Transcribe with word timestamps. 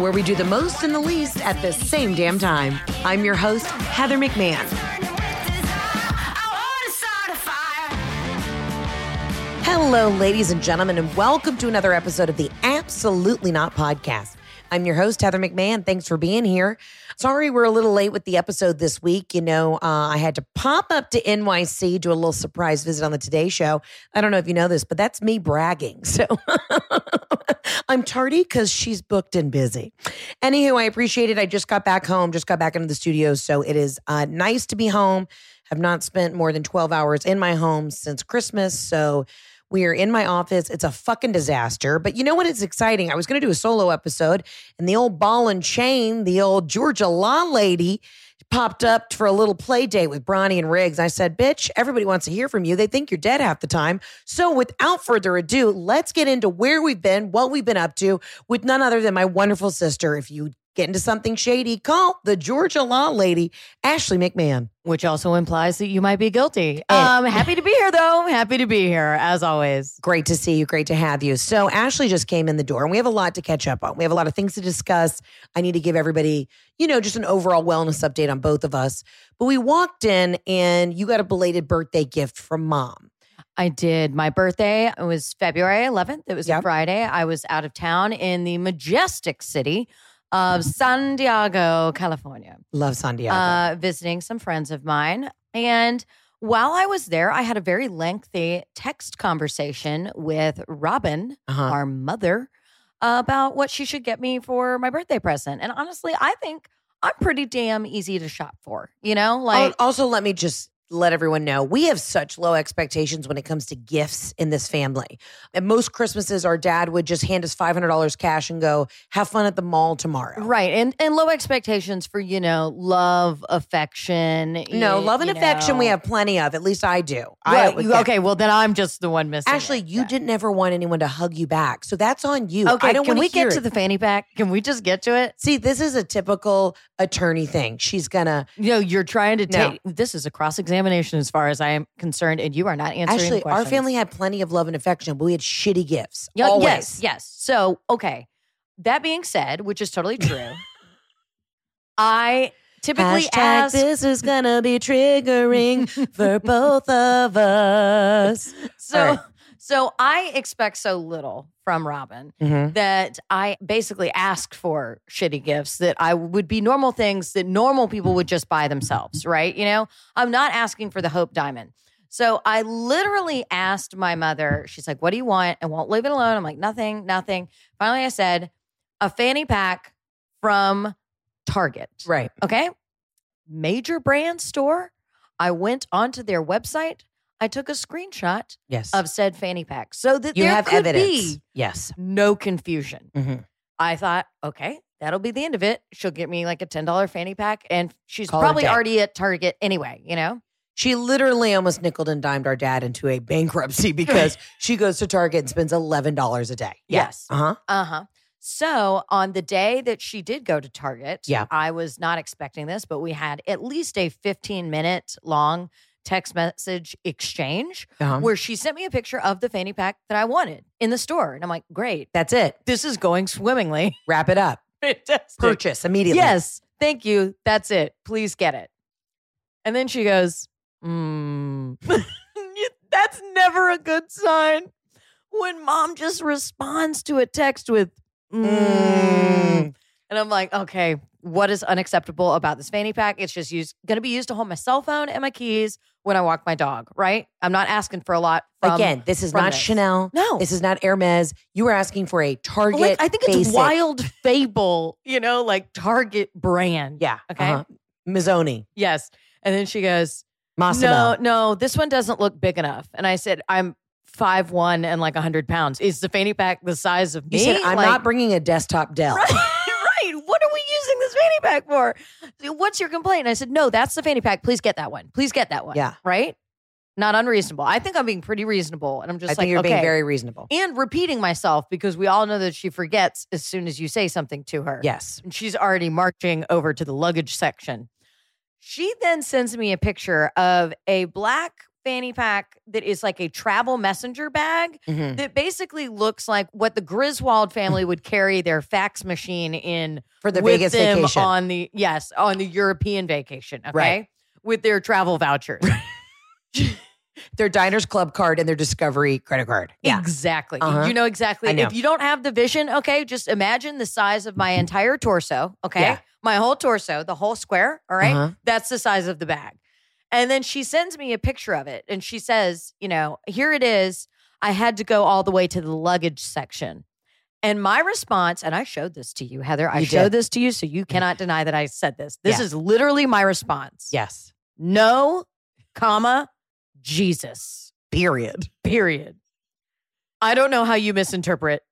where 0.00 0.12
we 0.12 0.22
do 0.22 0.34
the 0.34 0.44
most 0.44 0.82
and 0.82 0.94
the 0.94 1.00
least 1.00 1.44
at 1.44 1.60
the 1.62 1.72
same 1.72 2.14
damn 2.14 2.38
time. 2.38 2.78
I'm 3.04 3.24
your 3.24 3.34
host, 3.34 3.66
Heather 3.66 4.18
McMahan. 4.18 4.66
Hello, 9.62 10.08
ladies 10.08 10.50
and 10.50 10.62
gentlemen, 10.62 10.98
and 10.98 11.16
welcome 11.16 11.56
to 11.58 11.68
another 11.68 11.92
episode 11.92 12.28
of 12.28 12.36
the 12.36 12.50
Absolutely 12.62 13.52
Not 13.52 13.74
Podcast. 13.74 14.36
I'm 14.70 14.86
your 14.86 14.94
host, 14.94 15.20
Heather 15.20 15.38
McMahan. 15.38 15.84
Thanks 15.84 16.06
for 16.06 16.16
being 16.16 16.44
here. 16.44 16.78
Sorry 17.20 17.50
we're 17.50 17.64
a 17.64 17.70
little 17.70 17.92
late 17.92 18.12
with 18.12 18.24
the 18.24 18.38
episode 18.38 18.78
this 18.78 19.02
week. 19.02 19.34
You 19.34 19.42
know, 19.42 19.74
uh, 19.74 19.78
I 19.82 20.16
had 20.16 20.36
to 20.36 20.46
pop 20.54 20.86
up 20.88 21.10
to 21.10 21.20
NYC, 21.20 22.00
do 22.00 22.10
a 22.10 22.14
little 22.14 22.32
surprise 22.32 22.82
visit 22.82 23.04
on 23.04 23.12
the 23.12 23.18
Today 23.18 23.50
Show. 23.50 23.82
I 24.14 24.22
don't 24.22 24.30
know 24.30 24.38
if 24.38 24.48
you 24.48 24.54
know 24.54 24.68
this, 24.68 24.84
but 24.84 24.96
that's 24.96 25.20
me 25.20 25.38
bragging. 25.38 26.02
So 26.10 26.26
I'm 27.88 28.04
tardy 28.04 28.42
because 28.42 28.70
she's 28.70 29.02
booked 29.02 29.36
and 29.36 29.50
busy. 29.50 29.92
Anywho, 30.42 30.78
I 30.78 30.84
appreciate 30.84 31.28
it. 31.28 31.38
I 31.38 31.44
just 31.44 31.68
got 31.68 31.84
back 31.84 32.06
home, 32.06 32.32
just 32.32 32.46
got 32.46 32.58
back 32.58 32.74
into 32.74 32.88
the 32.88 32.94
studio. 32.94 33.34
So 33.34 33.60
it 33.60 33.76
is 33.76 33.98
uh, 34.06 34.26
nice 34.26 34.66
to 34.68 34.76
be 34.76 34.86
home. 34.86 35.28
Have 35.70 35.78
not 35.78 36.02
spent 36.02 36.34
more 36.34 36.52
than 36.52 36.62
12 36.62 36.90
hours 36.90 37.26
in 37.26 37.38
my 37.38 37.54
home 37.54 37.90
since 37.90 38.22
Christmas. 38.22 38.78
So 38.78 39.26
we 39.70 39.84
are 39.84 39.92
in 39.92 40.10
my 40.10 40.26
office. 40.26 40.68
It's 40.68 40.84
a 40.84 40.90
fucking 40.90 41.32
disaster. 41.32 41.98
But 41.98 42.16
you 42.16 42.24
know 42.24 42.34
what? 42.34 42.46
It's 42.46 42.62
exciting. 42.62 43.10
I 43.10 43.14
was 43.14 43.26
going 43.26 43.40
to 43.40 43.46
do 43.46 43.50
a 43.50 43.54
solo 43.54 43.90
episode, 43.90 44.44
and 44.78 44.88
the 44.88 44.96
old 44.96 45.18
ball 45.18 45.48
and 45.48 45.62
chain, 45.62 46.24
the 46.24 46.40
old 46.40 46.68
Georgia 46.68 47.08
Law 47.08 47.44
lady, 47.44 48.00
popped 48.50 48.82
up 48.82 49.12
for 49.12 49.26
a 49.26 49.32
little 49.32 49.54
play 49.54 49.86
date 49.86 50.08
with 50.08 50.24
Bronny 50.24 50.58
and 50.58 50.70
Riggs. 50.70 50.98
I 50.98 51.06
said, 51.06 51.38
bitch, 51.38 51.70
everybody 51.76 52.04
wants 52.04 52.24
to 52.24 52.32
hear 52.32 52.48
from 52.48 52.64
you. 52.64 52.74
They 52.74 52.88
think 52.88 53.10
you're 53.10 53.18
dead 53.18 53.40
half 53.40 53.60
the 53.60 53.68
time. 53.68 54.00
So 54.24 54.52
without 54.52 55.04
further 55.04 55.36
ado, 55.36 55.70
let's 55.70 56.10
get 56.10 56.26
into 56.26 56.48
where 56.48 56.82
we've 56.82 57.00
been, 57.00 57.30
what 57.30 57.52
we've 57.52 57.64
been 57.64 57.76
up 57.76 57.94
to 57.96 58.18
with 58.48 58.64
none 58.64 58.82
other 58.82 59.00
than 59.00 59.14
my 59.14 59.24
wonderful 59.24 59.70
sister. 59.70 60.16
If 60.16 60.32
you 60.32 60.50
get 60.80 60.88
into 60.88 60.98
something 60.98 61.36
shady, 61.36 61.76
call 61.78 62.20
the 62.24 62.36
Georgia 62.36 62.82
law 62.82 63.10
lady, 63.10 63.52
Ashley 63.84 64.16
McMahan. 64.16 64.70
Which 64.82 65.04
also 65.04 65.34
implies 65.34 65.76
that 65.76 65.88
you 65.88 66.00
might 66.00 66.16
be 66.16 66.30
guilty. 66.30 66.82
Um, 66.88 67.26
happy 67.26 67.54
to 67.54 67.60
be 67.60 67.70
here, 67.70 67.90
though. 67.90 68.26
Happy 68.30 68.56
to 68.56 68.66
be 68.66 68.86
here, 68.86 69.14
as 69.20 69.42
always. 69.42 69.98
Great 70.00 70.24
to 70.26 70.36
see 70.36 70.54
you. 70.54 70.64
Great 70.64 70.86
to 70.86 70.94
have 70.94 71.22
you. 71.22 71.36
So, 71.36 71.68
Ashley 71.68 72.08
just 72.08 72.26
came 72.28 72.48
in 72.48 72.56
the 72.56 72.64
door, 72.64 72.82
and 72.82 72.90
we 72.90 72.96
have 72.96 73.04
a 73.04 73.10
lot 73.10 73.34
to 73.34 73.42
catch 73.42 73.68
up 73.68 73.84
on. 73.84 73.98
We 73.98 74.04
have 74.04 74.10
a 74.10 74.14
lot 74.14 74.26
of 74.26 74.34
things 74.34 74.54
to 74.54 74.62
discuss. 74.62 75.20
I 75.54 75.60
need 75.60 75.72
to 75.72 75.80
give 75.80 75.96
everybody, 75.96 76.48
you 76.78 76.86
know, 76.86 76.98
just 76.98 77.16
an 77.16 77.26
overall 77.26 77.62
wellness 77.62 78.02
update 78.08 78.30
on 78.30 78.38
both 78.40 78.64
of 78.64 78.74
us. 78.74 79.04
But 79.38 79.44
we 79.44 79.58
walked 79.58 80.06
in, 80.06 80.38
and 80.46 80.94
you 80.94 81.06
got 81.06 81.20
a 81.20 81.24
belated 81.24 81.68
birthday 81.68 82.06
gift 82.06 82.38
from 82.38 82.64
mom. 82.64 83.10
I 83.58 83.68
did. 83.68 84.14
My 84.14 84.30
birthday 84.30 84.90
It 84.96 85.02
was 85.02 85.34
February 85.34 85.84
11th. 85.84 86.22
It 86.26 86.34
was 86.34 86.48
Yep. 86.48 86.60
a 86.60 86.62
Friday. 86.62 87.02
I 87.04 87.26
was 87.26 87.44
out 87.50 87.66
of 87.66 87.74
town 87.74 88.14
in 88.14 88.44
the 88.44 88.56
majestic 88.56 89.42
city 89.42 89.88
of 90.32 90.64
San 90.64 91.16
Diego, 91.16 91.92
California, 91.94 92.56
Love 92.72 92.96
San 92.96 93.16
Diego. 93.16 93.34
uh, 93.34 93.76
visiting 93.78 94.20
some 94.20 94.38
friends 94.38 94.70
of 94.70 94.84
mine. 94.84 95.30
And 95.54 96.04
while 96.38 96.72
I 96.72 96.86
was 96.86 97.06
there, 97.06 97.30
I 97.30 97.42
had 97.42 97.56
a 97.56 97.60
very 97.60 97.88
lengthy 97.88 98.62
text 98.74 99.18
conversation 99.18 100.10
with 100.14 100.62
Robin, 100.68 101.36
Uh-huh. 101.48 101.62
our 101.64 101.84
mother, 101.86 102.48
about 103.02 103.56
what 103.56 103.70
she 103.70 103.84
should 103.84 104.04
get 104.04 104.20
me 104.20 104.38
for 104.40 104.78
my 104.78 104.90
birthday 104.90 105.18
present. 105.18 105.62
And 105.62 105.72
honestly, 105.72 106.12
I 106.20 106.34
think 106.42 106.68
I'm 107.02 107.12
pretty 107.20 107.46
damn 107.46 107.86
easy 107.86 108.18
to 108.18 108.28
shop 108.28 108.56
for. 108.60 108.90
You 109.02 109.14
know, 109.14 109.38
like 109.42 109.74
also, 109.78 110.06
let 110.06 110.22
me 110.22 110.32
just 110.32 110.70
let 110.92 111.12
everyone 111.12 111.44
know 111.44 111.62
we 111.62 111.84
have 111.86 112.00
such 112.00 112.36
low 112.36 112.54
expectations 112.54 113.28
when 113.28 113.38
it 113.38 113.44
comes 113.44 113.66
to 113.66 113.76
gifts 113.76 114.32
in 114.38 114.50
this 114.50 114.68
family. 114.68 115.18
At 115.54 115.62
most 115.62 115.92
Christmases, 115.92 116.44
our 116.44 116.58
dad 116.58 116.88
would 116.88 117.06
just 117.06 117.22
hand 117.24 117.44
us 117.44 117.54
$500 117.54 118.18
cash 118.18 118.50
and 118.50 118.60
go, 118.60 118.88
have 119.10 119.28
fun 119.28 119.46
at 119.46 119.54
the 119.54 119.62
mall 119.62 119.94
tomorrow. 119.96 120.42
Right. 120.44 120.72
And 120.72 120.94
and 120.98 121.14
low 121.14 121.28
expectations 121.28 122.06
for, 122.06 122.18
you 122.18 122.40
know, 122.40 122.72
love, 122.76 123.44
affection. 123.48 124.64
No, 124.72 124.98
love 125.00 125.20
and 125.20 125.30
affection 125.30 125.78
we 125.78 125.86
have 125.86 126.02
plenty 126.02 126.38
of. 126.40 126.54
At 126.54 126.62
least 126.62 126.82
I 126.84 127.00
do. 127.00 127.24
Right. 127.46 127.74
would 127.74 127.84
You- 127.84 127.94
okay, 127.96 128.18
well 128.18 128.34
then 128.34 128.50
I'm 128.50 128.74
just 128.74 129.00
the 129.00 129.10
one 129.10 129.30
missing. 129.30 129.52
Ashley, 129.52 129.78
it. 129.78 129.86
you 129.86 130.00
Yeah. 130.00 130.06
didn't 130.08 130.30
ever 130.30 130.50
want 130.50 130.74
anyone 130.74 130.98
to 131.00 131.06
hug 131.08 131.34
you 131.34 131.46
back. 131.46 131.84
So 131.84 131.96
that's 131.96 132.24
on 132.24 132.48
you. 132.48 132.68
Okay, 132.68 132.88
I 132.88 132.92
don't 132.92 133.04
can 133.04 133.18
we 133.18 133.28
get 133.28 133.50
to 133.52 133.60
the 133.60 133.70
fanny 133.70 133.98
pack? 133.98 134.26
Can 134.36 134.50
we 134.50 134.60
just 134.60 134.82
get 134.82 135.02
to 135.02 135.16
it? 135.16 135.34
See, 135.38 135.56
this 135.56 135.80
is 135.80 135.94
a 135.94 136.02
typical 136.04 136.76
attorney 136.98 137.46
thing. 137.46 137.78
She's 137.78 138.08
gonna 138.08 138.46
You 138.56 138.70
know, 138.70 138.78
you're 138.78 139.04
trying 139.04 139.38
to 139.38 139.46
No. 139.46 139.70
take 139.70 139.80
this 139.84 140.14
is 140.14 140.26
a 140.26 140.30
cross 140.30 140.58
examination 140.80 141.18
as 141.18 141.30
far 141.30 141.48
as 141.48 141.60
I 141.60 141.70
am 141.70 141.86
concerned, 141.98 142.40
and 142.40 142.54
you 142.54 142.66
are 142.66 142.76
not 142.76 142.94
answering. 142.94 143.20
Actually, 143.20 143.42
our 143.44 143.64
family 143.64 143.94
had 143.94 144.10
plenty 144.10 144.40
of 144.40 144.52
love 144.52 144.66
and 144.66 144.74
affection, 144.74 145.16
but 145.16 145.24
we 145.24 145.32
had 145.32 145.40
shitty 145.40 145.86
gifts. 145.86 146.28
Yeah, 146.34 146.46
always. 146.46 146.64
Yes, 146.64 147.00
yes. 147.02 147.34
So, 147.36 147.80
okay. 147.88 148.26
That 148.78 149.02
being 149.02 149.24
said, 149.24 149.60
which 149.60 149.82
is 149.82 149.90
totally 149.90 150.16
true, 150.16 150.50
I 151.98 152.52
typically 152.82 153.24
Hashtag 153.24 153.36
ask. 153.36 153.74
this 153.74 154.02
is 154.02 154.22
gonna 154.22 154.62
be 154.62 154.78
triggering 154.78 155.88
for 156.14 156.38
both 156.40 156.88
of 156.88 157.36
us. 157.36 158.54
so. 158.78 159.18
So 159.62 159.92
I 159.98 160.32
expect 160.34 160.78
so 160.78 160.96
little 160.96 161.48
from 161.64 161.86
Robin 161.86 162.32
Mhm. 162.40 162.72
that 162.72 163.18
I 163.28 163.58
basically 163.64 164.10
ask 164.14 164.54
for 164.54 165.00
shitty 165.10 165.44
gifts 165.44 165.76
that 165.78 165.96
I 166.00 166.14
would 166.14 166.48
be 166.48 166.62
normal 166.62 166.92
things 166.92 167.34
that 167.34 167.44
normal 167.46 167.86
people 167.86 168.14
would 168.14 168.26
just 168.26 168.48
buy 168.48 168.68
themselves, 168.68 169.26
right? 169.26 169.54
You 169.54 169.66
know, 169.66 169.86
I'm 170.16 170.30
not 170.30 170.52
asking 170.52 170.90
for 170.90 171.02
the 171.02 171.10
Hope 171.10 171.34
Diamond. 171.34 171.72
So 172.08 172.40
I 172.46 172.62
literally 172.62 173.44
asked 173.50 173.94
my 173.94 174.14
mother, 174.14 174.64
she's 174.66 174.88
like, 174.88 175.00
What 175.02 175.10
do 175.10 175.18
you 175.18 175.26
want? 175.26 175.58
And 175.60 175.70
won't 175.70 175.90
leave 175.90 176.06
it 176.06 176.10
alone. 176.10 176.36
I'm 176.38 176.42
like, 176.42 176.56
Nothing, 176.58 177.04
nothing. 177.04 177.48
Finally, 177.78 178.04
I 178.06 178.08
said, 178.08 178.50
A 179.02 179.10
fanny 179.10 179.44
pack 179.44 179.92
from 180.40 180.94
Target. 181.44 181.90
Right. 182.06 182.30
Okay. 182.42 182.70
Major 183.46 184.00
brand 184.00 184.40
store. 184.40 184.92
I 185.38 185.50
went 185.50 185.86
onto 185.92 186.22
their 186.22 186.42
website. 186.42 187.02
I 187.40 187.48
took 187.48 187.68
a 187.68 187.72
screenshot 187.72 188.56
Yes. 188.68 188.92
of 188.94 189.08
said 189.08 189.36
fanny 189.36 189.64
pack 189.64 189.94
so 189.94 190.18
that 190.18 190.36
you 190.36 190.44
there 190.44 190.54
have 190.54 190.66
could 190.66 190.86
evidence. 190.86 191.04
be 191.08 191.42
Yes. 191.54 191.92
no 191.96 192.36
confusion. 192.36 193.10
Mhm. 193.16 193.44
I 193.78 193.96
thought, 193.96 194.26
okay, 194.44 194.80
that'll 195.00 195.18
be 195.20 195.30
the 195.30 195.44
end 195.44 195.54
of 195.54 195.62
it. 195.62 195.82
She'll 195.92 196.10
get 196.10 196.28
me 196.28 196.44
like 196.44 196.60
a 196.60 196.66
$10 196.66 197.06
fanny 197.10 197.34
pack 197.34 197.66
and 197.70 197.94
she's 198.06 198.28
Call 198.28 198.40
probably 198.40 198.66
already 198.66 199.00
at 199.00 199.14
Target 199.14 199.56
anyway, 199.62 200.02
you 200.04 200.16
know? 200.16 200.40
She 200.74 200.94
literally 200.94 201.54
almost 201.54 201.82
nickled 201.82 202.08
and 202.08 202.22
dimed 202.22 202.46
our 202.46 202.56
dad 202.56 202.84
into 202.84 203.08
a 203.08 203.18
bankruptcy 203.18 203.92
because 204.04 204.36
she 204.58 204.76
goes 204.76 204.98
to 204.98 205.06
Target 205.06 205.40
and 205.40 205.48
spends 205.48 205.72
eleven 205.72 206.14
dollars 206.14 206.50
a 206.50 206.56
day. 206.56 206.74
Yes. 206.88 207.26
Uh 207.30 207.36
huh. 207.36 207.54
Uh-huh. 207.68 208.04
So 208.38 209.02
on 209.10 209.32
the 209.32 209.42
day 209.42 209.82
that 209.82 210.00
she 210.00 210.22
did 210.22 210.44
go 210.44 210.60
to 210.60 210.68
Target, 210.70 211.20
Yeah. 211.26 211.46
I 211.50 211.70
was 211.72 211.98
not 211.98 212.18
expecting 212.18 212.66
this, 212.66 212.86
but 212.86 213.00
we 213.00 213.12
had 213.12 213.42
at 213.46 213.62
least 213.62 213.98
a 213.98 214.08
15 214.08 214.70
minute 214.70 215.16
long 215.22 215.68
text 216.04 216.34
message 216.34 216.96
exchange 217.04 217.86
Uh-huh. 218.00 218.20
where 218.20 218.36
she 218.36 218.56
sent 218.56 218.76
me 218.76 218.84
a 218.84 218.90
picture 218.90 219.20
of 219.20 219.40
the 219.40 219.48
fanny 219.48 219.72
pack 219.72 219.96
that 220.08 220.16
I 220.18 220.24
wanted 220.24 220.64
in 220.80 220.90
the 220.90 220.98
store. 220.98 221.34
And 221.34 221.42
I'm 221.44 221.50
like, 221.50 221.64
great, 221.72 222.08
That's 222.14 222.32
it. 222.32 222.56
this 222.66 222.84
is 222.84 222.96
going 222.96 223.26
swimmingly. 223.26 223.96
Wrap 224.08 224.28
it 224.28 224.38
up. 224.38 224.60
Fantastic. 224.80 225.38
Purchase 225.38 225.84
immediately. 225.84 226.18
Yes, 226.22 226.60
thank 226.80 227.04
you. 227.04 227.34
That's 227.44 227.70
it. 227.70 227.94
Please 228.04 228.34
get 228.34 228.54
it. 228.54 228.70
And 229.64 229.76
then 229.76 229.88
she 229.88 230.04
goes, 230.04 230.48
mm. 230.84 231.76
That's 232.90 233.20
never 233.34 233.70
a 233.70 233.78
good 233.78 234.10
sign. 234.10 234.62
When 235.30 235.64
mom 235.64 235.94
just 235.94 236.22
responds 236.22 237.02
to 237.04 237.18
a 237.18 237.26
text 237.26 237.70
with, 237.70 237.90
mm. 238.32 238.44
Mm. 238.44 239.74
and 240.10 240.18
I'm 240.18 240.28
like, 240.28 240.52
okay, 240.52 240.96
what 241.20 241.50
is 241.50 241.62
unacceptable 241.62 242.34
about 242.34 242.56
this 242.56 242.68
fanny 242.70 242.92
pack? 242.92 243.16
It's 243.18 243.32
just 243.32 243.52
used, 243.52 243.76
going 243.86 243.96
to 243.96 244.02
be 244.02 244.08
used 244.08 244.28
to 244.28 244.34
hold 244.34 244.48
my 244.48 244.54
cell 244.56 244.82
phone 244.82 245.08
and 245.08 245.20
my 245.22 245.30
keys 245.30 245.78
when 246.02 246.16
I 246.16 246.22
walk 246.22 246.42
my 246.46 246.54
dog, 246.54 246.88
right? 246.96 247.26
I'm 247.42 247.52
not 247.52 247.68
asking 247.68 248.02
for 248.02 248.14
a 248.14 248.20
lot. 248.20 248.44
From, 248.62 248.72
Again, 248.74 249.02
this 249.06 249.22
is 249.22 249.32
not 249.32 249.52
this. 249.52 249.60
Chanel. 249.60 250.10
No. 250.14 250.38
This 250.38 250.52
is 250.52 250.60
not 250.62 250.82
Hermes. 250.82 251.32
You 251.54 251.64
were 251.64 251.70
asking 251.72 252.06
for 252.06 252.22
a 252.22 252.34
Target. 252.36 252.80
like, 252.80 253.00
I 253.00 253.08
think 253.08 253.22
it's 253.24 253.36
basic. 253.36 253.54
Wild 253.54 254.04
Fable, 254.04 254.98
you 255.04 255.20
know, 255.20 255.44
like 255.44 255.72
Target 255.72 256.30
brand. 256.34 256.98
Yeah. 257.00 257.18
Okay. 257.30 257.50
uh-huh. 257.52 257.64
Mizzoni. 258.08 258.66
Yes. 258.74 259.10
And 259.42 259.54
then 259.54 259.66
she 259.66 259.82
goes, 259.82 260.24
Mossimo. 260.58 260.82
No, 260.82 261.16
no, 261.20 261.54
this 261.54 261.76
one 261.76 261.88
doesn't 261.88 262.20
look 262.20 262.38
big 262.40 262.58
enough. 262.58 262.88
And 262.94 263.06
I 263.06 263.16
said, 263.16 263.40
I'm 263.48 263.76
five 264.06 264.50
one 264.50 264.84
and 264.84 265.00
like 265.00 265.16
hundred 265.16 265.46
pounds. 265.48 265.80
Is 265.80 266.00
the 266.00 266.08
fanny 266.08 266.34
pack 266.34 266.60
the 266.62 266.76
size 266.76 267.14
of 267.14 267.24
You 267.30 267.38
me? 267.38 267.44
said, 267.44 267.60
I'm 267.64 267.76
Like- 267.76 267.86
not 267.86 268.02
bringing 268.02 268.32
a 268.34 268.40
desktop 268.40 268.94
Dell. 268.94 269.14
Right. 269.16 269.30
pack 271.40 271.66
for? 271.66 271.94
What's 272.42 272.80
your 272.80 272.88
complaint? 272.88 273.26
I 273.26 273.34
said, 273.34 273.50
no, 273.50 273.70
that's 273.70 273.94
the 273.94 274.02
fanny 274.02 274.20
pack. 274.20 274.42
Please 274.42 274.60
get 274.60 274.76
that 274.76 274.92
one. 274.92 275.10
Please 275.14 275.32
get 275.32 275.50
that 275.50 275.66
one. 275.66 275.76
Yeah. 275.76 275.94
Right. 276.04 276.36
Not 276.96 277.14
unreasonable. 277.14 277.64
I 277.64 277.78
think 277.78 277.96
I'm 277.96 278.04
being 278.04 278.20
pretty 278.20 278.44
reasonable, 278.44 279.00
and 279.00 279.10
I'm 279.10 279.18
just 279.18 279.30
I 279.30 279.32
like, 279.32 279.38
think 279.38 279.50
you're 279.50 279.60
okay. 279.60 279.70
being 279.70 279.80
very 279.80 280.02
reasonable. 280.02 280.46
and 280.50 280.76
repeating 280.76 281.20
myself 281.20 281.64
because 281.70 281.96
we 281.96 282.06
all 282.06 282.26
know 282.26 282.38
that 282.38 282.54
she 282.54 282.68
forgets 282.68 283.26
as 283.32 283.44
soon 283.44 283.66
as 283.66 283.80
you 283.80 283.88
say 283.88 284.08
something 284.08 284.44
to 284.44 284.62
her. 284.62 284.80
Yes. 284.82 285.20
and 285.24 285.32
she's 285.32 285.56
already 285.56 285.88
marching 285.88 286.44
over 286.50 286.74
to 286.74 286.84
the 286.84 286.92
luggage 286.92 287.34
section. 287.34 287.88
She 288.58 288.92
then 289.00 289.22
sends 289.22 289.56
me 289.56 289.72
a 289.72 289.78
picture 289.78 290.30
of 290.36 290.74
a 290.86 291.06
black 291.06 291.62
fanny 291.84 292.12
pack 292.12 292.56
that 292.66 292.82
is 292.84 293.02
like 293.02 293.20
a 293.20 293.28
travel 293.28 293.78
messenger 293.78 294.28
bag 294.30 294.78
Mhm. 294.88 295.16
that 295.16 295.34
basically 295.34 295.88
looks 295.88 296.28
like 296.28 296.46
what 296.52 296.74
the 296.74 296.80
Griswold 296.80 297.52
family 297.52 297.84
would 297.90 298.02
carry 298.02 298.40
their 298.42 298.62
fax 298.62 299.04
machine 299.04 299.54
in 299.54 300.02
For 300.20 300.30
the 300.30 300.42
Vegas 300.42 300.72
them 300.72 300.98
vacation. 300.98 301.22
on 301.22 301.48
the 301.48 301.70
yes 301.72 302.12
on 302.16 302.38
the 302.38 302.46
European 302.46 303.06
vacation. 303.06 303.60
Okay, 303.66 303.70
Right. 303.76 304.06
with 304.42 304.62
their 304.62 304.80
travel 304.80 305.18
vouchers. 305.18 305.62
their 307.36 307.48
Diners 307.48 307.86
Club 307.86 308.14
card 308.14 308.38
and 308.38 308.48
their 308.48 308.56
Discovery 308.56 309.18
credit 309.18 309.46
card. 309.46 309.72
Yeah. 309.82 309.98
Exactly. 309.98 310.60
Uh-huh. 310.60 310.84
You 310.86 310.94
know 310.94 311.04
exactly. 311.04 311.52
Know. 311.52 311.64
If 311.64 311.72
you 311.72 311.82
don't 311.82 312.00
have 312.00 312.22
the 312.22 312.32
vision, 312.32 312.68
okay, 312.70 313.04
just 313.04 313.28
imagine 313.28 313.78
the 313.78 313.86
size 313.86 314.26
of 314.26 314.36
my 314.36 314.50
entire 314.52 314.96
torso, 314.96 315.54
okay? 315.64 315.80
Yeah. 315.80 315.98
My 316.22 316.36
whole 316.36 316.56
torso, 316.56 317.02
the 317.02 317.14
whole 317.14 317.36
square, 317.36 317.82
all 317.90 317.96
right? 317.96 318.14
Uh-huh. 318.14 318.30
That's 318.44 318.68
the 318.68 318.78
size 318.78 319.06
of 319.06 319.18
the 319.18 319.26
bag. 319.26 319.58
And 320.12 320.30
then 320.30 320.42
she 320.42 320.64
sends 320.64 320.98
me 320.98 321.12
a 321.12 321.18
picture 321.18 321.54
of 321.54 321.66
it 321.66 321.84
and 321.88 322.02
she 322.02 322.18
says, 322.18 322.74
you 322.80 322.88
know, 322.88 323.18
here 323.26 323.52
it 323.52 323.62
is. 323.62 324.08
I 324.42 324.52
had 324.52 324.76
to 324.78 324.84
go 324.84 325.04
all 325.04 325.22
the 325.22 325.30
way 325.30 325.46
to 325.48 325.60
the 325.60 325.70
luggage 325.74 326.20
section. 326.20 326.84
And 327.42 327.62
my 327.62 327.80
response, 327.80 328.42
and 328.42 328.54
I 328.54 328.64
showed 328.64 328.94
this 328.94 329.12
to 329.14 329.24
you, 329.24 329.40
Heather. 329.40 329.70
I 329.70 329.80
You 329.80 329.86
showed 329.86 330.02
did. 330.04 330.12
this 330.12 330.28
to 330.30 330.40
you, 330.40 330.52
so 330.52 330.66
you 330.66 330.82
mm-hmm. 330.82 330.92
cannot 330.92 331.16
deny 331.18 331.44
that 331.44 331.54
I 331.54 331.66
said 331.66 331.96
this. 331.96 332.18
This 332.22 332.38
Yeah. 332.38 332.44
is 332.44 332.54
literally 332.54 333.06
my 333.06 333.22
response. 333.22 333.90
Yes. 333.92 334.32
No, 334.58 335.24
comma, 335.74 336.28
Jesus 336.82 337.72
Period. 337.90 338.48
period. 338.62 339.16
I 340.20 340.34
don't 340.34 340.50
know 340.50 340.64
how 340.64 340.74
you 340.74 340.92
misinterpret 340.94 341.62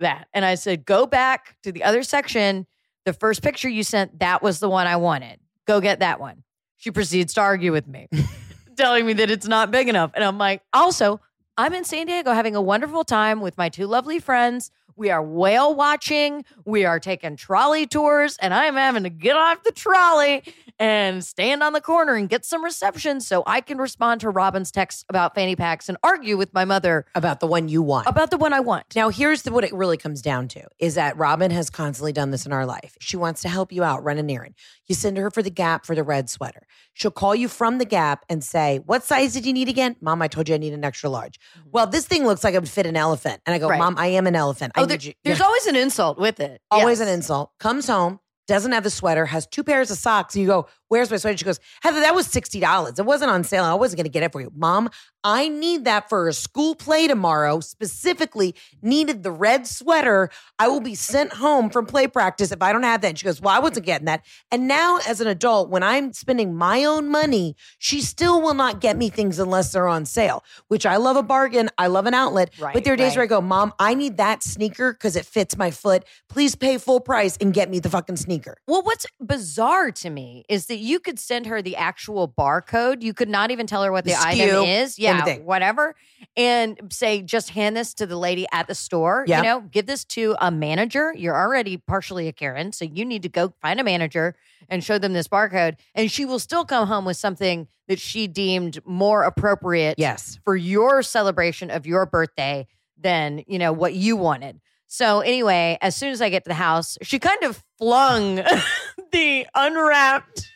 that. 0.00 0.28
And 0.32 0.44
I 0.44 0.56
said, 0.56 0.84
go 0.84 1.06
back 1.06 1.56
to 1.62 1.72
the 1.72 1.84
other 1.84 2.02
section. 2.02 2.66
The 3.04 3.12
first 3.12 3.42
picture 3.42 3.68
you 3.68 3.82
sent, 3.82 4.18
that 4.20 4.42
was 4.42 4.60
the 4.60 4.68
one 4.68 4.86
I 4.86 4.96
wanted. 4.96 5.38
Go 5.66 5.80
get 5.80 6.00
that 6.00 6.20
one. 6.20 6.43
She 6.84 6.90
proceeds 6.90 7.32
to 7.32 7.40
argue 7.40 7.72
with 7.72 7.88
me, 7.88 8.08
telling 8.76 9.06
me 9.06 9.14
that 9.14 9.30
it's 9.30 9.46
not 9.48 9.70
big 9.70 9.88
enough. 9.88 10.10
And 10.12 10.22
I'm 10.22 10.36
like, 10.36 10.60
also, 10.74 11.18
I'm 11.56 11.72
in 11.72 11.82
San 11.82 12.04
Diego 12.04 12.32
having 12.32 12.54
a 12.54 12.60
wonderful 12.60 13.04
time 13.04 13.40
with 13.40 13.56
my 13.56 13.70
two 13.70 13.86
lovely 13.86 14.18
friends. 14.18 14.70
We 14.94 15.08
are 15.10 15.22
whale 15.22 15.74
watching. 15.74 16.44
We 16.66 16.84
are 16.84 17.00
taking 17.00 17.36
trolley 17.36 17.86
tours, 17.86 18.36
and 18.36 18.52
I 18.52 18.66
am 18.66 18.74
having 18.74 19.04
to 19.04 19.10
get 19.10 19.34
off 19.34 19.62
the 19.64 19.72
trolley 19.72 20.42
and 20.78 21.24
stand 21.24 21.62
on 21.62 21.72
the 21.72 21.80
corner 21.80 22.14
and 22.14 22.28
get 22.28 22.44
some 22.44 22.62
reception 22.62 23.20
so 23.20 23.42
I 23.46 23.60
can 23.60 23.78
respond 23.78 24.20
to 24.20 24.30
Robin's 24.30 24.70
text 24.70 25.04
about 25.08 25.34
fanny 25.34 25.56
packs 25.56 25.88
and 25.88 25.96
argue 26.02 26.36
with 26.36 26.52
my 26.52 26.64
mother 26.64 27.06
About 27.14 27.40
the 27.40 27.46
one 27.46 27.68
you 27.68 27.80
want. 27.80 28.06
about 28.08 28.30
the 28.30 28.36
one 28.36 28.52
I 28.52 28.60
want. 28.60 28.84
Now, 28.94 29.08
here's 29.08 29.42
the, 29.42 29.52
what 29.52 29.64
it 29.64 29.72
really 29.72 29.96
comes 29.96 30.20
down 30.20 30.48
to 30.48 30.66
is 30.78 30.96
that 30.96 31.16
Robin 31.16 31.50
has 31.50 31.70
constantly 31.70 32.12
done 32.12 32.30
this 32.30 32.44
in 32.44 32.52
our 32.52 32.66
life. 32.66 32.96
She 33.00 33.16
wants 33.16 33.42
to 33.42 33.48
help 33.48 33.72
you 33.72 33.82
out, 33.84 34.02
run 34.04 34.18
an 34.18 34.28
errand. 34.30 34.54
You 34.86 34.94
send 34.94 35.16
her 35.16 35.30
for 35.30 35.42
the 35.42 35.50
Gap 35.50 35.86
for 35.86 35.94
the 35.94 36.02
red 36.02 36.28
sweater. 36.28 36.66
She'll 36.92 37.10
call 37.10 37.34
you 37.34 37.48
from 37.48 37.78
the 37.78 37.84
Gap 37.84 38.24
and 38.28 38.44
say, 38.44 38.80
What 38.84 39.02
size 39.02 39.32
did 39.32 39.46
you 39.46 39.52
need 39.52 39.68
again? 39.68 39.96
Mom, 40.00 40.20
I 40.22 40.28
told 40.28 40.48
you 40.48 40.54
I 40.54 40.58
need 40.58 40.72
an 40.74 40.84
extra 40.84 41.08
large. 41.08 41.38
Well, 41.72 41.86
this 41.86 42.06
thing 42.06 42.24
looks 42.26 42.44
like 42.44 42.54
it 42.54 42.60
would 42.60 42.68
fit 42.68 42.86
an 42.86 42.96
elephant. 42.96 43.40
And 43.46 43.54
I 43.54 43.58
go, 43.58 43.64
Mm-hmm. 43.66 43.70
Right. 43.72 43.78
Mom, 43.78 43.94
I 43.98 44.06
am 44.08 44.26
an 44.26 44.36
elephant. 44.36 44.72
I 44.76 44.80
Oh, 44.80 44.84
need 44.84 45.00
there- 45.00 45.08
you. 45.08 45.14
there's 45.24 45.40
always 45.40 45.66
an 45.66 45.76
insult 45.76 46.18
with 46.18 46.38
it. 46.40 46.60
always 46.70 47.00
Yes. 47.00 47.08
an 47.08 47.14
insult. 47.14 47.50
Comes 47.58 47.86
home, 47.86 48.20
doesn't 48.46 48.72
have 48.72 48.84
the 48.84 48.90
sweater, 48.90 49.24
has 49.26 49.46
two 49.46 49.64
pairs 49.64 49.90
of 49.90 49.96
socks. 49.96 50.34
And 50.34 50.42
you 50.42 50.48
go, 50.48 50.66
Where's 50.88 51.10
my 51.10 51.16
sweater? 51.16 51.36
She 51.38 51.44
goes, 51.46 51.60
Heather, 51.82 52.00
that 52.00 52.14
was 52.14 52.28
$60. 52.28 52.98
It 52.98 53.02
wasn't 53.06 53.30
on 53.30 53.42
sale. 53.42 53.64
I 53.64 53.74
wasn't 53.74 53.96
going 53.98 54.04
to 54.04 54.10
get 54.10 54.22
it 54.22 54.32
for 54.32 54.40
you. 54.42 54.52
Mom, 54.54 54.90
I 55.24 55.48
need 55.48 55.86
that 55.86 56.10
for 56.10 56.28
a 56.28 56.34
school 56.34 56.74
play 56.74 57.08
tomorrow. 57.08 57.60
Specifically, 57.60 58.54
needed 58.82 59.22
the 59.22 59.30
red 59.30 59.66
sweater. 59.66 60.28
I 60.58 60.68
will 60.68 60.82
be 60.82 60.94
sent 60.94 61.32
home 61.32 61.70
from 61.70 61.86
play 61.86 62.06
practice 62.06 62.52
if 62.52 62.60
I 62.60 62.72
don't 62.72 62.82
have 62.82 63.00
that. 63.00 63.08
And 63.08 63.18
she 63.18 63.24
goes, 63.24 63.40
Well, 63.40 63.56
I 63.56 63.58
wasn't 63.58 63.86
getting 63.86 64.04
that. 64.04 64.24
And 64.52 64.68
now, 64.68 64.98
as 65.08 65.22
an 65.22 65.26
adult, 65.26 65.70
when 65.70 65.82
I'm 65.82 66.12
spending 66.12 66.54
my 66.54 66.84
own 66.84 67.08
money, 67.08 67.56
she 67.78 68.02
still 68.02 68.42
will 68.42 68.52
not 68.52 68.82
get 68.82 68.98
me 68.98 69.08
things 69.08 69.38
unless 69.38 69.72
they're 69.72 69.88
on 69.88 70.04
sale, 70.04 70.44
which 70.68 70.84
I 70.84 70.96
love 70.96 71.16
a 71.16 71.22
bargain. 71.22 71.70
I 71.78 71.86
love 71.86 72.04
an 72.04 72.14
outlet. 72.14 72.52
Right, 72.60 72.74
but 72.74 72.84
there 72.84 72.92
are 72.92 72.96
days 72.96 73.12
right. 73.12 73.16
where 73.16 73.24
I 73.24 73.26
go, 73.28 73.40
Mom, 73.40 73.72
I 73.78 73.94
need 73.94 74.18
that 74.18 74.42
sneaker 74.42 74.92
because 74.92 75.16
it 75.16 75.24
fits 75.24 75.56
my 75.56 75.70
foot. 75.70 76.04
Please 76.28 76.54
pay 76.54 76.76
full 76.76 77.00
price 77.00 77.38
and 77.38 77.54
get 77.54 77.70
me 77.70 77.78
the 77.78 77.88
fucking 77.88 78.16
sneaker. 78.16 78.58
Well, 78.66 78.82
what's 78.82 79.06
bizarre 79.20 79.90
to 79.90 80.10
me 80.10 80.44
is 80.50 80.66
that 80.66 80.76
you 80.76 81.00
could 81.00 81.18
send 81.18 81.46
her 81.46 81.62
the 81.62 81.76
actual 81.76 82.28
barcode. 82.28 83.02
You 83.02 83.14
could 83.14 83.30
not 83.30 83.50
even 83.50 83.66
tell 83.66 83.82
her 83.82 83.90
what 83.90 84.04
the, 84.04 84.12
The 84.12 84.20
item 84.20 84.64
is. 84.64 84.98
Yeah, 84.98 85.13
anything. 85.22 85.44
whatever. 85.44 85.94
And 86.36 86.78
say, 86.90 87.22
just 87.22 87.50
hand 87.50 87.76
this 87.76 87.94
to 87.94 88.06
the 88.06 88.16
lady 88.16 88.46
at 88.52 88.66
the 88.66 88.74
store. 88.74 89.24
You 89.38 89.42
know, 89.42 89.60
give 89.60 89.86
this 89.86 90.04
to 90.06 90.34
a 90.40 90.50
manager. 90.50 91.12
You're 91.16 91.36
already 91.36 91.76
partially 91.76 92.28
a 92.28 92.32
Karen. 92.32 92.72
So 92.72 92.84
you 92.84 93.04
need 93.04 93.22
to 93.22 93.28
go 93.28 93.54
find 93.62 93.78
a 93.80 93.84
manager 93.84 94.34
and 94.68 94.82
show 94.82 94.98
them 94.98 95.12
this 95.12 95.28
barcode. 95.28 95.76
And 95.94 96.10
she 96.10 96.24
will 96.24 96.38
still 96.38 96.64
come 96.64 96.86
home 96.88 97.04
with 97.04 97.16
something 97.16 97.68
that 97.88 98.00
she 98.00 98.26
deemed 98.26 98.78
more 98.86 99.22
appropriate 99.24 99.96
Yes. 99.98 100.38
for 100.44 100.56
your 100.56 101.02
celebration 101.02 101.70
of 101.70 101.86
your 101.86 102.06
birthday 102.06 102.66
than 102.98 103.44
you 103.46 103.58
know 103.58 103.72
what 103.72 103.92
you 103.94 104.16
wanted. 104.16 104.60
So 104.86 105.20
anyway, 105.20 105.76
as 105.82 105.94
soon 105.96 106.10
as 106.12 106.22
I 106.22 106.30
get 106.30 106.44
to 106.44 106.48
the 106.48 106.54
house, 106.54 106.96
she 107.02 107.18
kind 107.18 107.42
of 107.42 107.62
flung 107.78 108.36
the 109.12 109.46
unwrapped 109.54 110.48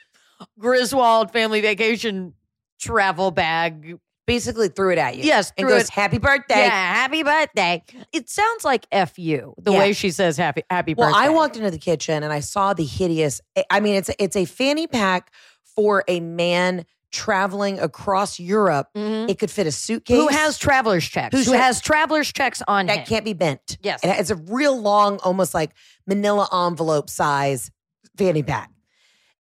Griswold 0.59 1.33
family 1.33 1.61
vacation 1.61 2.35
travel 2.81 3.31
bag. 3.31 3.99
Basically 4.29 4.69
threw 4.69 4.93
it 4.93 4.99
at 4.99 5.17
you. 5.17 5.25
Yes, 5.25 5.53
And 5.59 5.67
goes, 5.67 5.83
it- 5.85 5.89
Happy 5.91 6.19
birthday. 6.19 6.61
Yeah, 6.61 6.95
happy 6.95 7.23
birthday. 7.25 7.83
It 8.13 8.29
sounds 8.31 8.65
like 8.65 8.87
F 8.93 9.19
you, 9.19 9.55
the 9.59 9.73
Yeah. 9.73 9.79
way 9.79 9.93
she 9.95 10.11
says 10.13 10.37
happy 10.37 10.63
happy 10.71 10.95
Well, 10.95 11.09
birthday. 11.09 11.25
I 11.27 11.29
walked 11.31 11.57
into 11.57 11.71
the 11.73 11.79
kitchen 11.79 12.23
and 12.23 12.33
I 12.33 12.41
saw 12.41 12.75
the 12.75 12.85
hideous. 12.85 13.41
I 13.71 13.81
mean, 13.81 13.95
it's 13.97 14.11
it's 14.21 14.37
a 14.37 14.45
fanny 14.45 14.87
pack 14.87 15.33
for 15.75 16.05
a 16.07 16.21
man 16.21 16.85
traveling 17.11 17.79
across 17.81 18.39
Europe. 18.39 18.89
Mhm. 18.95 19.31
It 19.31 19.39
could 19.39 19.51
fit 19.51 19.67
a 19.67 19.73
suitcase. 19.73 20.15
who 20.17 20.29
has 20.29 20.59
traveler's 20.59 21.07
checks? 21.09 21.35
Who's 21.35 21.47
Who 21.47 21.53
ha- 21.53 21.63
has 21.63 21.81
traveler's 21.81 22.31
checks 22.31 22.61
on 22.69 22.81
him? 22.81 22.97
that 22.97 23.07
can't 23.07 23.25
be 23.25 23.33
bent. 23.33 23.79
Yes. 23.83 24.01
It's 24.03 24.29
a 24.31 24.37
real 24.37 24.79
long, 24.79 25.19
almost 25.25 25.55
like 25.55 25.71
Manila 26.07 26.47
envelope 26.53 27.09
size 27.09 27.71
fanny 28.19 28.43
pack. 28.43 28.71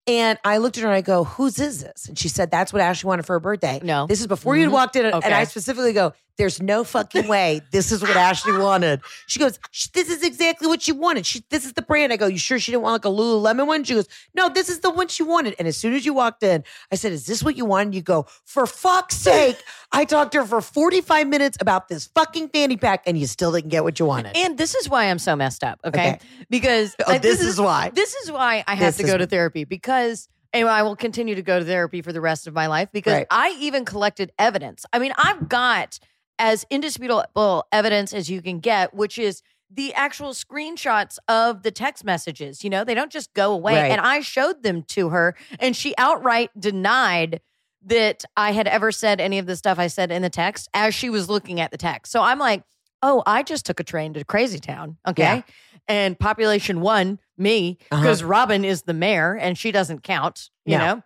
And 0.07 0.39
I 0.45 0.57
looked 0.57 0.77
at 0.77 0.83
her 0.83 0.87
and 0.89 0.95
I 0.95 1.01
go, 1.01 1.25
"Whose 1.25 1.59
is 1.59 1.83
this?" 1.83 2.05
And 2.07 2.17
she 2.17 2.29
said, 2.29 2.49
"That's 2.49 2.71
what 2.71 2.81
Ashley 2.81 3.07
wanted 3.09 3.25
for 3.25 3.33
her 3.33 3.39
birthday." 3.39 3.81
No. 3.83 4.07
this 4.07 4.21
is 4.21 4.27
before 4.27 4.55
you'd 4.55 4.69
Mhm. 4.69 4.73
walked 4.73 4.95
in, 4.95 5.05
and 5.05 5.23
I 5.33 5.43
specifically 5.43 5.91
go, 5.93 6.13
"There's 6.37 6.61
no 6.61 6.83
fucking 6.83 7.27
way 7.27 7.61
this 7.71 7.91
is 7.91 8.01
what 8.01 8.15
Ashley 8.15 8.57
wanted." 8.57 9.01
She 9.27 9.39
goes, 9.39 9.59
"This 9.93 10.09
is 10.09 10.23
exactly 10.23 10.67
what 10.67 10.81
she 10.81 10.91
wanted. 10.91 11.25
She, 11.25 11.43
this 11.49 11.65
is 11.65 11.73
the 11.73 11.81
brand." 11.81 12.13
I 12.13 12.17
go, 12.17 12.27
"You 12.27 12.37
sure 12.37 12.59
she 12.59 12.71
didn't 12.71 12.83
want 12.83 12.93
like 12.93 13.05
a 13.05 13.15
Lululemon 13.15 13.67
one?" 13.67 13.83
She 13.83 13.93
goes, 13.95 14.07
"No, 14.33 14.49
this 14.49 14.69
is 14.69 14.79
the 14.79 14.89
one 14.89 15.07
she 15.07 15.23
wanted." 15.23 15.55
And 15.59 15.67
as 15.67 15.77
soon 15.77 15.93
as 15.93 16.05
you 16.05 16.13
walked 16.13 16.43
in, 16.43 16.63
I 16.91 16.95
said, 16.95 17.11
"Is 17.11 17.25
this 17.25 17.43
what 17.43 17.55
you 17.57 17.65
wanted?" 17.65 17.95
You 17.95 18.01
go, 18.01 18.25
"For 18.45 18.65
fuck's 18.65 19.15
sake!" 19.15 19.57
I 19.91 20.03
talked 20.05 20.33
to 20.33 20.39
her 20.39 20.45
for 20.45 20.61
45 20.61 21.27
minutes 21.27 21.57
about 21.61 21.87
this 21.87 22.07
fucking 22.13 22.49
fanny 22.49 22.75
pack, 22.77 23.03
and 23.07 23.17
you 23.17 23.25
still 23.25 23.51
didn't 23.53 23.69
get 23.69 23.83
what 23.83 23.99
you 23.99 24.05
wanted. 24.05 24.35
And 24.35 24.57
this 24.57 24.75
is 24.75 24.89
why 24.89 25.05
I'm 25.05 25.19
so 25.19 25.35
messed 25.35 25.63
up, 25.63 25.79
okay? 25.85 25.99
Okay. 26.09 26.19
Because 26.49 26.93
Oh, 27.05 27.13
I- 27.13 27.17
this 27.19 27.41
is 27.41 27.59
why. 27.59 27.89
This 27.93 28.13
is 28.15 28.31
why 28.31 28.63
I 28.67 28.75
have 28.75 28.87
This 28.89 28.97
to 28.97 29.03
is- 29.03 29.09
go 29.11 29.17
to 29.17 29.25
therapy 29.27 29.63
because 29.63 30.27
And 30.53 30.67
I 30.67 30.81
will 30.83 30.95
continue 30.95 31.35
to 31.35 31.41
go 31.41 31.59
to 31.59 31.65
therapy 31.65 32.01
for 32.01 32.11
the 32.13 32.21
rest 32.21 32.47
of 32.47 32.53
my 32.53 32.67
life 32.67 32.89
because 32.93 33.13
Right. 33.13 33.27
I 33.29 33.55
even 33.59 33.83
collected 33.85 34.31
evidence. 34.39 34.85
I 34.93 34.99
mean, 34.99 35.13
I've 35.17 35.47
got 35.49 35.99
as 36.39 36.65
indisputable 36.69 37.65
evidence 37.71 38.13
as 38.13 38.29
you 38.29 38.41
can 38.41 38.59
get, 38.59 38.93
which 38.93 39.17
is 39.17 39.41
the 39.69 39.93
actual 39.95 40.29
screenshots 40.29 41.17
of 41.27 41.63
the 41.63 41.71
text 41.71 42.03
messages. 42.05 42.63
You 42.63 42.69
know, 42.69 42.83
they 42.83 42.93
don't 42.93 43.11
just 43.11 43.33
go 43.33 43.51
away. 43.51 43.73
Right. 43.81 43.91
And 43.91 43.99
I 43.99 44.21
showed 44.21 44.63
them 44.63 44.83
to 44.89 45.09
her, 45.09 45.35
and 45.59 45.75
she 45.75 45.93
outright 45.97 46.49
denied 46.59 47.41
that 47.85 48.23
I 48.35 48.51
had 48.51 48.67
ever 48.67 48.91
said 48.91 49.19
any 49.21 49.39
of 49.39 49.45
the 49.45 49.55
stuff 49.55 49.79
I 49.79 49.87
said 49.87 50.11
in 50.11 50.21
the 50.21 50.29
text 50.29 50.69
as 50.73 50.93
she 50.95 51.09
was 51.09 51.29
looking 51.29 51.59
at 51.59 51.71
the 51.71 51.77
text. 51.77 52.11
So 52.11 52.21
I'm 52.21 52.39
like, 52.39 52.63
oh, 53.01 53.23
I 53.25 53.43
just 53.43 53.65
took 53.65 53.79
a 53.79 53.83
train 53.83 54.13
to 54.15 54.25
Crazy 54.25 54.59
Town. 54.59 54.97
Okay. 55.07 55.23
Yeah. 55.23 55.41
And 55.87 56.19
population 56.19 56.81
one, 56.81 57.19
me, 57.37 57.77
Uh-huh. 57.91 58.01
because 58.01 58.23
Robin 58.23 58.65
is 58.65 58.81
the 58.81 58.93
mayor 58.93 59.35
and 59.35 59.57
she 59.57 59.71
doesn't 59.71 60.03
count, 60.03 60.49
you 60.65 60.77
No. 60.77 60.85
know? 60.95 61.03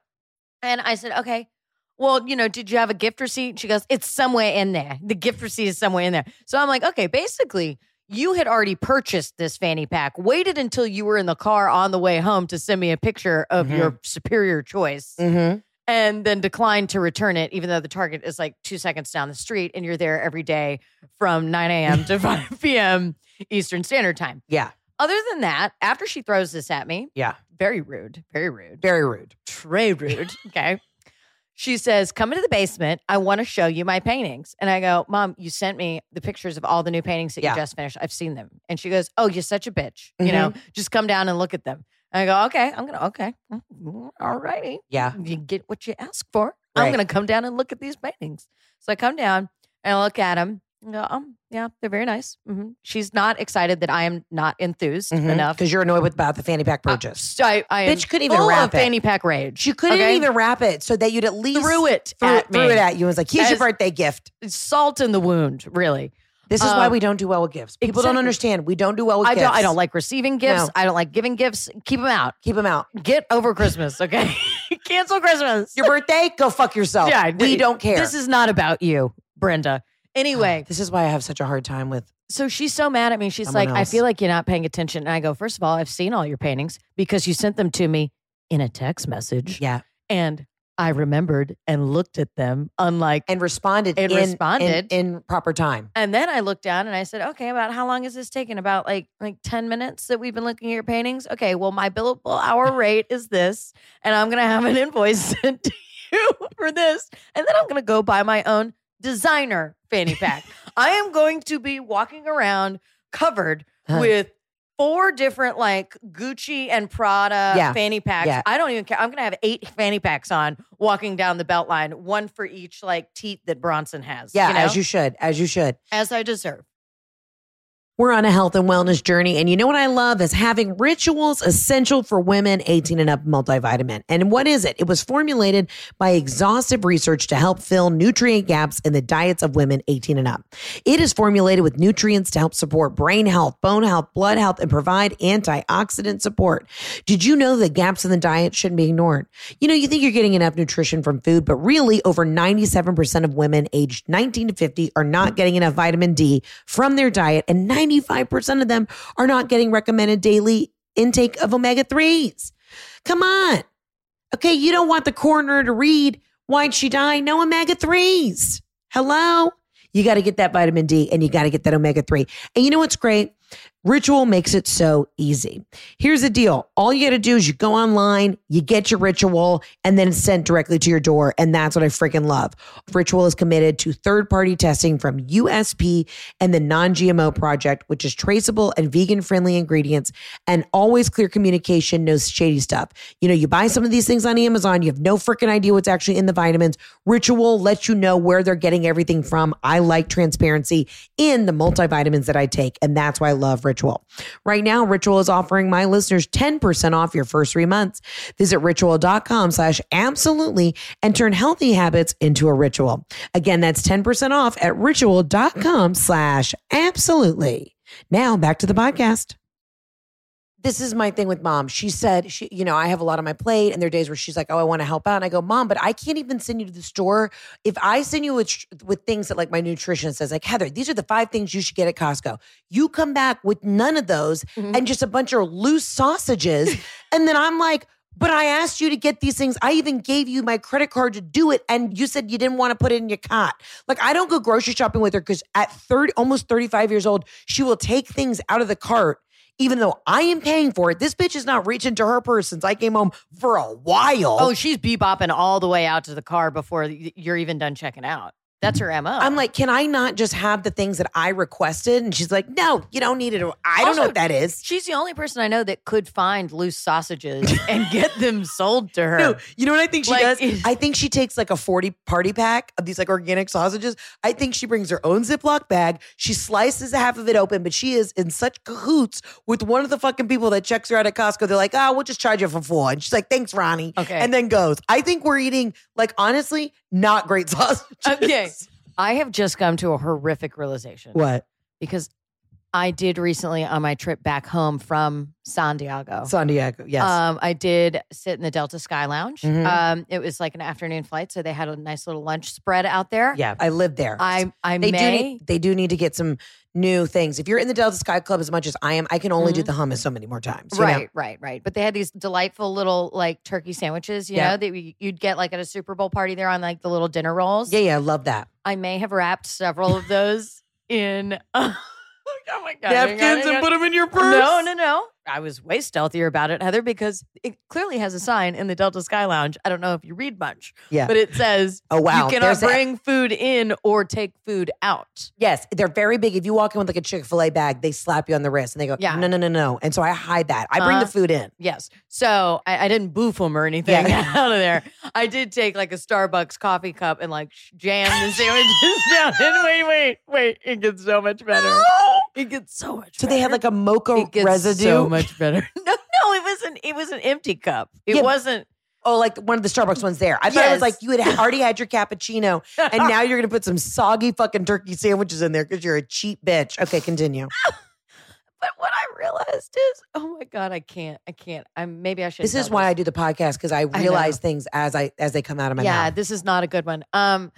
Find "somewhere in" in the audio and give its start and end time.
4.09-4.71, 5.77-6.13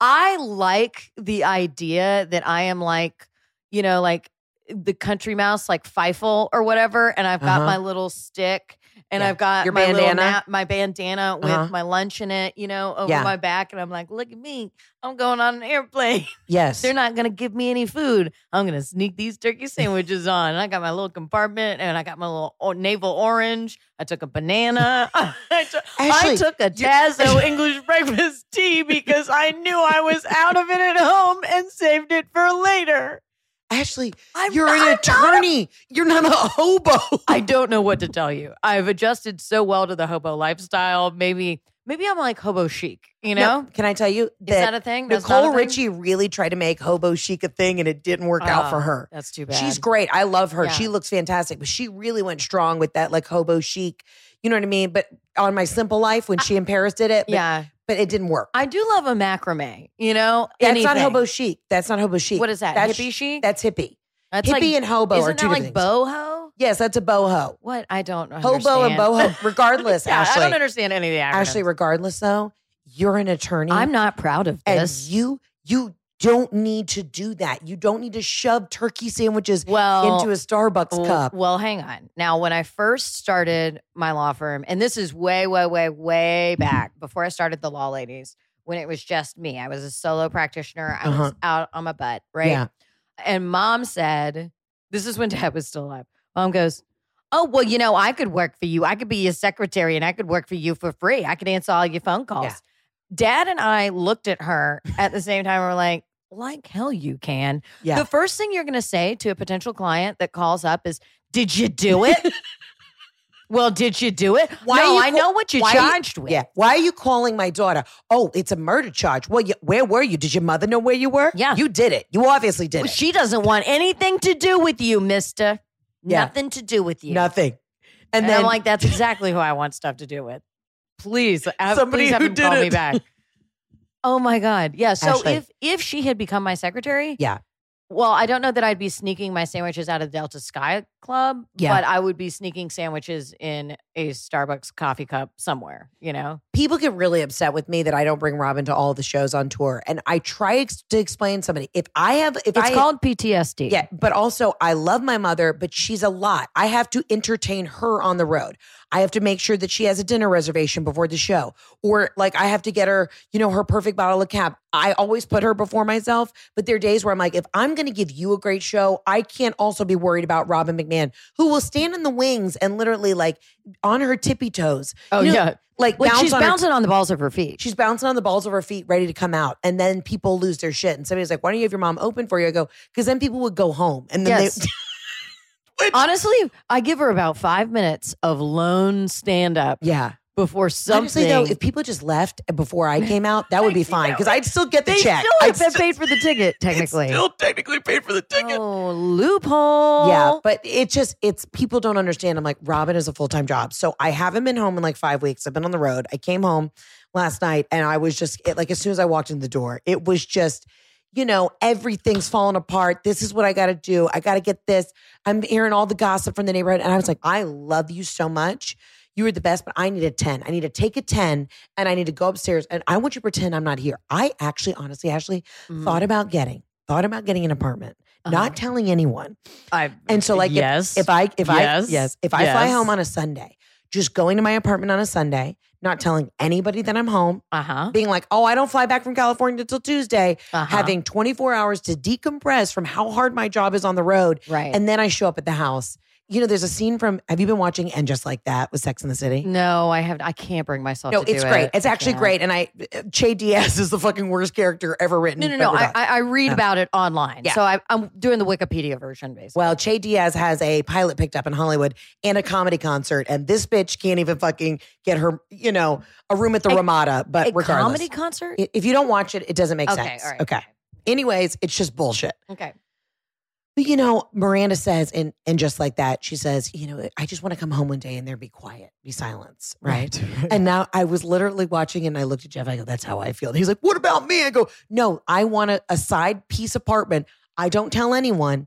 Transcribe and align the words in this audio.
I 0.00 0.36
like 0.36 1.10
the 1.16 1.42
idea 1.42 2.28
that 2.30 2.46
I 2.46 2.62
am 2.62 2.80
like, 2.80 3.26
you 3.70 3.82
know, 3.82 4.00
like 4.00 4.30
the 4.68 4.94
country 4.94 5.34
mouse, 5.36 5.68
like 5.68 5.84
Fievel 5.84 6.48
or 6.52 6.62
whatever, 6.64 7.10
and 7.16 7.26
I've 7.26 7.40
got 7.40 7.58
Uh-huh. 7.60 7.66
my 7.66 7.76
little 7.76 8.10
stick. 8.10 8.78
And 9.10 9.22
Yeah. 9.22 9.28
I've 9.28 9.36
got 9.38 9.66
Your 9.66 9.74
my 9.74 9.92
bandana? 9.92 10.14
na- 10.30 10.40
my 10.48 10.64
bandana 10.64 11.36
with 11.40 11.50
Uh-huh. 11.52 11.68
my 11.70 11.82
lunch 11.82 12.20
in 12.22 12.30
it, 12.30 12.54
you 12.56 12.66
know, 12.66 12.94
over 12.96 13.10
Yeah. 13.12 13.22
my 13.22 13.36
back, 13.36 13.72
and 13.72 13.80
I'm 13.80 13.90
like, 13.90 14.10
"Look 14.10 14.32
at 14.32 14.38
me! 14.38 14.72
I'm 15.02 15.16
going 15.16 15.38
on 15.38 15.56
an 15.56 15.62
airplane. 15.62 16.26
Yes. 16.48 16.80
They're 16.82 16.94
not 16.94 17.14
gonna 17.14 17.28
give 17.30 17.54
me 17.54 17.70
any 17.70 17.86
food. 17.86 18.32
I'm 18.52 18.64
gonna 18.66 18.82
sneak 18.82 19.16
these 19.16 19.36
turkey 19.38 19.66
sandwiches 19.68 20.26
on. 20.26 20.50
And 20.52 20.58
I 20.58 20.66
got 20.66 20.80
my 20.80 20.90
little 20.90 21.10
compartment, 21.10 21.80
and 21.80 21.96
I 21.96 22.02
got 22.02 22.18
my 22.18 22.26
little 22.26 22.56
o- 22.58 22.72
navel 22.72 23.10
orange. 23.10 23.78
I 23.98 24.04
took 24.04 24.22
a 24.22 24.26
banana. 24.26 25.10
I, 25.14 25.64
took, 25.70 25.84
I 26.00 26.34
took 26.36 26.58
a 26.58 26.70
Tazo 26.70 27.40
English 27.44 27.82
breakfast 27.82 28.46
tea 28.50 28.82
because 28.82 29.28
I 29.30 29.50
knew 29.50 29.78
I 29.78 30.00
was 30.00 30.24
out 30.28 30.56
of 30.56 30.68
it 30.70 30.80
at 30.80 30.96
home 30.96 31.38
and 31.46 31.70
saved 31.70 32.10
it 32.12 32.26
for 32.32 32.50
later. 32.52 33.22
Ashley, 33.70 34.12
I'm 34.34 34.52
you're 34.52 34.66
not- 34.66 34.74
an 34.76 34.80
I'm 34.80 34.86
not 34.88 35.34
a- 35.34 35.38
attorney. 35.38 35.70
You're 35.88 36.04
not 36.06 36.24
a 36.24 36.30
hobo. 36.30 36.96
I 37.28 37.40
don't 37.40 37.70
know 37.70 37.80
what 37.82 38.00
to 38.00 38.08
tell 38.08 38.30
you. 38.32 38.52
I've 38.62 38.88
adjusted 38.88 39.40
so 39.40 39.62
well 39.64 39.86
to 39.86 39.96
the 39.96 40.06
hobo 40.06 40.36
lifestyle. 40.36 41.10
Maybe, 41.10 41.62
maybe 41.84 42.06
I'm 42.06 42.16
like 42.18 42.38
hobo 42.38 42.68
chic. 42.68 43.00
You 43.22 43.34
know, 43.34 43.62
No, 43.62 43.66
can 43.74 43.84
I 43.84 43.92
tell 43.92 44.08
you 44.08 44.26
is 44.26 44.30
that 44.46 44.72
a 44.74 44.80
thing? 44.80 45.08
That's 45.08 45.24
Nicole 45.24 45.46
a 45.46 45.48
thing? 45.48 45.56
Richie 45.56 45.88
really 45.88 46.28
tried 46.28 46.50
to 46.50 46.56
make 46.56 46.78
hobo 46.78 47.16
chic 47.16 47.42
a 47.42 47.48
thing, 47.48 47.80
and 47.80 47.88
it 47.88 48.04
didn't 48.04 48.26
work 48.28 48.42
out 48.44 48.70
for 48.70 48.76
Oh, 48.76 48.80
her. 48.80 49.08
That's 49.10 49.32
too 49.32 49.46
bad. 49.46 49.56
She's 49.56 49.78
great. 49.78 50.08
I 50.12 50.22
love 50.22 50.52
her. 50.52 50.66
Yeah. 50.66 50.70
She 50.70 50.86
looks 50.86 51.08
fantastic, 51.10 51.58
but 51.58 51.66
she 51.66 51.88
really 51.88 52.22
went 52.22 52.40
strong 52.40 52.78
with 52.78 52.92
that 52.92 53.10
like 53.10 53.26
hobo 53.26 53.58
chic. 53.58 54.04
You 54.44 54.50
know 54.50 54.54
what 54.56 54.62
I 54.62 54.66
mean? 54.66 54.90
But 54.90 55.06
on 55.36 55.54
my 55.56 55.64
simple 55.64 55.98
life, 55.98 56.28
when 56.28 56.38
she 56.38 56.56
and 56.56 56.66
Paris 56.68 56.94
did 56.94 57.10
it, 57.10 57.26
but, 57.26 57.32
yeah, 57.34 57.64
but 57.86 57.98
it 57.98 58.08
didn't 58.08 58.28
work. 58.28 58.50
I 58.54 58.66
do 58.66 58.84
love 58.96 59.06
a 59.06 59.14
macrame. 59.14 59.88
You 59.98 60.14
know, 60.14 60.48
That's 60.60 60.82
not 60.82 60.98
hobo 60.98 61.24
chic. 61.24 61.60
That's 61.70 61.88
not 61.88 61.98
hobo 61.98 62.18
chic. 62.18 62.40
What 62.40 62.50
is 62.50 62.60
that? 62.60 62.74
That's, 62.74 62.98
Hippie 62.98 63.12
chic? 63.12 63.42
That's 63.42 63.62
hippie. 63.62 63.96
That's 64.32 64.48
hippie 64.48 64.52
like, 64.52 64.62
and 64.64 64.84
hobo 64.84 65.16
isn't 65.16 65.30
are 65.30 65.34
two 65.34 65.48
that 65.48 65.62
like 65.62 65.72
boho? 65.72 66.50
Yes, 66.58 66.78
that's 66.78 66.96
a 66.96 67.00
boho. 67.00 67.56
What 67.60 67.86
I 67.88 68.02
don't 68.02 68.30
know. 68.30 68.38
Hobo 68.38 68.82
and 68.82 68.96
boho. 68.96 69.42
Regardless, 69.44 70.06
yeah, 70.06 70.20
Ashley. 70.20 70.42
I 70.42 70.44
don't 70.46 70.54
understand 70.54 70.92
any 70.92 71.08
of 71.08 71.12
the 71.12 71.18
acronyms. 71.18 71.40
Ashley, 71.40 71.62
regardless 71.62 72.18
though, 72.18 72.52
you're 72.84 73.16
an 73.18 73.28
attorney. 73.28 73.72
I'm 73.72 73.92
not 73.92 74.16
proud 74.16 74.48
of 74.48 74.60
and 74.66 74.80
this. 74.80 75.08
you 75.08 75.40
you 75.64 75.94
don't 76.18 76.52
need 76.52 76.88
to 76.88 77.02
do 77.02 77.34
that. 77.34 77.66
You 77.68 77.76
don't 77.76 78.00
need 78.00 78.14
to 78.14 78.22
shove 78.22 78.70
turkey 78.70 79.08
sandwiches 79.10 79.64
well, 79.66 80.18
into 80.18 80.30
a 80.30 80.34
Starbucks 80.34 80.90
w- 80.90 81.06
cup. 81.06 81.34
Well, 81.34 81.58
hang 81.58 81.82
on. 81.82 82.08
Now, 82.16 82.38
when 82.38 82.52
I 82.52 82.62
first 82.62 83.16
started 83.16 83.80
my 83.94 84.12
law 84.12 84.32
firm, 84.32 84.64
and 84.66 84.80
this 84.80 84.96
is 84.96 85.12
way, 85.12 85.46
way, 85.46 85.66
way, 85.66 85.88
way 85.90 86.56
back 86.58 86.98
before 86.98 87.24
I 87.24 87.28
started 87.28 87.60
the 87.60 87.70
Law 87.70 87.90
Ladies, 87.90 88.36
when 88.64 88.78
it 88.78 88.88
was 88.88 89.02
just 89.04 89.36
me, 89.36 89.58
I 89.58 89.68
was 89.68 89.84
a 89.84 89.90
solo 89.90 90.28
practitioner. 90.28 90.98
I 91.00 91.08
was 91.08 91.18
Uh-huh. 91.18 91.32
out 91.42 91.68
on 91.72 91.84
my 91.84 91.92
butt, 91.92 92.22
right? 92.32 92.48
Yeah. 92.50 92.66
And 93.24 93.48
mom 93.50 93.84
said, 93.84 94.52
"This 94.90 95.06
is 95.06 95.18
when 95.18 95.28
Dad 95.30 95.54
was 95.54 95.68
still 95.68 95.84
alive." 95.84 96.06
Mom 96.34 96.50
goes. 96.50 96.82
Oh, 97.32 97.44
well, 97.44 97.64
you 97.64 97.76
know, 97.76 97.96
I 97.96 98.12
could 98.12 98.28
work 98.28 98.56
for 98.56 98.66
you. 98.66 98.84
I 98.84 98.94
could 98.94 99.08
be 99.08 99.16
your 99.16 99.32
secretary 99.32 99.96
and 99.96 100.04
I 100.04 100.12
could 100.12 100.28
work 100.28 100.46
for 100.46 100.54
you 100.54 100.76
for 100.76 100.92
free. 100.92 101.24
I 101.24 101.34
could 101.34 101.48
answer 101.48 101.72
all 101.72 101.84
your 101.84 102.00
phone 102.00 102.24
calls. 102.24 102.44
Yeah. 102.44 102.52
Dad 103.14 103.48
and 103.48 103.60
I 103.60 103.90
looked 103.90 104.28
at 104.28 104.42
her 104.42 104.82
at 104.98 105.12
the 105.12 105.20
same 105.22 105.44
time. 105.44 105.60
and 105.60 105.70
We're 105.70 105.74
like, 105.74 106.04
like 106.30 106.66
hell 106.66 106.92
you 106.92 107.18
can. 107.18 107.62
Yeah. 107.82 107.98
The 107.98 108.04
first 108.04 108.36
thing 108.36 108.52
you're 108.52 108.64
going 108.64 108.74
to 108.74 108.82
say 108.82 109.14
to 109.16 109.28
a 109.30 109.34
potential 109.34 109.72
client 109.72 110.18
that 110.18 110.32
calls 110.32 110.64
up 110.64 110.86
is, 110.86 110.98
"Did 111.32 111.56
you 111.56 111.68
do 111.68 112.04
it?" 112.04 112.16
well, 113.48 113.70
did 113.70 114.02
you 114.02 114.10
do 114.10 114.36
it? 114.36 114.50
Why 114.64 114.78
no, 114.78 114.98
I 115.00 115.10
know 115.10 115.30
what 115.30 115.54
you 115.54 115.60
why 115.60 115.70
are 115.70 115.74
you- 115.74 115.90
charged 115.90 116.18
with. 116.18 116.32
Yeah. 116.32 116.42
Why 116.54 116.70
are 116.70 116.78
you 116.78 116.90
calling 116.90 117.36
my 117.36 117.50
daughter? 117.50 117.84
Oh, 118.10 118.30
it's 118.34 118.50
a 118.50 118.56
murder 118.56 118.90
charge. 118.90 119.28
Well, 119.28 119.42
you, 119.42 119.54
where 119.60 119.84
were 119.84 120.02
you? 120.02 120.16
Did 120.16 120.34
your 120.34 120.42
mother 120.42 120.66
know 120.66 120.80
where 120.80 120.96
you 120.96 121.10
were? 121.10 121.30
Yeah. 121.36 121.54
You 121.54 121.68
did 121.68 121.92
it. 121.92 122.06
You 122.10 122.26
obviously 122.26 122.66
did 122.66 122.78
Well, 122.78 122.86
it. 122.86 122.90
she 122.90 123.12
doesn't 123.12 123.42
want 123.42 123.64
anything 123.68 124.18
to 124.20 124.34
do 124.34 124.58
with 124.58 124.80
you, 124.80 124.98
Mister. 125.00 125.60
Yeah. 126.02 126.22
Nothing 126.22 126.50
to 126.50 126.62
do 126.62 126.82
with 126.82 127.04
you. 127.04 127.14
Nothing. 127.14 127.52
And, 128.12 128.24
And, 128.24 128.28
then 128.28 128.40
I'm 128.40 128.46
like, 128.46 128.64
that's 128.64 128.84
exactly 128.84 129.30
who 129.32 129.38
I 129.38 129.52
want 129.52 129.74
stuff 129.74 129.98
to 129.98 130.06
do 130.06 130.24
with. 130.24 130.42
Please, 130.98 131.46
have, 131.58 131.76
Somebody 131.78 132.04
please 132.04 132.12
have 132.12 132.22
who 132.22 132.28
him 132.28 132.34
did 132.34 132.42
call 132.44 132.54
me 132.60 132.66
it. 132.68 132.72
back. 132.72 132.96
Oh 134.04 134.20
my 134.20 134.38
god, 134.38 134.76
yeah. 134.76 134.94
So 134.94 135.08
Ashley. 135.08 135.32
if 135.32 135.50
if 135.60 135.80
she 135.80 136.02
had 136.02 136.16
become 136.16 136.42
my 136.44 136.54
secretary, 136.54 137.16
Yeah. 137.18 137.38
Well, 137.88 138.10
I 138.10 138.26
don't 138.26 138.42
know 138.42 138.50
that 138.50 138.64
I'd 138.64 138.80
be 138.80 138.88
sneaking 138.88 139.32
my 139.32 139.44
sandwiches 139.44 139.88
out 139.88 140.02
of 140.02 140.10
Delta 140.10 140.40
Sky 140.40 140.84
Club, 141.02 141.44
Yeah. 141.56 141.72
but 141.72 141.84
I 141.84 142.00
would 142.00 142.16
be 142.16 142.30
sneaking 142.30 142.70
sandwiches 142.70 143.32
in 143.38 143.76
a 143.94 144.08
Starbucks 144.10 144.74
coffee 144.74 145.06
cup 145.06 145.30
somewhere. 145.36 145.88
You 146.00 146.12
know, 146.12 146.40
people 146.52 146.78
get 146.78 146.94
really 146.94 147.22
upset 147.22 147.52
with 147.54 147.68
me 147.68 147.84
that 147.84 147.94
I 147.94 148.02
don't 148.02 148.18
bring 148.18 148.38
Robin 148.38 148.64
to 148.64 148.74
all 148.74 148.92
the 148.92 149.04
shows 149.04 149.34
on 149.34 149.48
tour. 149.48 149.84
And 149.86 150.00
I 150.04 150.18
try 150.18 150.56
ex- 150.58 150.82
to 150.90 150.98
explain 150.98 151.42
to 151.42 151.44
somebody 151.44 151.68
if 151.74 151.86
I 151.94 152.14
have, 152.14 152.36
if 152.38 152.48
it's 152.56 152.58
I 152.58 152.74
called 152.74 153.00
PTSD. 153.02 153.70
Yeah, 153.70 153.86
but 153.92 154.10
also 154.10 154.54
I 154.60 154.72
love 154.72 155.04
my 155.04 155.18
mother, 155.18 155.52
but 155.52 155.72
she's 155.72 156.02
a 156.02 156.08
lot. 156.10 156.48
I 156.56 156.66
have 156.66 156.90
to 156.90 157.04
entertain 157.08 157.66
her 157.66 158.02
on 158.02 158.16
the 158.16 158.26
road. 158.26 158.56
I 158.92 159.00
have 159.00 159.10
to 159.12 159.20
make 159.20 159.40
sure 159.40 159.56
that 159.56 159.70
she 159.70 159.84
has 159.84 159.98
a 159.98 160.04
dinner 160.04 160.28
reservation 160.28 160.84
before 160.84 161.08
the 161.08 161.16
show. 161.16 161.54
Or 161.82 162.10
like 162.16 162.36
I 162.36 162.44
have 162.46 162.62
to 162.62 162.72
get 162.72 162.86
her, 162.88 163.10
you 163.32 163.40
know, 163.40 163.50
her 163.50 163.64
perfect 163.64 163.96
bottle 163.96 164.22
of 164.22 164.28
cab. 164.28 164.54
I 164.72 164.92
always 164.92 165.26
put 165.26 165.42
her 165.42 165.54
before 165.54 165.84
myself. 165.84 166.32
But 166.54 166.66
there 166.66 166.76
are 166.76 166.78
days 166.78 167.04
where 167.04 167.12
I'm 167.12 167.18
like, 167.18 167.34
if 167.34 167.44
I'm 167.52 167.74
going 167.74 167.86
to 167.86 167.92
give 167.92 168.10
you 168.10 168.32
a 168.32 168.38
great 168.38 168.62
show, 168.62 169.02
I 169.06 169.22
can't 169.22 169.54
also 169.58 169.84
be 169.84 169.96
worried 169.96 170.24
about 170.24 170.48
Robin 170.48 170.76
McMahan, 170.78 171.12
who 171.36 171.48
will 171.48 171.60
stand 171.60 171.94
in 171.94 172.02
the 172.04 172.10
wings 172.10 172.56
and 172.56 172.78
literally 172.78 173.12
like 173.14 173.38
on 173.82 174.00
her 174.02 174.16
tippy 174.16 174.50
toes. 174.50 174.94
Oh, 175.10 175.20
You 175.20 175.28
know, 175.32 175.34
yeah. 175.34 175.54
Like, 175.78 175.98
bounce 175.98 176.20
she's 176.20 176.32
on 176.32 176.40
her- 176.42 176.48
bouncing 176.48 176.70
on 176.70 176.80
the 176.80 176.88
balls 176.88 177.10
of 177.10 177.18
her 177.20 177.30
feet. 177.30 177.60
She's 177.60 177.74
bouncing 177.74 178.08
on 178.08 178.14
the 178.14 178.22
balls 178.22 178.46
of 178.46 178.52
her 178.52 178.62
feet, 178.62 178.86
ready 178.88 179.06
to 179.08 179.12
come 179.12 179.34
out. 179.34 179.58
And 179.62 179.78
then 179.78 180.00
people 180.00 180.38
lose 180.38 180.56
their 180.56 180.72
shit. 180.72 180.96
And 180.96 181.06
somebody's 181.06 181.28
like, 181.28 181.42
why 181.42 181.50
don't 181.50 181.58
you 181.58 181.64
have 181.64 181.72
your 181.72 181.80
mom 181.80 181.98
open 182.00 182.26
for 182.28 182.40
you? 182.40 182.46
I 182.46 182.50
go, 182.50 182.70
because 182.90 183.04
then 183.04 183.18
people 183.18 183.40
would 183.40 183.54
go 183.56 183.72
home. 183.72 184.06
And 184.10 184.26
then 184.26 184.40
Yes. 184.40 184.54
they, 184.54 184.66
Honestly, 185.92 186.50
I 186.68 186.80
give 186.80 186.98
her 186.98 187.10
about 187.10 187.36
five 187.36 187.70
minutes 187.70 188.14
of 188.22 188.40
lone 188.40 189.08
stand 189.08 189.58
up 189.58 189.78
yeah. 189.82 190.12
before 190.34 190.70
something. 190.70 191.00
Honestly, 191.00 191.24
though, 191.24 191.44
if 191.44 191.60
people 191.60 191.82
just 191.82 192.02
left 192.02 192.40
before 192.54 192.88
I 192.88 193.00
came 193.00 193.24
out, 193.26 193.50
that 193.50 193.62
would 193.62 193.74
be 193.74 193.84
fine 193.84 194.10
because 194.10 194.28
I'd 194.28 194.44
still 194.44 194.66
get 194.66 194.86
the 194.86 194.92
they 194.92 195.00
check. 195.00 195.20
still 195.20 195.32
I'd 195.42 195.56
have 195.56 195.74
paid 195.74 195.96
for 195.96 196.06
the 196.06 196.16
ticket, 196.16 196.56
technically. 196.60 197.08
still 197.08 197.30
technically 197.30 197.80
paid 197.80 198.04
for 198.04 198.12
the 198.12 198.22
ticket. 198.22 198.58
Oh, 198.58 198.92
loophole. 198.92 200.08
Yeah, 200.08 200.38
but 200.42 200.60
it 200.64 200.90
just 200.90 201.16
it's 201.22 201.44
people 201.46 201.80
don't 201.80 201.98
understand. 201.98 202.38
I'm 202.38 202.44
like 202.44 202.58
Robin 202.62 202.96
is 202.96 203.08
a 203.08 203.12
full 203.12 203.28
time 203.28 203.46
job, 203.46 203.72
so 203.72 203.94
I 204.00 204.10
haven't 204.10 204.44
been 204.44 204.56
home 204.56 204.76
in 204.76 204.82
like 204.82 204.96
five 204.96 205.22
weeks. 205.22 205.46
I've 205.46 205.52
been 205.52 205.64
on 205.64 205.72
the 205.72 205.78
road. 205.78 206.06
I 206.12 206.16
came 206.16 206.42
home 206.42 206.70
last 207.14 207.42
night, 207.42 207.66
and 207.70 207.84
I 207.84 207.98
was 207.98 208.16
just 208.16 208.40
it, 208.46 208.56
like 208.56 208.70
as 208.70 208.78
soon 208.78 208.92
as 208.92 208.98
I 208.98 209.04
walked 209.04 209.30
in 209.30 209.40
the 209.40 209.48
door, 209.48 209.80
it 209.84 210.04
was 210.04 210.24
just 210.24 210.66
you 211.16 211.24
know 211.24 211.50
everything's 211.60 212.28
falling 212.28 212.56
apart. 212.56 213.02
This 213.02 213.22
is 213.22 213.32
what 213.32 213.44
I 213.44 213.52
got 213.52 213.66
to 213.66 213.74
do. 213.74 214.08
I 214.12 214.20
got 214.20 214.34
to 214.34 214.40
get 214.40 214.66
this. 214.66 214.92
I'm 215.24 215.42
hearing 215.42 215.72
all 215.72 215.86
the 215.86 215.94
gossip 215.94 216.36
from 216.36 216.46
the 216.46 216.52
neighborhood, 216.52 216.80
and 216.82 216.92
I 216.92 216.96
was 216.96 217.08
like, 217.08 217.18
I 217.22 217.42
love 217.44 217.90
you 217.90 218.04
so 218.04 218.28
much. 218.28 218.76
You 219.16 219.24
were 219.24 219.32
the 219.32 219.40
best, 219.40 219.64
but 219.64 219.72
I 219.76 219.88
need 219.88 220.04
a 220.04 220.10
10. 220.10 220.42
I 220.46 220.50
need 220.50 220.60
to 220.60 220.68
take 220.68 220.98
a 220.98 221.02
10 221.02 221.48
and 221.78 221.88
I 221.88 221.94
need 221.94 222.04
to 222.04 222.12
go 222.12 222.28
upstairs 222.28 222.66
and 222.66 222.82
I 222.86 222.98
want 222.98 223.14
you 223.14 223.20
to 223.20 223.22
pretend 223.22 223.54
I'm 223.54 223.64
not 223.64 223.78
here. 223.78 223.98
I 224.10 224.32
actually, 224.40 224.74
honestly, 224.74 225.08
Ashley, 225.08 225.42
Mhm. 225.70 225.84
thought 225.84 226.02
about 226.02 226.30
getting, 226.30 226.62
thought 226.86 227.06
about 227.06 227.24
getting 227.24 227.42
an 227.46 227.50
apartment, 227.50 227.96
Uh-huh. 228.26 228.32
not 228.36 228.56
telling 228.56 228.90
anyone. 228.90 229.38
I, 229.72 229.90
And 230.06 230.22
so, 230.22 230.36
like, 230.36 230.52
yes, 230.52 230.98
if, 230.98 231.08
I, 231.08 231.30
if 231.38 231.48
I, 231.48 231.62
Yes. 231.62 231.88
yes, 231.88 232.16
if 232.20 232.34
I 232.34 232.44
fly 232.44 232.66
home 232.68 232.90
on 232.90 232.98
a 232.98 233.06
Sunday, 233.06 233.56
just 233.90 234.14
going 234.14 234.36
to 234.36 234.42
my 234.42 234.52
apartment 234.52 234.90
on 234.90 234.98
a 234.98 235.06
Sunday, 235.06 235.56
not 235.82 236.00
telling 236.00 236.30
anybody 236.38 236.82
that 236.82 236.96
I'm 236.96 237.06
home, 237.06 237.42
uh 237.52 237.62
huh, 237.62 237.90
being 237.92 238.08
like, 238.08 238.26
oh, 238.30 238.44
I 238.44 238.54
don't 238.54 238.70
fly 238.70 238.86
back 238.86 239.04
from 239.04 239.14
California 239.14 239.60
until 239.60 239.80
Tuesday, 239.80 240.36
uh-huh. 240.52 240.64
having 240.64 241.02
24 241.02 241.54
hours 241.54 241.80
to 241.82 241.92
decompress 241.94 242.72
from 242.72 242.84
how 242.84 243.10
hard 243.10 243.34
my 243.34 243.48
job 243.48 243.74
is 243.74 243.84
on 243.84 243.94
the 243.94 244.02
road. 244.02 244.40
right. 244.48 244.74
And 244.74 244.88
then 244.88 245.00
I 245.00 245.08
show 245.08 245.28
up 245.28 245.38
at 245.38 245.44
the 245.44 245.52
house. 245.52 245.98
You 246.28 246.40
know, 246.40 246.46
there's 246.48 246.64
a 246.64 246.68
scene 246.68 246.98
from, 246.98 247.20
have 247.28 247.38
you 247.38 247.46
been 247.46 247.56
watching 247.58 247.92
And 247.92 248.08
Just 248.08 248.26
Like 248.26 248.42
That 248.44 248.72
with 248.72 248.80
Sex 248.80 249.02
in 249.04 249.08
the 249.08 249.14
City? 249.14 249.44
no, 249.44 249.90
I 249.90 250.00
have. 250.00 250.16
I 250.20 250.32
can't 250.32 250.66
bring 250.66 250.82
myself. 250.82 251.12
No, 251.12 251.22
to 251.22 251.30
it's 251.30 251.44
do 251.44 251.48
great. 251.48 251.64
it. 251.66 251.70
It's 251.74 251.86
I 251.86 251.90
actually 251.90 252.14
can't. 252.14 252.20
great. 252.20 252.42
And 252.42 252.52
I, 252.52 252.68
Che 253.12 253.34
Diaz 253.34 253.78
is 253.78 253.90
the 253.90 253.98
fucking 254.00 254.28
worst 254.28 254.52
character 254.54 254.96
ever 254.98 255.20
written. 255.20 255.38
No, 255.40 255.46
no, 255.48 255.56
no. 255.56 255.72
I. 255.72 255.92
I 255.94 256.18
read 256.18 256.46
Yeah. 256.46 256.52
about 256.54 256.78
it 256.78 256.88
online, 256.92 257.42
Yeah. 257.44 257.54
so 257.54 257.62
I, 257.62 257.78
I'm 257.88 258.10
doing 258.18 258.40
the 258.40 258.44
Wikipedia 258.44 258.98
version, 258.98 259.34
basically. 259.34 259.60
Well, 259.60 259.76
Che 259.76 259.98
Diaz 259.98 260.34
has 260.34 260.60
a 260.62 260.82
pilot 260.82 261.16
picked 261.16 261.36
up 261.36 261.46
in 261.46 261.52
Hollywood 261.52 261.94
and 262.24 262.36
a 262.36 262.42
comedy 262.42 262.78
concert, 262.78 263.26
and 263.30 263.46
this 263.46 263.64
bitch 263.66 264.00
can't 264.00 264.18
even 264.18 264.36
fucking 264.38 264.80
get 265.04 265.18
her, 265.18 265.40
you 265.50 265.70
know, 265.70 266.02
a 266.28 266.34
room 266.34 266.56
at 266.56 266.64
the 266.64 266.70
A- 266.70 266.76
Ramada. 266.76 267.24
But 267.28 267.48
a 267.48 267.52
regardless, 267.52 267.84
comedy 267.98 268.08
concert. 268.08 268.56
If 268.74 268.84
you 268.84 268.92
don't 268.92 269.06
watch 269.08 269.36
it, 269.36 269.44
it 269.48 269.54
doesn't 269.54 269.76
make 269.76 269.90
okay, 269.92 270.02
sense. 270.02 270.24
all 270.24 270.30
right. 270.32 270.40
Okay. 270.40 270.60
Anyways, 271.06 271.56
it's 271.62 271.76
just 271.76 271.94
bullshit. 271.94 272.32
Okay. 272.50 272.72
But 273.76 273.86
you 273.86 273.98
know, 273.98 274.30
Miranda 274.32 274.74
says, 274.74 275.12
and 275.12 275.34
and 275.44 275.58
just 275.58 275.78
like 275.78 275.96
that, 275.96 276.24
she 276.24 276.36
says, 276.36 276.70
you 276.74 276.86
know, 276.86 277.08
I 277.18 277.26
just 277.26 277.42
want 277.42 277.52
to 277.52 277.60
come 277.60 277.70
home 277.70 277.88
one 277.88 277.98
day 277.98 278.16
and 278.16 278.26
there 278.26 278.38
be 278.38 278.48
quiet, 278.48 278.90
be 279.04 279.10
silence, 279.10 279.76
right? 279.82 280.18
And 280.50 280.64
now 280.64 280.86
I 280.94 281.04
was 281.04 281.24
literally 281.24 281.66
watching 281.66 282.06
and 282.06 282.16
I 282.16 282.22
looked 282.22 282.46
at 282.46 282.50
Jeff. 282.50 282.68
I 282.68 282.76
go, 282.76 282.84
that's 282.84 283.04
how 283.04 283.18
I 283.18 283.32
feel. 283.32 283.50
And 283.50 283.58
he's 283.58 283.68
like, 283.68 283.80
what 283.82 283.98
about 283.98 284.26
me? 284.26 284.44
I 284.44 284.50
go, 284.50 284.68
no, 284.88 285.22
I 285.28 285.44
want 285.44 285.70
a, 285.70 285.82
a 285.90 285.98
side 285.98 286.48
piece 286.48 286.74
apartment. 286.74 287.26
I 287.58 287.68
don't 287.68 287.92
tell 287.92 288.14
anyone. 288.14 288.66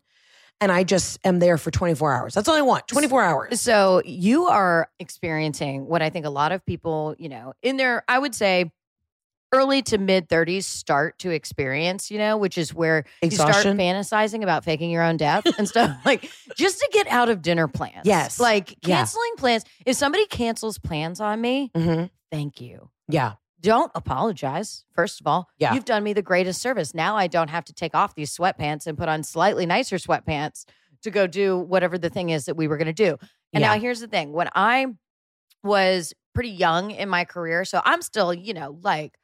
And 0.61 0.71
I 0.71 0.83
just 0.83 1.19
am 1.23 1.39
there 1.39 1.57
for 1.57 1.71
24 1.71 2.13
hours. 2.13 2.33
That's 2.33 2.49
all 2.49 2.55
I 2.55 2.61
want 2.61 2.87
24 2.87 3.23
hours. 3.23 3.61
So 3.61 4.01
you 4.03 4.47
are 4.47 4.89
experiencing 4.99 5.87
what 5.87 6.01
I 6.01 6.09
think 6.09 6.25
a 6.25 6.29
lot 6.29 6.51
of 6.51 6.65
people, 6.65 7.15
you 7.17 7.29
know, 7.29 7.53
in 7.63 7.77
their, 7.77 8.03
I 8.09 8.19
would 8.19 8.35
say, 8.35 8.69
early 9.51 9.81
to 9.83 9.97
mid 9.97 10.29
30s 10.29 10.63
start 10.63 11.17
to 11.19 11.31
experience, 11.31 12.11
you 12.11 12.17
know, 12.17 12.37
which 12.37 12.57
is 12.57 12.73
where 12.73 13.05
you 13.23 13.31
start 13.31 13.65
fantasizing 13.65 14.43
about 14.43 14.63
faking 14.63 14.91
your 14.91 15.03
own 15.03 15.17
death 15.17 15.43
and 15.57 15.67
stuff 15.67 15.91
like 16.05 16.29
just 16.55 16.79
to 16.79 16.89
get 16.91 17.07
out 17.07 17.29
of 17.29 17.41
dinner 17.41 17.67
plans. 17.67 18.05
Yes. 18.05 18.39
Like 18.39 18.75
Yeah. 18.85 18.97
canceling 18.97 19.33
plans. 19.37 19.63
If 19.85 19.95
somebody 19.95 20.25
cancels 20.27 20.77
plans 20.77 21.19
on 21.19 21.41
me, 21.41 21.71
hmm 21.75 22.05
thank 22.31 22.61
you. 22.61 22.89
Yeah. 23.07 23.33
Don't 23.61 23.91
apologize. 23.95 24.85
First 24.93 25.19
of 25.19 25.27
all, 25.27 25.49
Yeah. 25.57 25.73
you've 25.73 25.83
done 25.85 26.03
me 26.03 26.13
the 26.13 26.21
greatest 26.21 26.61
service. 26.61 26.93
Now 26.93 27.17
I 27.17 27.27
don't 27.27 27.49
have 27.49 27.65
to 27.65 27.73
take 27.73 27.95
off 27.95 28.13
these 28.15 28.35
sweatpants 28.35 28.85
and 28.87 28.97
put 28.97 29.09
on 29.09 29.23
slightly 29.23 29.65
nicer 29.65 29.97
sweatpants 29.97 30.65
to 31.01 31.11
go 31.11 31.25
do 31.27 31.57
whatever 31.57 31.97
the 31.97 32.09
thing 32.09 32.29
is 32.29 32.45
that 32.45 32.55
we 32.55 32.67
were 32.67 32.77
going 32.77 32.85
to 32.87 32.93
do. 32.93 33.17
And 33.51 33.61
Yeah. 33.61 33.73
now 33.73 33.79
here's 33.79 33.99
the 33.99 34.07
thing: 34.07 34.31
when 34.31 34.47
I 34.53 34.85
was 35.63 36.13
pretty 36.33 36.49
young 36.51 36.91
in 36.91 37.09
my 37.09 37.25
career, 37.25 37.65
so 37.65 37.81
I'm 37.83 38.01
still, 38.01 38.33
you 38.33 38.53
know, 38.53 38.77
like 38.81 39.17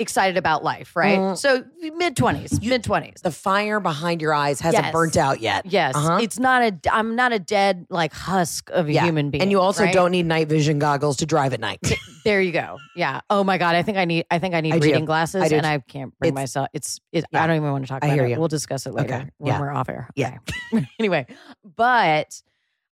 excited 0.00 0.36
about 0.36 0.62
life, 0.62 0.94
right? 0.94 1.18
Mm. 1.18 1.36
So 1.36 1.64
mid 1.96 2.16
twenties, 2.16 2.60
mid 2.62 2.84
twenties. 2.84 3.20
The 3.22 3.30
fire 3.32 3.80
behind 3.80 4.20
your 4.22 4.32
eyes 4.32 4.60
hasn't 4.60 4.84
Yes. 4.84 4.92
burnt 4.92 5.16
out 5.16 5.40
yet. 5.40 5.66
Yes, 5.66 5.94
Uh-huh. 5.96 6.18
it's 6.22 6.38
not 6.38 6.62
a. 6.62 6.76
I'm 6.92 7.16
not 7.16 7.32
a 7.32 7.38
dead 7.38 7.86
like 7.90 8.12
husk 8.12 8.70
of 8.70 8.88
a 8.88 8.92
Yeah. 8.92 9.04
human 9.04 9.30
being, 9.30 9.42
And 9.42 9.50
you 9.50 9.60
also 9.60 9.84
right? 9.84 9.92
don't 9.92 10.10
need 10.12 10.26
night 10.26 10.48
vision 10.48 10.78
goggles 10.78 11.16
to 11.18 11.26
drive 11.26 11.52
at 11.52 11.60
night. 11.60 11.80
There 12.24 12.40
you 12.40 12.52
go. 12.52 12.78
Yeah. 12.94 13.20
Oh 13.30 13.42
my 13.42 13.58
god. 13.58 13.74
I 13.74 13.82
think 13.82 13.96
I 13.98 14.04
need. 14.04 14.26
I 14.30 14.38
think 14.38 14.54
I 14.54 14.60
need 14.60 14.74
I 14.74 14.78
do. 14.78 14.86
reading 14.86 15.04
glasses, 15.04 15.42
I 15.42 15.56
and. 15.56 15.66
I 15.66 15.78
can't 15.78 16.16
bring 16.18 16.28
It's- 16.32 16.42
myself. 16.42 16.68
It's. 16.72 17.00
It, 17.12 17.24
Yeah. 17.32 17.42
I 17.42 17.46
don't 17.46 17.56
even 17.56 17.70
want 17.72 17.84
to 17.84 17.88
talk 17.88 18.04
I 18.04 18.08
about 18.08 18.14
hear 18.14 18.24
it. 18.26 18.30
you. 18.30 18.38
We'll 18.38 18.48
discuss 18.48 18.86
it 18.86 18.94
later 18.94 19.14
Okay. 19.14 19.26
when 19.38 19.52
Yeah. 19.54 19.60
we're 19.60 19.70
off 19.72 19.88
air. 19.88 20.08
Yeah. 20.14 20.38
Anyway, 21.00 21.26
but 21.64 22.42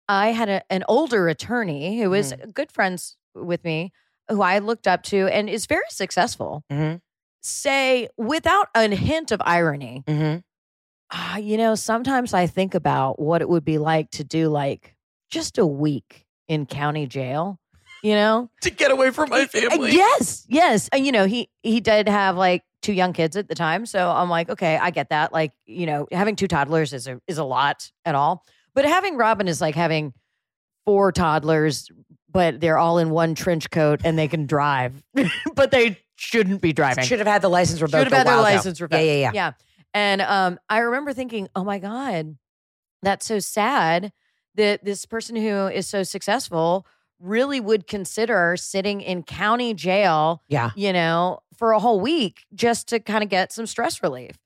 I 0.09 0.29
had 0.33 0.49
a, 0.49 0.63
an 0.73 0.85
older 0.89 1.29
attorney 1.29 2.01
who 2.01 2.11
was 2.11 2.33
Mm-hmm. 2.33 2.51
good 2.51 2.71
friends 2.73 3.17
with 3.35 3.65
me, 3.65 3.93
who 4.29 4.43
I 4.43 4.59
looked 4.59 4.87
up 4.87 5.03
to, 5.05 5.27
and 5.29 5.49
is 5.49 5.67
very 5.67 5.85
successful. 5.91 6.65
Mhm. 6.71 7.01
Say 7.43 8.09
without 8.17 8.69
a 8.75 8.89
hint 8.89 9.33
of 9.33 9.43
irony, 9.45 10.05
hmm 10.07 10.37
ah, 11.15 11.37
you 11.37 11.57
know, 11.59 11.75
sometimes 11.75 12.33
I 12.33 12.47
think 12.47 12.75
about 12.75 13.21
what 13.21 13.43
it 13.43 13.49
would 13.49 13.65
be 13.65 13.77
like 13.79 14.11
to 14.13 14.25
do 14.25 14.49
like 14.49 14.95
just 15.31 15.59
a 15.59 15.67
week 15.67 16.25
in 16.49 16.67
county 16.67 17.07
jail. 17.07 17.59
You 18.03 18.15
know, 18.15 18.51
To 18.63 18.71
get 18.71 18.91
away 18.91 19.11
from 19.11 19.29
my 19.29 19.47
family. 19.47 19.93
Yes, 19.93 20.45
yes. 20.49 20.89
And 20.93 21.07
you 21.07 21.13
know, 21.13 21.25
he 21.27 21.49
he 21.63 21.81
did 21.81 22.09
have 22.09 22.37
like 22.37 22.63
two 22.81 22.93
young 22.93 23.13
kids 23.13 23.37
at 23.37 23.47
the 23.49 23.55
time, 23.55 23.87
so 23.87 24.11
I'm 24.11 24.29
like, 24.29 24.51
okay, 24.51 24.77
I 24.77 24.91
get 24.91 25.11
that. 25.11 25.33
Like, 25.33 25.53
you 25.67 25.87
know, 25.87 26.09
having 26.11 26.35
two 26.35 26.49
toddlers 26.49 26.93
is 26.93 27.07
a 27.07 27.21
is 27.29 27.39
a 27.39 27.45
lot 27.45 27.91
at 28.05 28.15
all. 28.17 28.45
But 28.75 28.85
having 28.87 29.17
Robin 29.17 29.47
is 29.47 29.61
like 29.61 29.75
having 29.77 30.15
four 30.85 31.13
toddlers, 31.13 31.91
but 32.33 32.61
they're 32.61 32.79
all 32.79 32.99
in 32.99 33.11
one 33.11 33.35
trench 33.35 33.71
coat 33.71 34.01
and 34.05 34.19
they 34.19 34.29
can 34.29 34.47
drive, 34.47 35.03
but 35.55 35.71
they 35.71 35.99
shouldn't 36.17 36.61
be 36.63 36.73
driving. 36.73 37.05
Should 37.05 37.19
have 37.19 37.29
had 37.29 37.43
the 37.43 37.49
license 37.49 37.81
revoked. 37.83 38.05
Should 38.05 38.13
have 38.13 38.19
had 38.19 38.27
their 38.27 38.35
ago. 38.35 38.43
license 38.43 38.81
revoked. 38.81 39.03
Yeah, 39.03 39.13
yeah, 39.13 39.21
yeah. 39.21 39.31
Yeah. 39.35 39.53
And 39.95 40.23
um, 40.23 40.59
I 40.69 40.79
remember 40.79 41.13
thinking, 41.13 41.49
oh 41.55 41.65
my 41.65 41.79
God, 41.79 42.37
that's 43.03 43.27
so 43.27 43.39
sad 43.41 44.13
that 44.55 44.85
this 44.85 45.05
person 45.07 45.37
who 45.37 45.67
is 45.69 45.87
so 45.87 46.03
successful 46.03 46.87
really 47.21 47.61
would 47.61 47.87
consider 47.87 48.57
sitting 48.57 49.01
in 49.01 49.23
county 49.23 49.75
jail, 49.75 50.43
Yeah. 50.49 50.71
you 50.77 50.93
know, 50.93 51.41
for 51.57 51.73
a 51.73 51.79
whole 51.79 52.01
week 52.01 52.45
just 52.55 52.89
to 52.89 52.99
kind 53.01 53.23
of 53.23 53.29
get 53.31 53.53
some 53.53 53.67
stress 53.67 54.03
relief. 54.03 54.37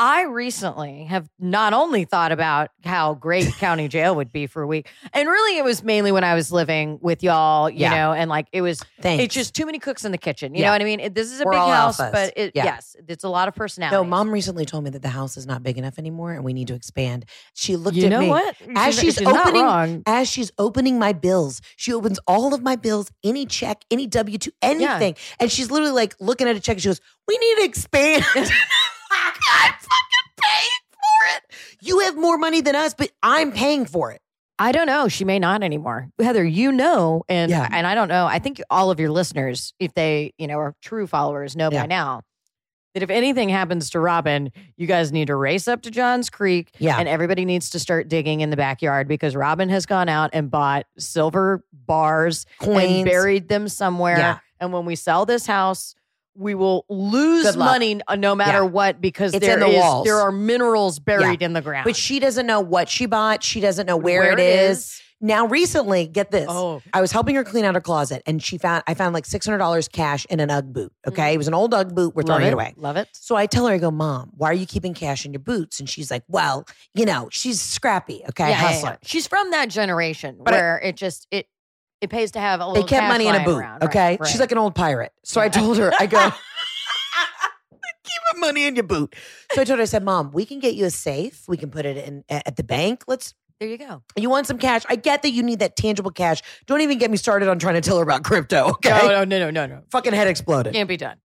I 0.00 0.22
recently 0.22 1.04
have 1.04 1.28
not 1.38 1.74
only 1.74 2.06
thought 2.06 2.32
about 2.32 2.70
how 2.84 3.12
great 3.14 3.46
county 3.58 3.86
jail 3.86 4.16
would 4.16 4.32
be 4.32 4.46
for 4.46 4.62
a 4.62 4.66
week, 4.66 4.88
and 5.12 5.28
really 5.28 5.58
it 5.58 5.62
was 5.62 5.84
mainly 5.84 6.10
when 6.10 6.24
I 6.24 6.34
was 6.34 6.50
living 6.50 6.98
with 7.02 7.22
y'all, 7.22 7.68
you 7.68 7.80
Yeah. 7.80 7.90
know, 7.90 8.12
and 8.14 8.30
like 8.30 8.46
it 8.50 8.62
was 8.62 8.80
Thanks. 9.02 9.24
it's 9.24 9.34
just 9.34 9.54
too 9.54 9.66
many 9.66 9.78
cooks 9.78 10.06
in 10.06 10.10
the 10.12 10.16
kitchen. 10.18 10.54
You 10.54 10.60
Yeah. 10.62 10.68
know 10.68 10.72
what 10.72 10.80
I 10.80 10.84
mean? 10.86 11.00
It, 11.00 11.14
this 11.14 11.30
is 11.30 11.40
a 11.40 11.44
We're 11.44 11.52
big 11.52 11.60
house, 11.60 11.98
alphas. 12.00 12.12
but 12.12 12.32
it, 12.34 12.52
Yeah. 12.54 12.64
yes, 12.64 12.96
it's 13.08 13.24
a 13.24 13.28
lot 13.28 13.46
of 13.48 13.54
personality. 13.54 13.94
no. 13.94 14.04
Mom 14.04 14.30
recently 14.30 14.64
told 14.64 14.84
me 14.84 14.90
that 14.90 15.02
the 15.02 15.08
house 15.10 15.36
is 15.36 15.46
not 15.46 15.62
big 15.62 15.76
enough 15.76 15.98
anymore, 15.98 16.32
and 16.32 16.44
we 16.44 16.54
need 16.54 16.68
to 16.68 16.74
expand. 16.74 17.26
She 17.52 17.76
looked 17.76 17.98
you 17.98 18.04
at 18.06 18.08
know 18.10 18.20
me 18.20 18.28
what? 18.30 18.56
as 18.76 18.98
she's, 18.98 19.20
not 19.20 19.48
opening 19.48 20.02
as 20.06 20.30
she's 20.30 20.50
opening 20.56 20.98
my 20.98 21.12
bills. 21.12 21.60
She 21.76 21.92
opens 21.92 22.18
all 22.26 22.54
of 22.54 22.62
my 22.62 22.74
bills, 22.76 23.10
any 23.22 23.44
check, 23.44 23.82
any 23.90 24.06
W 24.06 24.38
two, 24.38 24.50
anything, 24.62 25.14
and 25.38 25.52
she's 25.52 25.70
literally 25.70 25.92
like 25.92 26.14
looking 26.20 26.48
at 26.48 26.56
a 26.56 26.60
check. 26.60 26.76
and 26.76 26.82
She 26.82 26.88
goes, 26.88 27.02
"We 27.28 27.36
need 27.36 27.56
to 27.58 27.64
expand." 27.64 28.24
I'm 29.10 29.72
fucking 29.72 30.32
paying 30.42 30.68
for 30.92 31.36
it. 31.36 31.42
You 31.82 32.00
have 32.00 32.16
more 32.16 32.38
money 32.38 32.60
than 32.60 32.74
us, 32.76 32.94
but 32.94 33.10
I'm 33.22 33.52
paying 33.52 33.86
for 33.86 34.12
it. 34.12 34.20
I 34.58 34.72
don't 34.72 34.86
know. 34.86 35.08
She 35.08 35.24
may 35.24 35.38
not 35.38 35.62
anymore. 35.62 36.08
Heather, 36.20 36.44
you 36.44 36.70
know, 36.70 37.22
and 37.28 37.50
Yeah. 37.50 37.66
and 37.72 37.86
I 37.86 37.94
don't 37.94 38.08
know. 38.08 38.26
I 38.26 38.38
think 38.38 38.60
all 38.68 38.90
of 38.90 39.00
your 39.00 39.10
listeners, 39.10 39.72
if 39.78 39.94
they 39.94 40.32
you 40.38 40.46
know 40.46 40.58
are 40.58 40.74
true 40.82 41.06
followers, 41.06 41.56
know 41.56 41.70
Yeah. 41.72 41.82
by 41.82 41.86
now. 41.86 42.22
that 42.92 43.04
if 43.04 43.10
anything 43.10 43.48
happens 43.48 43.88
to 43.90 44.00
Robin, 44.00 44.50
you 44.76 44.84
guys 44.88 45.12
need 45.12 45.28
to 45.28 45.36
race 45.36 45.68
up 45.68 45.80
to 45.82 45.92
Johns 45.92 46.28
Creek 46.28 46.72
Yeah. 46.80 46.98
and 46.98 47.08
everybody 47.08 47.44
needs 47.44 47.70
to 47.70 47.78
start 47.78 48.08
digging 48.08 48.40
in 48.40 48.50
the 48.50 48.56
backyard 48.56 49.06
because 49.06 49.36
Robin 49.36 49.68
has 49.68 49.86
gone 49.86 50.08
out 50.08 50.30
and 50.32 50.50
bought 50.50 50.86
silver 50.98 51.62
bars 51.72 52.46
Coins. 52.58 52.90
and 52.90 53.04
buried 53.04 53.46
them 53.48 53.68
somewhere. 53.68 54.18
Yeah. 54.18 54.38
And 54.58 54.72
when 54.72 54.86
we 54.86 54.96
sell 54.96 55.24
this 55.24 55.46
house, 55.46 55.94
we 56.36 56.54
will 56.54 56.84
lose 56.88 57.56
money 57.56 58.00
uh, 58.08 58.16
no 58.16 58.34
matter 58.34 58.58
Yeah. 58.58 58.70
what 58.70 59.00
because 59.00 59.34
It's 59.34 59.44
there 59.44 59.54
in 59.54 59.60
the 59.60 59.66
is- 59.68 59.82
walls. 59.82 60.04
there 60.06 60.18
are 60.20 60.32
minerals 60.32 60.98
buried 60.98 61.42
in 61.42 61.52
the 61.52 61.60
ground. 61.60 61.84
But 61.84 61.96
she 61.96 62.20
doesn't 62.20 62.46
know 62.46 62.60
what 62.60 62.88
she 62.88 63.06
bought. 63.06 63.42
She 63.42 63.60
doesn't 63.60 63.86
know 63.86 63.96
where, 63.96 64.32
it 64.32 64.38
is. 64.40 65.00
Now, 65.22 65.44
recently, 65.46 66.06
get 66.06 66.30
this. 66.30 66.46
Oh. 66.48 66.80
I 66.94 67.02
was 67.02 67.12
helping 67.12 67.34
her 67.34 67.44
clean 67.44 67.66
out 67.66 67.74
her 67.74 67.80
closet 67.82 68.22
and 68.24 68.42
she 68.42 68.56
found, 68.56 68.82
I 68.86 68.94
found 68.94 69.12
like 69.12 69.24
$600 69.26 69.92
cash 69.92 70.24
in 70.30 70.40
an 70.40 70.50
Ugg 70.50 70.72
boot. 70.72 70.92
Okay. 71.06 71.34
It 71.34 71.36
was 71.36 71.46
an 71.46 71.52
old 71.52 71.74
Ugg 71.74 71.94
boot. 71.94 72.14
We're 72.14 72.22
Mm. 72.22 72.26
Throwing 72.26 72.42
it 72.44 72.46
it. 72.48 72.52
away. 72.54 72.72
Love 72.78 72.96
it. 72.96 73.06
So 73.12 73.36
I 73.36 73.44
tell 73.44 73.66
her, 73.66 73.74
I 73.74 73.78
go, 73.78 73.90
Mom, 73.90 74.30
why 74.34 74.48
are 74.48 74.54
you 74.54 74.64
keeping 74.64 74.94
cash 74.94 75.26
in 75.26 75.34
your 75.34 75.40
boots? 75.40 75.78
And 75.78 75.90
she's 75.90 76.10
like, 76.10 76.22
Well, 76.26 76.64
you 76.94 77.04
know, 77.04 77.28
she's 77.30 77.60
scrappy. 77.60 78.22
Okay. 78.30 78.44
Yeah, 78.44 78.48
yeah, 78.50 78.54
hustler. 78.54 78.90
yeah. 78.92 78.96
She's 79.08 79.26
from 79.26 79.50
that 79.50 79.68
generation 79.68 80.38
But 80.42 80.54
I- 80.54 80.56
where 80.56 80.78
it 80.78 80.96
just 80.96 81.26
it 81.30 81.48
it 82.00 82.10
pays 82.10 82.32
to 82.32 82.40
have 82.40 82.60
a 82.60 82.66
little. 82.66 82.82
They 82.82 82.88
kept 82.88 83.08
money 83.08 83.26
in 83.26 83.34
a 83.34 83.44
boot. 83.44 83.58
around. 83.58 83.84
Okay. 83.84 84.16
right. 84.20 84.28
She's 84.28 84.40
like 84.40 84.52
an 84.52 84.58
old 84.58 84.74
pirate. 84.74 85.12
So 85.24 85.40
I 85.40 85.48
told 85.48 85.78
her, 85.78 85.92
I 85.98 86.06
go, 86.06 86.30
Keep 87.70 88.22
your 88.32 88.40
money 88.40 88.66
in 88.66 88.74
your 88.76 88.84
boot. 88.84 89.14
So 89.52 89.60
I 89.60 89.64
told 89.64 89.78
her, 89.78 89.82
I 89.82 89.86
said, 89.86 90.02
Mom, 90.02 90.32
we 90.32 90.44
can 90.44 90.58
get 90.58 90.74
you 90.74 90.86
a 90.86 90.90
safe. 90.90 91.44
We 91.46 91.56
can 91.56 91.70
put 91.70 91.86
it 91.86 91.96
in 91.96 92.24
at 92.28 92.56
the 92.56 92.64
bank. 92.64 93.04
Let's 93.06 93.34
there 93.60 93.68
you 93.68 93.76
go. 93.76 94.02
You 94.16 94.30
want 94.30 94.46
some 94.46 94.56
cash? 94.56 94.84
I 94.88 94.96
get 94.96 95.20
that 95.22 95.32
you 95.32 95.42
need 95.42 95.58
that 95.58 95.76
tangible 95.76 96.10
cash. 96.10 96.40
Don't 96.66 96.80
even 96.80 96.96
get 96.96 97.10
me 97.10 97.18
started 97.18 97.46
on 97.46 97.58
trying 97.58 97.74
to 97.74 97.82
tell 97.82 97.98
her 97.98 98.02
about 98.02 98.24
crypto. 98.24 98.70
Okay. 98.70 98.88
No, 98.88 99.08
no, 99.08 99.24
no, 99.24 99.38
no, 99.38 99.50
no, 99.50 99.66
no. 99.66 99.82
Fucking 99.90 100.14
head 100.14 100.28
exploded. 100.28 100.72
Can't 100.72 100.88
be 100.88 100.96
done. 100.96 101.18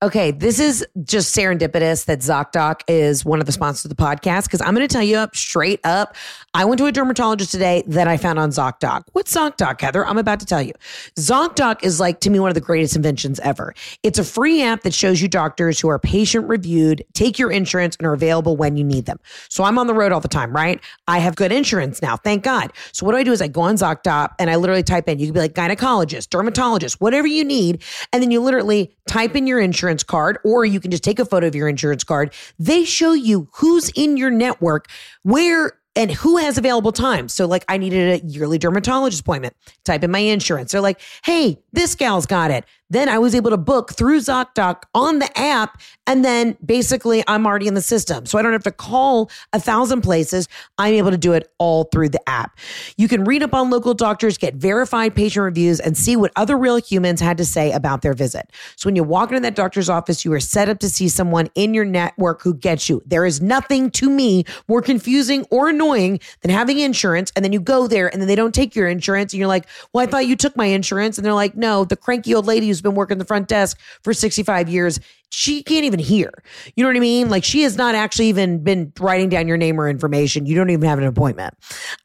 Okay, 0.00 0.30
this 0.30 0.60
is 0.60 0.86
just 1.02 1.34
serendipitous 1.34 2.04
that 2.04 2.20
ZocDoc 2.20 2.82
is 2.86 3.24
one 3.24 3.40
of 3.40 3.46
the 3.46 3.52
sponsors 3.52 3.84
of 3.84 3.88
the 3.88 4.00
podcast 4.00 4.44
because 4.44 4.60
I'm 4.60 4.72
going 4.72 4.86
to 4.86 4.92
tell 4.92 5.02
you 5.02 5.16
up 5.16 5.34
straight 5.34 5.80
up. 5.82 6.14
I 6.54 6.66
went 6.66 6.78
to 6.78 6.86
a 6.86 6.92
dermatologist 6.92 7.50
today 7.50 7.82
that 7.88 8.06
I 8.06 8.16
found 8.16 8.38
on 8.38 8.50
ZocDoc. 8.50 9.02
What's 9.10 9.34
ZocDoc, 9.34 9.80
Heather? 9.80 10.06
I'm 10.06 10.16
about 10.16 10.38
to 10.38 10.46
tell 10.46 10.62
you. 10.62 10.72
ZocDoc 11.16 11.82
is 11.82 11.98
like 11.98 12.20
to 12.20 12.30
me 12.30 12.38
one 12.38 12.48
of 12.48 12.54
the 12.54 12.60
greatest 12.60 12.94
inventions 12.94 13.40
ever. 13.40 13.74
It's 14.04 14.20
a 14.20 14.24
free 14.24 14.62
app 14.62 14.82
that 14.82 14.94
shows 14.94 15.20
you 15.20 15.26
doctors 15.26 15.80
who 15.80 15.88
are 15.88 15.98
patient 15.98 16.46
reviewed, 16.46 17.04
take 17.14 17.36
your 17.36 17.50
insurance, 17.50 17.96
and 17.96 18.06
are 18.06 18.12
available 18.12 18.56
when 18.56 18.76
you 18.76 18.84
need 18.84 19.06
them. 19.06 19.18
So 19.48 19.64
I'm 19.64 19.80
on 19.80 19.88
the 19.88 19.94
road 19.94 20.12
all 20.12 20.20
the 20.20 20.28
time, 20.28 20.54
right? 20.54 20.80
I 21.08 21.18
have 21.18 21.34
good 21.34 21.50
insurance 21.50 22.00
now, 22.00 22.16
thank 22.16 22.44
God. 22.44 22.72
So 22.92 23.04
what 23.04 23.12
do 23.12 23.18
I 23.18 23.24
do 23.24 23.32
is 23.32 23.42
I 23.42 23.48
go 23.48 23.62
on 23.62 23.74
ZocDoc 23.74 24.28
and 24.38 24.48
I 24.48 24.54
literally 24.54 24.84
type 24.84 25.08
in, 25.08 25.18
you 25.18 25.26
can 25.26 25.34
be 25.34 25.40
like 25.40 25.54
gynecologist, 25.54 26.30
dermatologist, 26.30 27.00
whatever 27.00 27.26
you 27.26 27.42
need. 27.42 27.82
And 28.12 28.22
then 28.22 28.30
you 28.30 28.40
literally 28.40 28.94
type 29.08 29.34
in 29.34 29.48
your 29.48 29.58
insurance 29.58 29.87
card, 30.04 30.38
or 30.44 30.64
you 30.64 30.80
can 30.80 30.90
just 30.90 31.04
take 31.04 31.18
a 31.18 31.24
photo 31.24 31.46
of 31.46 31.54
your 31.54 31.68
insurance 31.68 32.04
card. 32.04 32.32
They 32.58 32.84
show 32.84 33.12
you 33.12 33.48
who's 33.54 33.90
in 33.90 34.16
your 34.16 34.30
network, 34.30 34.88
where 35.22 35.72
and 35.96 36.12
who 36.12 36.36
has 36.36 36.56
available 36.56 36.92
time. 36.92 37.28
So, 37.28 37.46
like, 37.46 37.64
I 37.68 37.76
needed 37.76 38.22
a 38.22 38.26
yearly 38.26 38.56
dermatologist 38.56 39.22
appointment. 39.22 39.56
Type 39.84 40.04
in 40.04 40.12
my 40.12 40.20
insurance. 40.20 40.70
They're 40.70 40.80
like, 40.80 41.00
hey, 41.24 41.58
this 41.72 41.96
gal's 41.96 42.24
got 42.24 42.52
it. 42.52 42.64
Then 42.90 43.08
I 43.08 43.18
was 43.18 43.34
able 43.34 43.50
to 43.50 43.56
book 43.56 43.92
through 43.92 44.20
ZocDoc 44.20 44.82
on 44.94 45.18
the 45.18 45.38
app. 45.38 45.80
And 46.06 46.24
then 46.24 46.56
basically, 46.64 47.22
I'm 47.26 47.46
already 47.46 47.66
in 47.66 47.74
the 47.74 47.82
system. 47.82 48.24
So 48.24 48.38
I 48.38 48.42
don't 48.42 48.52
have 48.52 48.62
to 48.64 48.72
call 48.72 49.30
a 49.52 49.60
thousand 49.60 50.00
places. 50.00 50.48
I'm 50.78 50.94
able 50.94 51.10
to 51.10 51.18
do 51.18 51.34
it 51.34 51.52
all 51.58 51.84
through 51.84 52.08
the 52.10 52.28
app. 52.28 52.58
You 52.96 53.08
can 53.08 53.24
read 53.24 53.42
up 53.42 53.52
on 53.52 53.68
local 53.68 53.92
doctors, 53.92 54.38
get 54.38 54.54
verified 54.54 55.14
patient 55.14 55.44
reviews, 55.44 55.80
and 55.80 55.96
see 55.96 56.16
what 56.16 56.32
other 56.36 56.56
real 56.56 56.76
humans 56.76 57.20
had 57.20 57.36
to 57.38 57.44
say 57.44 57.72
about 57.72 58.02
their 58.02 58.14
visit. 58.14 58.50
So 58.76 58.86
when 58.86 58.96
you 58.96 59.04
walk 59.04 59.30
into 59.30 59.40
that 59.40 59.54
doctor's 59.54 59.90
office, 59.90 60.24
you 60.24 60.32
are 60.32 60.40
set 60.40 60.68
up 60.68 60.78
to 60.78 60.88
see 60.88 61.08
someone 61.08 61.50
in 61.54 61.74
your 61.74 61.84
network 61.84 62.42
who 62.42 62.54
gets 62.54 62.88
you. 62.88 63.02
There 63.04 63.26
is 63.26 63.42
nothing 63.42 63.90
to 63.92 64.08
me 64.08 64.44
more 64.66 64.80
confusing 64.80 65.44
or 65.50 65.68
annoying 65.68 66.20
than 66.40 66.50
having 66.50 66.78
insurance. 66.78 67.32
And 67.36 67.44
then 67.44 67.52
you 67.52 67.60
go 67.60 67.86
there 67.86 68.08
and 68.08 68.20
then 68.20 68.28
they 68.28 68.34
don't 68.34 68.54
take 68.54 68.74
your 68.74 68.88
insurance. 68.88 69.32
And 69.32 69.38
you're 69.38 69.48
like, 69.48 69.66
well, 69.92 70.02
I 70.02 70.10
thought 70.10 70.26
you 70.26 70.36
took 70.36 70.56
my 70.56 70.66
insurance. 70.66 71.18
And 71.18 71.24
they're 71.24 71.34
like, 71.34 71.54
no, 71.54 71.84
the 71.84 71.96
cranky 71.96 72.34
old 72.34 72.46
lady 72.46 72.70
been 72.80 72.94
working 72.94 73.18
the 73.18 73.24
front 73.24 73.48
desk 73.48 73.78
for 74.02 74.12
65 74.12 74.68
years, 74.68 75.00
she 75.30 75.62
can't 75.62 75.84
even 75.84 76.00
hear. 76.00 76.32
You 76.74 76.84
know 76.84 76.88
what 76.88 76.96
I 76.96 77.00
mean? 77.00 77.28
Like 77.28 77.44
she 77.44 77.62
has 77.62 77.76
not 77.76 77.94
actually 77.94 78.28
even 78.28 78.62
been 78.62 78.92
writing 78.98 79.28
down 79.28 79.46
your 79.46 79.56
name 79.56 79.80
or 79.80 79.88
information. 79.88 80.46
You 80.46 80.54
don't 80.54 80.70
even 80.70 80.88
have 80.88 80.98
an 80.98 81.04
appointment. 81.04 81.54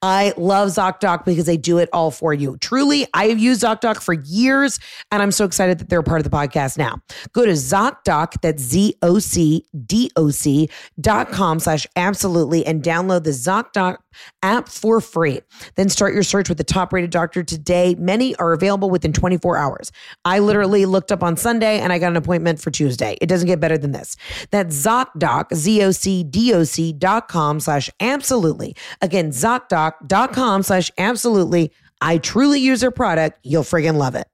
I 0.02 0.34
love 0.38 0.70
ZocDoc 0.70 1.26
because 1.26 1.46
they 1.46 1.58
do 1.58 1.78
it 1.78 1.90
all 1.94 2.12
for 2.12 2.34
you. 2.34 2.58
Truly, 2.58 3.08
I 3.14 3.28
have 3.28 3.40
used 3.40 3.62
ZocDoc 3.64 4.02
for 4.02 4.14
years 4.14 4.80
and 5.12 5.22
I'm 5.22 5.32
so 5.32 5.46
excited 5.46 5.80
that 5.80 5.90
they're 5.90 6.00
a 6.00 6.04
part 6.04 6.20
of 6.20 6.30
the 6.30 6.36
podcast 6.36 6.78
now. 6.78 6.98
Go 7.32 7.46
to 7.46 7.54
ZocDoc, 7.54 8.42
that's 8.42 8.62
Z-O-C-D-O-C 8.64 9.10
dot 11.00 11.32
com 11.32 11.60
slash 11.60 11.88
absolutely 11.96 12.66
and 12.66 12.84
download 12.84 13.24
the 13.24 13.32
ZocDoc 13.32 13.98
app 14.42 14.70
for 14.70 15.02
free. 15.02 15.42
Then 15.76 15.90
start 15.90 16.14
your 16.14 16.24
search 16.24 16.50
with 16.50 16.58
the 16.58 16.64
top 16.64 16.94
rated 16.94 17.10
doctor 17.10 17.44
today. 17.44 17.96
Many 17.96 18.36
are 18.36 18.54
available 18.54 18.90
within 18.90 19.14
24 19.14 19.58
hours. 19.58 19.92
I 20.26 20.40
literally 20.40 20.86
looked 20.86 21.12
up 21.12 21.24
on 21.24 21.38
Sunday 21.38 21.80
and 21.80 21.92
I 21.92 22.00
got 22.00 22.10
an 22.10 22.18
appointment 22.18 22.62
for 22.62 22.72
Tuesday. 22.72 23.13
It 23.22 23.28
doesn't 23.28 23.48
get 23.48 23.60
better 23.60 23.78
than 23.78 23.92
this. 23.92 24.16
That's 24.52 24.76
ZocDoc, 24.76 25.54
Z-O-C-D-O-C 25.54 26.94
dot 26.94 27.28
com 27.28 27.60
slash 27.60 27.90
absolutely. 28.00 28.76
Again, 29.02 29.30
ZocDoc 29.30 30.08
dot 30.08 30.34
com 30.34 30.64
slash 30.64 30.92
absolutely. 30.98 31.72
I 32.02 32.18
truly 32.18 32.60
use 32.60 32.82
their 32.82 32.92
product. 32.92 33.40
You'll 33.44 33.64
friggin' 33.64 33.96
love 33.96 34.16
it. 34.16 34.28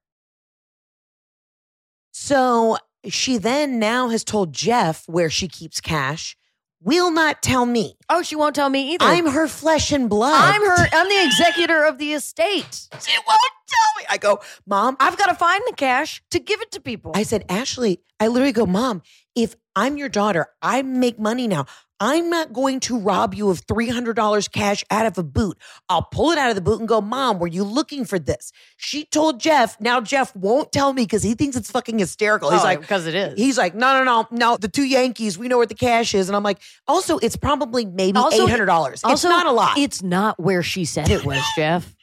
So 2.11 2.77
she 3.07 3.37
then 3.37 3.79
now 3.79 4.09
has 4.09 4.23
told 4.23 4.53
Jeff 4.53 5.07
where 5.07 5.29
she 5.29 5.47
keeps 5.47 5.79
cash. 5.79 6.35
Will 6.81 7.11
not 7.11 7.41
tell 7.41 7.65
me. 7.65 7.97
Oh, 8.09 8.21
she 8.21 8.37
won't 8.37 8.55
tell 8.55 8.69
me 8.69 8.93
either. 8.93 9.05
I'm 9.05 9.27
her 9.27 9.47
flesh 9.49 9.91
and 9.91 10.09
blood. 10.09 10.33
I'm 10.33 10.61
her. 10.61 10.87
I'm 10.93 11.09
the 11.09 11.25
executor 11.25 11.83
of 11.83 11.97
the 11.97 12.13
estate. 12.13 12.87
She 13.05 13.17
won't 13.27 13.39
tell 13.67 14.01
me. 14.01 14.05
I 14.09 14.17
go, 14.17 14.39
Mom. 14.65 14.95
I've 14.99 15.17
got 15.17 15.25
to 15.25 15.35
find 15.35 15.61
the 15.67 15.73
cash 15.73 16.23
to 16.31 16.39
give 16.39 16.61
it 16.61 16.71
to 16.71 16.79
people. 16.79 17.11
I 17.15 17.23
said, 17.23 17.43
Ashley, 17.49 17.99
I 18.19 18.27
literally 18.27 18.53
go, 18.53 18.65
Mom, 18.65 19.01
if 19.35 19.55
I'm 19.75 19.97
your 19.97 20.07
daughter, 20.09 20.47
I 20.61 20.81
make 20.81 21.19
money 21.19 21.47
now. 21.47 21.65
I'm 21.99 22.29
not 22.29 22.53
going 22.53 22.79
to 22.81 22.97
rob 22.99 23.33
you 23.33 23.49
of 23.49 23.65
$300 23.67 24.51
cash 24.51 24.83
out 24.89 25.05
of 25.05 25.17
a 25.17 25.23
boot. 25.23 25.57
I'll 25.89 26.03
pull 26.03 26.31
it 26.31 26.37
out 26.37 26.49
of 26.49 26.55
the 26.55 26.61
boot 26.61 26.79
and 26.79 26.87
go, 26.87 27.01
Mom, 27.01 27.39
were 27.39 27.47
you 27.47 27.63
looking 27.63 28.05
for 28.05 28.17
this? 28.19 28.51
She 28.77 29.05
told 29.05 29.39
Jeff. 29.39 29.79
Now 29.81 29.99
Jeff 30.01 30.35
won't 30.35 30.71
tell 30.71 30.93
me 30.93 31.03
because 31.03 31.23
he 31.23 31.33
thinks 31.33 31.55
it's 31.57 31.69
fucking 31.71 31.99
hysterical. 31.99 32.51
He's 32.51 32.61
Oh, 32.61 32.63
like, 32.63 32.81
because 32.81 33.05
it 33.05 33.15
is. 33.15 33.37
He's 33.37 33.57
like, 33.57 33.75
no, 33.75 33.97
no, 33.97 34.03
no, 34.03 34.27
no. 34.31 34.57
The 34.57 34.69
two 34.69 34.83
Yankees, 34.85 35.37
we 35.37 35.47
know 35.47 35.57
where 35.57 35.65
the 35.65 35.75
cash 35.75 36.13
is. 36.15 36.29
And 36.29 36.35
I'm 36.35 36.43
like, 36.43 36.59
also, 36.87 37.17
it's 37.17 37.35
probably 37.35 37.85
maybe 37.85 38.17
Also- 38.17 38.47
$800. 38.47 38.93
It's 38.93 39.03
Also, 39.03 39.27
not 39.29 39.45
a 39.45 39.51
lot. 39.51 39.77
It's 39.77 40.01
not 40.01 40.39
where 40.39 40.63
she 40.63 40.85
said 40.85 41.09
it 41.09 41.25
was, 41.25 41.41
Jeff. 41.55 41.95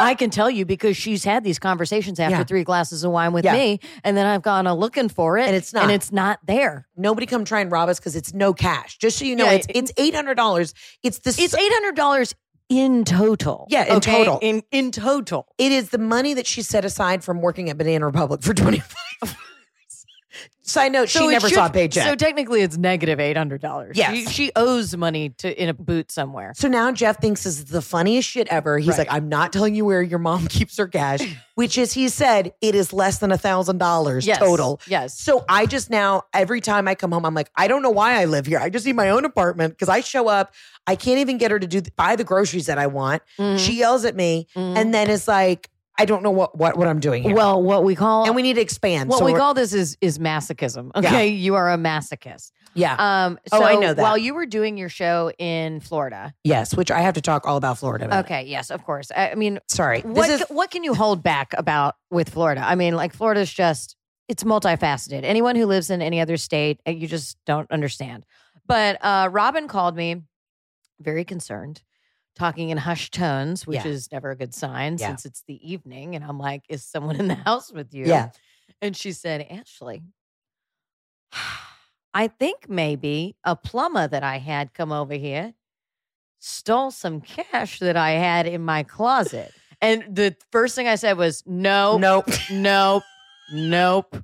I 0.00 0.14
can 0.14 0.30
tell 0.30 0.50
you 0.50 0.66
because 0.66 0.96
she's 0.96 1.24
had 1.24 1.44
these 1.44 1.58
conversations 1.58 2.20
after 2.20 2.38
Yeah. 2.38 2.44
three 2.44 2.64
glasses 2.64 3.04
of 3.04 3.10
wine 3.12 3.32
with 3.32 3.44
Yeah. 3.44 3.54
me, 3.54 3.80
and 4.04 4.16
then 4.16 4.26
I've 4.26 4.42
gone 4.42 4.66
a 4.66 4.74
looking 4.74 5.08
for 5.08 5.38
it, 5.38 5.46
And 5.46 5.56
it's 5.56 5.72
not. 5.72 5.84
and 5.84 5.92
it's 5.92 6.12
not 6.12 6.40
there. 6.46 6.86
Nobody 6.96 7.26
come 7.26 7.44
try 7.44 7.60
and 7.60 7.70
rob 7.72 7.88
us 7.88 7.98
because 7.98 8.14
it's 8.16 8.34
no 8.34 8.52
cash. 8.52 8.98
Just 8.98 9.18
so 9.18 9.24
you 9.24 9.34
know, 9.36 9.46
Yeah, 9.46 9.52
it's 9.52 9.66
it's 9.70 9.92
eight 9.96 10.14
hundred 10.14 10.34
dollars. 10.36 10.74
It's 11.02 11.18
the 11.20 11.30
It's 11.30 11.54
eight 11.54 11.72
hundred 11.72 11.96
dollars 11.96 12.34
in 12.68 13.04
total. 13.04 13.66
Yeah, 13.70 13.84
in 13.84 13.96
okay? 13.96 14.18
total. 14.24 14.38
In 14.42 14.62
in 14.70 14.92
total. 14.92 15.46
It 15.58 15.72
is 15.72 15.90
the 15.90 15.98
money 15.98 16.34
that 16.34 16.46
she 16.46 16.62
set 16.62 16.84
aside 16.84 17.22
from 17.24 17.40
working 17.40 17.68
at 17.70 17.76
Banana 17.78 18.06
Republic 18.06 18.42
for 18.42 18.54
25 18.54 18.94
years. 19.22 19.34
Side 20.64 20.92
note, 20.92 21.08
she 21.08 21.18
it 21.24 21.28
never 21.30 21.48
should- 21.48 21.56
saw 21.56 21.66
a 21.66 21.70
paycheck. 21.70 22.04
So 22.04 22.10
So, 22.10 22.14
technically, 22.14 22.62
it's 22.62 22.76
negative 22.76 23.18
eight 23.18 23.36
hundred 23.36 23.60
dollars. 23.60 23.96
Yes. 23.96 24.14
she, 24.14 24.26
she 24.26 24.52
owes 24.54 24.96
money 24.96 25.30
to 25.38 25.60
in 25.62 25.68
a 25.68 25.74
boot 25.74 26.12
somewhere. 26.12 26.52
So 26.54 26.68
now 26.68 26.92
Jeff 26.92 27.20
thinks 27.20 27.42
this 27.42 27.58
is 27.58 27.64
the 27.64 27.82
funniest 27.82 28.28
shit 28.28 28.46
ever. 28.48 28.78
He's 28.78 28.90
Right. 28.90 28.98
like, 28.98 29.12
I'm 29.12 29.28
not 29.28 29.52
telling 29.52 29.74
you 29.74 29.84
where 29.84 30.02
your 30.02 30.20
mom 30.20 30.46
keeps 30.48 30.76
her 30.76 30.86
cash, 30.86 31.20
which 31.56 31.76
is, 31.76 31.92
he 31.94 32.08
said, 32.08 32.52
it 32.60 32.76
is 32.76 32.92
less 32.92 33.18
than 33.18 33.32
a 33.32 33.38
thousand 33.38 33.78
dollars 33.78 34.24
Yes. 34.24 34.38
total. 34.38 34.80
Yes. 34.86 35.18
So 35.18 35.44
I 35.48 35.66
just 35.66 35.90
now, 35.90 36.22
every 36.32 36.60
time 36.60 36.86
I 36.86 36.94
come 36.94 37.10
home, 37.10 37.26
I'm 37.26 37.34
like, 37.34 37.50
I 37.56 37.66
don't 37.66 37.82
know 37.82 37.90
why 37.90 38.20
I 38.20 38.26
live 38.26 38.46
here. 38.46 38.60
I 38.60 38.70
just 38.70 38.86
need 38.86 38.94
my 38.94 39.10
own 39.10 39.24
apartment 39.24 39.72
because 39.74 39.88
I 39.88 40.00
show 40.00 40.28
up. 40.28 40.54
I 40.86 40.94
can't 40.94 41.18
even 41.18 41.38
get 41.38 41.50
her 41.50 41.58
to 41.58 41.66
do 41.66 41.82
buy 41.96 42.14
the 42.14 42.24
groceries 42.24 42.66
that 42.66 42.78
I 42.78 42.86
want. 42.86 43.22
Mhm. 43.36 43.58
She 43.58 43.78
yells 43.78 44.04
at 44.04 44.14
me, 44.14 44.46
Mhm. 44.56 44.76
and 44.76 44.94
then 44.94 45.10
it's 45.10 45.26
like, 45.26 45.70
I 46.02 46.04
don't 46.04 46.22
know 46.22 46.30
what 46.30 46.58
what, 46.58 46.76
what 46.76 46.88
I'm 46.88 47.00
doing 47.00 47.22
here. 47.22 47.34
well, 47.34 47.62
what 47.62 47.84
we 47.84 47.94
call 47.94 48.26
and 48.26 48.34
we 48.34 48.42
need 48.42 48.54
to 48.54 48.60
expand. 48.60 49.08
what 49.08 49.18
So 49.20 49.24
we 49.24 49.34
call 49.34 49.54
this 49.54 49.72
is 49.72 49.96
is 50.00 50.18
masochism. 50.18 50.90
Okay, 50.96 51.28
you 51.28 51.54
are 51.54 51.72
a 51.72 51.76
masochist. 51.76 52.50
yeah. 52.74 52.96
Um, 53.26 53.38
so 53.46 53.58
Oh, 53.58 53.62
I 53.64 53.74
know 53.76 53.94
that. 53.94 54.02
While 54.02 54.18
you 54.18 54.34
were 54.34 54.46
doing 54.46 54.76
your 54.76 54.88
show 54.88 55.30
in 55.38 55.80
Florida, 55.80 56.34
Yes, 56.44 56.74
which 56.74 56.90
I 56.90 57.00
have 57.00 57.14
to 57.14 57.20
talk 57.20 57.46
all 57.46 57.56
about 57.56 57.78
Florida. 57.78 58.06
About. 58.06 58.24
okay, 58.24 58.42
yes, 58.46 58.70
of 58.70 58.84
course. 58.84 59.10
I, 59.16 59.34
mean, 59.36 59.60
Sorry. 59.68 60.00
what 60.00 60.26
This 60.26 60.40
is 60.42 60.46
what 60.50 60.70
can 60.70 60.82
you 60.84 60.94
hold 60.94 61.22
back 61.22 61.52
about 61.56 61.94
with 62.10 62.28
Florida? 62.30 62.62
I 62.64 62.74
mean, 62.74 62.94
like 62.96 63.14
Florida's 63.14 63.52
just 63.52 63.96
it's 64.28 64.44
multifaceted. 64.44 65.24
Anyone 65.24 65.56
who 65.56 65.66
lives 65.66 65.90
in 65.90 66.00
any 66.02 66.20
other 66.20 66.36
state, 66.36 66.80
uh, 66.86 66.90
you 66.90 67.06
just 67.06 67.36
don't 67.46 67.70
understand. 67.70 68.24
But 68.66 68.96
uh, 69.04 69.28
Robin 69.30 69.68
called 69.68 69.94
me, 69.96 70.22
very 71.00 71.24
concerned, 71.24 71.82
talking 72.34 72.70
in 72.70 72.78
hushed 72.78 73.12
tones, 73.14 73.66
which 73.66 73.84
Yeah. 73.84 73.88
is 73.88 74.10
never 74.10 74.30
a 74.30 74.36
good 74.36 74.54
sign 74.54 74.96
Yeah. 74.98 75.08
since 75.08 75.26
it's 75.26 75.42
the 75.46 75.60
evening. 75.70 76.14
And 76.16 76.24
I'm 76.24 76.38
like, 76.38 76.64
is 76.68 76.84
someone 76.84 77.16
in 77.16 77.28
the 77.28 77.34
house 77.34 77.70
with 77.72 77.92
you? 77.94 78.06
yeah. 78.06 78.30
And 78.80 78.96
she 78.96 79.12
said, 79.12 79.46
Ashley, 79.50 80.02
I 82.14 82.28
think 82.28 82.68
maybe 82.68 83.36
a 83.44 83.56
plumber 83.56 84.06
that 84.08 84.22
I 84.22 84.38
had 84.38 84.74
come 84.74 84.92
over 84.92 85.14
here 85.14 85.54
stole 86.40 86.90
some 86.90 87.20
cash 87.20 87.78
that 87.78 87.96
I 87.96 88.10
had 88.12 88.46
in 88.46 88.62
my 88.64 88.82
closet. 88.82 89.52
And 89.80 90.04
the 90.14 90.36
first 90.50 90.74
thing 90.74 90.88
I 90.88 90.96
said 90.96 91.16
was, 91.16 91.42
no, 91.46 91.98
Nope. 91.98 92.28
nope, 92.50 93.02
nope. 93.52 94.16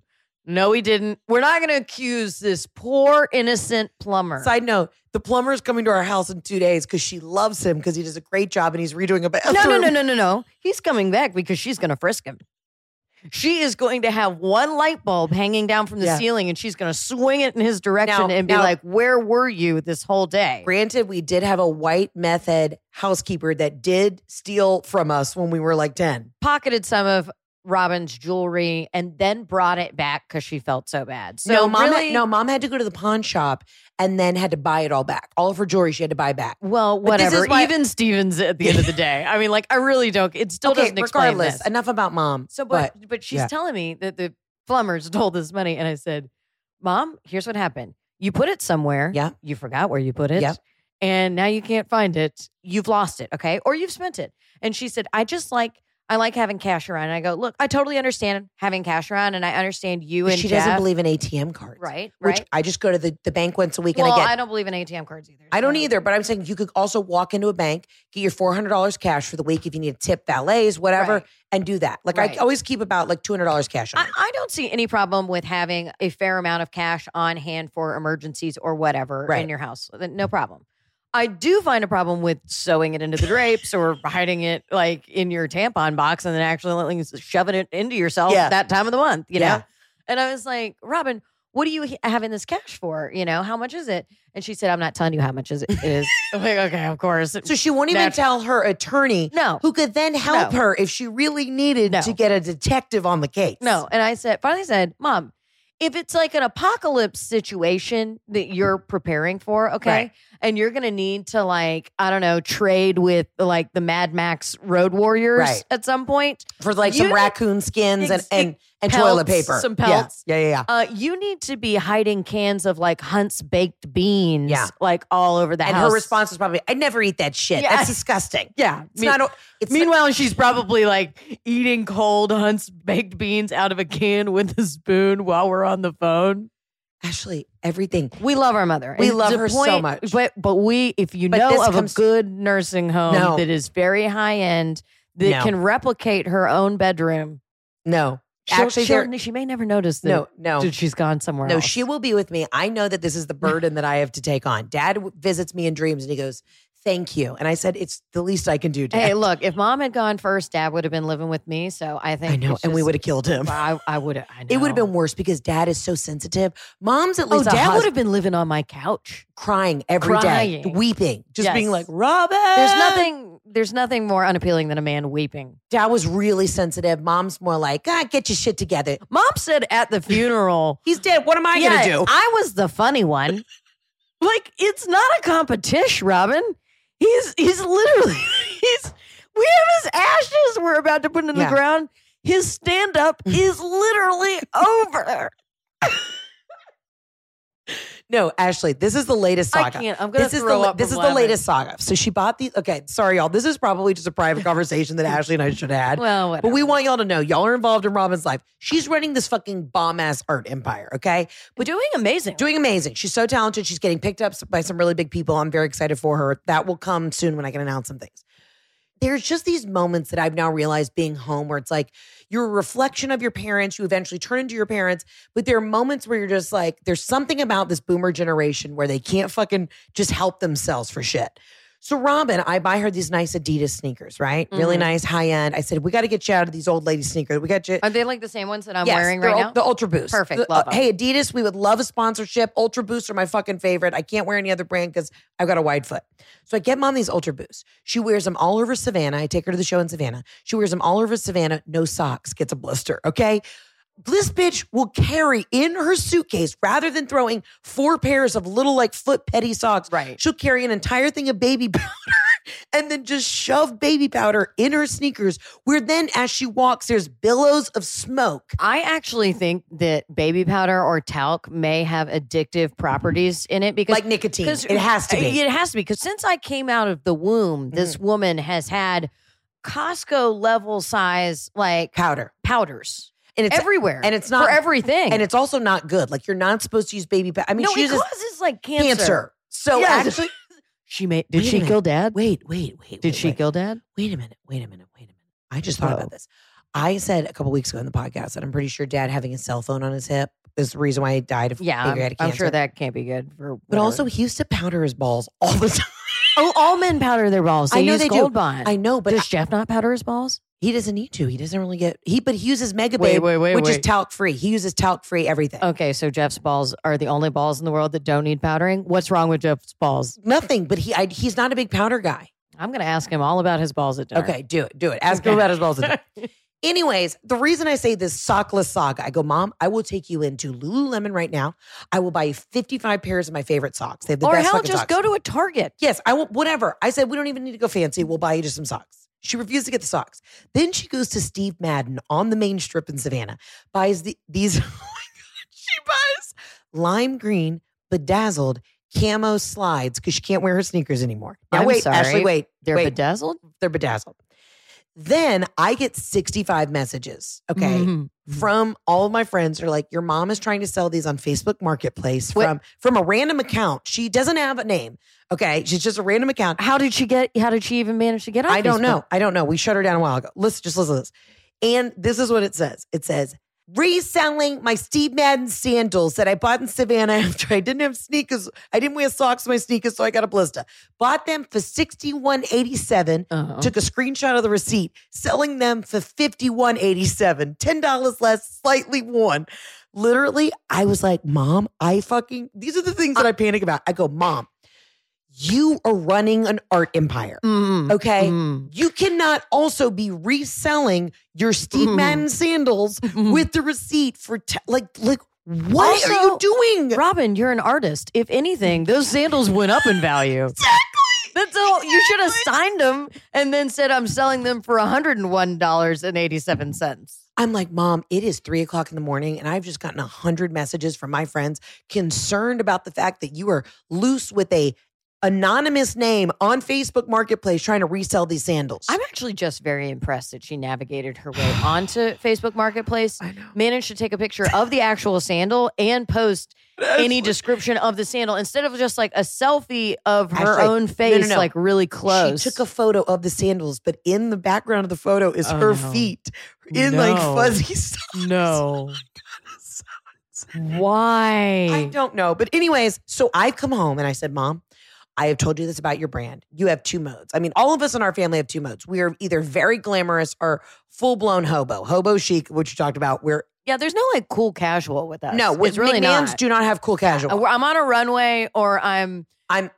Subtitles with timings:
[0.49, 1.19] No, he didn't.
[1.29, 4.43] We're not going to accuse this poor innocent plumber.
[4.43, 7.65] Side note: the plumber is coming to our house in two days because she loves
[7.65, 9.55] him because he does a great job and he's redoing a bathroom.
[9.55, 10.45] No, no, no, no, no, no.
[10.59, 12.39] He's coming back because she's going to frisk him.
[13.33, 16.19] She is going to have one light bulb hanging down from the Yeah.
[16.19, 18.81] ceiling and she's going to swing it in his direction Now- and be now- like,
[18.83, 20.63] Where were you this whole day?
[20.65, 25.59] Granted, we did have a white method housekeeper that did steal from us when we
[25.59, 26.31] were like ten.
[26.41, 27.29] Pocketed some of
[27.69, 31.39] Robin's jewelry and then brought it back because she felt so bad.
[31.39, 31.91] So, no, mom.
[31.91, 33.63] really, Had, no, mom had to go to the pawn shop
[33.99, 35.31] and then had to buy it all back.
[35.37, 36.57] All of her jewelry she had to buy back.
[36.61, 37.45] Well, But this whatever.
[37.45, 39.25] is why- Even Stevens at the end of the day.
[39.25, 40.35] I mean, like, I really don't.
[40.35, 41.59] It still okay, doesn't explain regardless.
[41.59, 41.67] this.
[41.67, 42.47] Enough about mom.
[42.51, 43.47] So, but but, she's yeah.
[43.49, 44.35] telling me that the
[44.67, 46.31] plumbers stole this money, and I said,
[46.81, 47.95] "Mom, here's what happened.
[48.19, 49.13] You put it somewhere.
[49.15, 49.31] Yeah.
[49.43, 50.41] You forgot where you put it.
[50.43, 50.55] Yeah."
[51.01, 52.49] And now you can't find it.
[52.63, 53.29] You've lost it.
[53.35, 55.75] Okay, or you've spent it." And she said, "I just like."
[56.09, 57.05] I like having cash around.
[57.05, 60.39] And I go, look, I totally understand having cash around, and I understand you and
[60.39, 61.79] she doesn't believe in ATM cards.
[61.81, 62.49] right, Which right.
[62.53, 64.37] I just go to the, the bank once a week well, and I get I
[64.37, 65.45] don't believe in ATM cards either.
[65.53, 68.31] I don't either, but I'm saying you could also walk into a bank, get your
[68.31, 71.25] four hundred dollars cash for the week if you need to tip valets, whatever, Right.
[71.53, 72.01] and do that.
[72.05, 74.09] Like I always keep about like two hundred dollars cash on I.
[74.17, 77.97] I don't see any problem with having a fair amount of cash on hand for
[77.97, 79.43] emergencies or whatever Right.
[79.43, 79.91] in your house.
[79.99, 80.65] No problem.
[81.15, 85.09] I do find a problem with sewing it into the drapes or hiding it like
[85.09, 88.49] in your tampon box and then actually shoving it into yourself Yeah.
[88.51, 89.47] that time of the month, you know?
[89.47, 89.63] Yeah.
[90.07, 93.11] And I was like, Robin, what are you having this cash for?
[93.15, 94.07] You know, how much is it?
[94.35, 96.07] And she said, I'm not telling you how much is it is.
[96.35, 97.33] I'm like, okay, of course.
[97.45, 99.59] So she won't even Natu- tell her attorney, No.
[99.63, 100.59] who could then help No.
[100.59, 102.03] her if she really needed No.
[102.03, 103.57] to get a detective on the case.
[103.63, 103.89] No.
[103.91, 105.33] And I said, finally said, Mom,
[105.81, 110.11] if it's like an apocalypse situation that you're preparing for, okay, Right.
[110.43, 114.57] and you're gonna need to like, I don't know, trade with like the Mad Max
[114.63, 115.65] Road Warriors Right.
[115.71, 119.75] at some point, for like some raccoon skins Ex- and, and pelts, toilet paper, some
[119.79, 119.85] Yeah.
[119.87, 120.23] pelts.
[120.27, 120.65] Yeah, yeah, yeah.
[120.69, 124.69] uh, you need to be hiding cans of like Hunt's baked beans, Yeah.
[124.81, 125.89] like all over the And house.
[125.91, 127.63] her response was probably, "I never eat that shit.
[127.63, 127.77] Yeah.
[127.77, 128.51] That's disgusting.
[128.57, 128.85] yeah.
[128.93, 129.33] It's me- not.
[129.61, 134.57] It's Meanwhile, she's probably like eating cold Hunt's baked beans out of a can with
[134.59, 136.51] a spoon while we're on the phone.
[137.03, 137.47] Ashley.
[137.63, 138.11] Everything.
[138.21, 138.97] We love our mother.
[138.99, 140.11] We And love her so much.
[140.13, 143.37] But but we, if you But know of comes- a good nursing home No.
[143.37, 144.83] that is very high end,
[145.17, 145.43] that No.
[145.43, 147.41] can replicate her own bedroom,
[147.85, 150.09] No, she'll- actually, she'll- she may never notice that.
[150.09, 150.61] No, no.
[150.61, 151.49] that she's gone somewhere.
[151.49, 151.65] No, else.
[151.65, 152.47] she will be with me.
[152.53, 154.69] I know that this is the burden that I have to take on.
[154.69, 156.43] Dad visits me in dreams and he goes,
[156.85, 157.35] Thank you.
[157.35, 158.99] And I said, It's the least I can do, Dad.
[158.99, 161.71] Hey, look, if mom had gone first, dad would have been living with me.
[161.71, 162.53] So I think I know.
[162.55, 163.47] it's And we would have killed him.
[163.49, 164.27] I, I would have.
[164.49, 166.53] It would have been worse because dad is so sensitive.
[166.81, 169.27] Mom's at Oh, least a dad hus- would have been living on my couch.
[169.35, 170.21] crying every day,
[170.63, 170.73] Crying.
[170.73, 171.55] weeping, just Yes.
[171.55, 172.39] being like, Robin.
[172.57, 173.38] There's nothing.
[173.51, 175.59] There's nothing more unappealing than a man weeping.
[175.71, 177.01] Dad was really sensitive.
[177.01, 178.99] Mom's more like, ah, get your shit together.
[179.11, 181.25] Mom said at the funeral, He's dead.
[181.25, 182.05] What am I yeah, going to do?
[182.09, 183.45] I was the funny one.
[184.21, 186.43] like it's not a competition, Robin.
[186.99, 188.15] He's he's literally
[188.61, 188.93] he's
[189.37, 191.49] we have his ashes we're about to put in Yeah.
[191.49, 191.89] the ground.
[192.25, 195.31] His stand up is literally over.
[198.11, 199.79] No, Ashley, this is the latest saga.
[199.79, 200.01] I can't.
[200.01, 201.77] I'm gonna this is throw the up this is the latest saga.
[201.79, 202.81] So she bought the okay.
[202.87, 203.29] Sorry, y'all.
[203.29, 205.99] This is probably just a private conversation that Ashley and I should have had.
[205.99, 208.41] Well, But we want y'all to know y'all are involved in Robin's life.
[208.59, 210.89] She's running this fucking bomb ass art empire.
[210.95, 212.37] Okay, We're doing amazing.
[212.37, 212.95] doing amazing.
[212.95, 213.67] She's so talented.
[213.67, 215.37] She's getting picked up by some really big people.
[215.37, 216.41] I'm very excited for her.
[216.47, 218.25] That will come soon when I can announce some things.
[219.01, 221.93] There's just these moments that I've now realized being home where it's like
[222.31, 223.79] you're a reflection of your parents.
[223.79, 227.03] You eventually turn into your parents, but there are moments where you're just like, there's
[227.03, 231.39] something about this boomer generation where they can't fucking just help themselves for shit.
[231.81, 234.49] So Robin, I buy her these nice Adidas sneakers, right?
[234.51, 234.81] Really Mhm.
[234.81, 235.55] nice, high end.
[235.55, 237.39] I said, we got to get you out of these old lady sneakers.
[237.39, 237.79] We got you.
[237.85, 239.53] Are they like the same ones that I'm Yes, wearing right now?
[239.53, 240.13] The Ultra Boost.
[240.13, 242.53] Perfect, The- love uh, hey, Adidas, we would love a sponsorship.
[242.57, 243.95] Ultra Boosts are my fucking favorite.
[243.95, 246.03] I can't wear any other brand because I've got a wide foot.
[246.45, 247.65] So I get mom these Ultra Boosts.
[247.85, 249.17] She wears them all over Savannah.
[249.19, 250.25] I take her to the show in Savannah.
[250.43, 251.63] She wears them all over Savannah.
[251.67, 252.33] No socks.
[252.33, 253.01] Gets a blister.
[253.05, 253.41] Okay.
[254.05, 258.95] This bitch will carry in her suitcase rather than throwing four pairs of little like
[258.95, 259.91] foot petty socks.
[259.91, 260.21] Right.
[260.21, 261.93] She'll carry an entire thing of baby powder
[262.73, 265.39] and then just shove baby powder in her sneakers.
[265.65, 268.53] Where then, as she walks, there's billows of smoke.
[268.59, 273.95] I actually think that baby powder or talc may have addictive properties in it because
[273.95, 274.49] like nicotine.
[274.49, 275.41] It has to be.
[275.41, 278.05] It has to be because since I came out of the womb, this mm-hmm.
[278.05, 279.11] woman has had
[279.65, 282.33] Costco level size like powder.
[282.43, 283.13] powders.
[283.39, 286.11] And it's everywhere, and it's not for everything, and it's also not good.
[286.11, 287.47] Like you're not supposed to use baby powder.
[287.49, 288.97] I mean, no, she it uses causes like cancer.
[288.97, 289.33] cancer.
[289.49, 290.07] So Yes.
[290.07, 290.29] actually,
[290.85, 291.27] She made.
[291.31, 292.15] Did she kill dad?
[292.15, 293.01] wait, wait, wait.
[293.03, 293.37] Did wait, she wait.
[293.37, 293.81] kill dad?
[293.97, 294.37] Wait a minute.
[294.49, 294.87] Wait a minute.
[294.95, 295.15] Wait a minute.
[295.51, 295.97] I just thought Oh.
[295.97, 296.27] about this.
[296.75, 299.33] I said a couple weeks ago in the podcast that I'm pretty sure dad having
[299.35, 301.87] a cell phone on his hip is the reason why he died of Yeah, I'm,
[301.89, 302.37] pancreatic I'm cancer.
[302.45, 303.57] sure that can't be good for.
[303.57, 303.85] But whatever.
[303.85, 305.87] also, he used to powder his balls all the time.
[306.37, 307.71] oh, all men powder their balls.
[307.71, 308.21] They I know use they do.
[308.21, 308.69] Gold Bond.
[308.69, 310.41] I know, but Does I- Jeff not powder his balls?
[310.61, 311.27] He doesn't need to.
[311.27, 313.77] He doesn't really get he, but he uses Mega Wait, Babe, wait, wait, which is
[313.77, 313.83] wait.
[313.83, 314.33] talc free.
[314.33, 315.63] He uses talc free everything.
[315.63, 318.85] Okay, so Jeff's balls are the only balls in the world that don't need powdering.
[318.85, 320.19] What's wrong with Jeff's balls?
[320.25, 322.31] Nothing, but he I, he's not a big powder guy.
[322.59, 324.23] I'm going to ask him all about his balls at dinner.
[324.23, 324.99] Okay, do it, do it.
[325.01, 325.81] Ask him about his balls.
[326.65, 330.23] Anyways, the reason I say this sockless saga, I go, Mom, I will take you
[330.23, 331.55] into Lululemon right now.
[331.93, 334.07] I will buy you 55 pairs of my favorite socks.
[334.07, 334.93] They have the or best hell, fucking just socks.
[334.93, 335.73] go to a Target.
[335.79, 336.27] Yes, I will.
[336.27, 336.77] Whatever.
[336.83, 338.03] I said we don't even need to go fancy.
[338.03, 338.98] We'll buy you just some socks.
[339.21, 340.21] She refused to get the socks.
[340.55, 343.39] Then she goes to Steve Madden on the main strip in Savannah,
[343.73, 344.61] buys the these.
[344.61, 345.47] Oh my god!
[345.51, 346.35] She buys
[346.73, 347.61] lime green
[347.91, 348.61] bedazzled
[348.99, 351.39] camo slides because she can't wear her sneakers anymore.
[351.53, 351.97] Now I'm wait, sorry.
[351.97, 353.37] Ashley, wait, They're wait, bedazzled.
[353.61, 354.17] they're bedazzled.
[354.97, 358.11] Then I get 65 messages, okay, Mhm.
[358.29, 358.41] Mm-hmm.
[358.41, 361.17] from all of my friends are like, your mom is trying to sell these on
[361.17, 362.45] Facebook Marketplace Wait.
[362.45, 363.89] from from a random account.
[363.89, 364.99] She doesn't have a name.
[365.33, 365.63] Okay.
[365.65, 366.61] She's just a random account.
[366.61, 367.35] How did she get?
[367.37, 368.53] How did she even manage to get on?
[368.53, 368.83] I don't Facebook?
[368.83, 369.05] know.
[369.11, 369.45] I don't know.
[369.45, 370.29] We shut her down a while ago.
[370.37, 371.13] Listen, just listen to this.
[371.63, 372.87] And this is what it says.
[372.93, 373.35] It says,
[373.77, 378.49] reselling my Steve Madden sandals that I bought in Savannah after I didn't have sneakers.
[378.73, 380.65] I didn't wear socks with my sneakers, so I got a blister.
[380.99, 383.27] Bought them for sixty-one eighty-seven.
[383.31, 383.61] Uh-huh.
[383.61, 387.57] Took a screenshot of the receipt, selling them for fifty-one eighty-seven.
[387.59, 389.47] Ten dollars less, slightly worn.
[389.95, 393.83] Literally, I was like, Mom, I fucking these are the things that I panic about.
[393.87, 394.47] I go, Mom,
[395.41, 397.39] you are running an art empire.
[397.45, 398.29] Mm, Okay.
[398.29, 398.69] mm.
[398.73, 401.97] You cannot also be reselling your Steve Mhm.
[401.97, 406.91] Madden sandals with the receipt for te- like like what are you doing?
[406.91, 408.11] Robin, you're an artist.
[408.13, 410.45] If anything, those sandals went up in value.
[410.59, 410.85] Exactly.
[411.35, 411.85] That's all.
[411.85, 416.19] You should have signed them and then said, "I'm selling them for 101 dollars and
[416.19, 419.79] 87 cents." I'm like, Mom, it is three o'clock in the morning, and I've just
[419.79, 424.33] gotten a hundred messages from my friends concerned about the fact that you are loose
[424.33, 424.75] with a
[425.23, 428.87] anonymous name on Facebook Marketplace trying to resell these sandals.
[428.89, 433.43] I'm actually just very impressed that she navigated her way onto Facebook Marketplace, I know.
[433.55, 438.05] managed to take a picture of the actual sandal and post any description of the
[438.05, 441.37] sandal instead of just like a selfie of her own no, no, face, no.
[441.37, 442.41] like really close.
[442.43, 445.49] She took a photo of the sandals, but in the background of the photo is
[445.51, 445.91] Oh, her no.
[445.93, 446.31] feet
[446.71, 448.27] in like fuzzy socks.
[448.27, 448.93] no.
[450.55, 451.69] Why?
[451.73, 452.35] I don't know.
[452.35, 454.63] But, anyways, so I've come home and I said, Mom,
[455.19, 456.47] I have told you this about your brand.
[456.53, 457.33] You have two modes.
[457.35, 458.87] I mean, all of us in our family have two modes.
[458.87, 463.25] We are either very glamorous or full blown hobo, hobo chic, which you talked about.
[463.25, 465.35] We're Yeah, there's no like cool casual with us.
[465.35, 466.39] no, with it's really McMahans not.
[466.39, 467.45] do not have cool casual.
[467.45, 469.71] I'm on a runway, or I'm I'm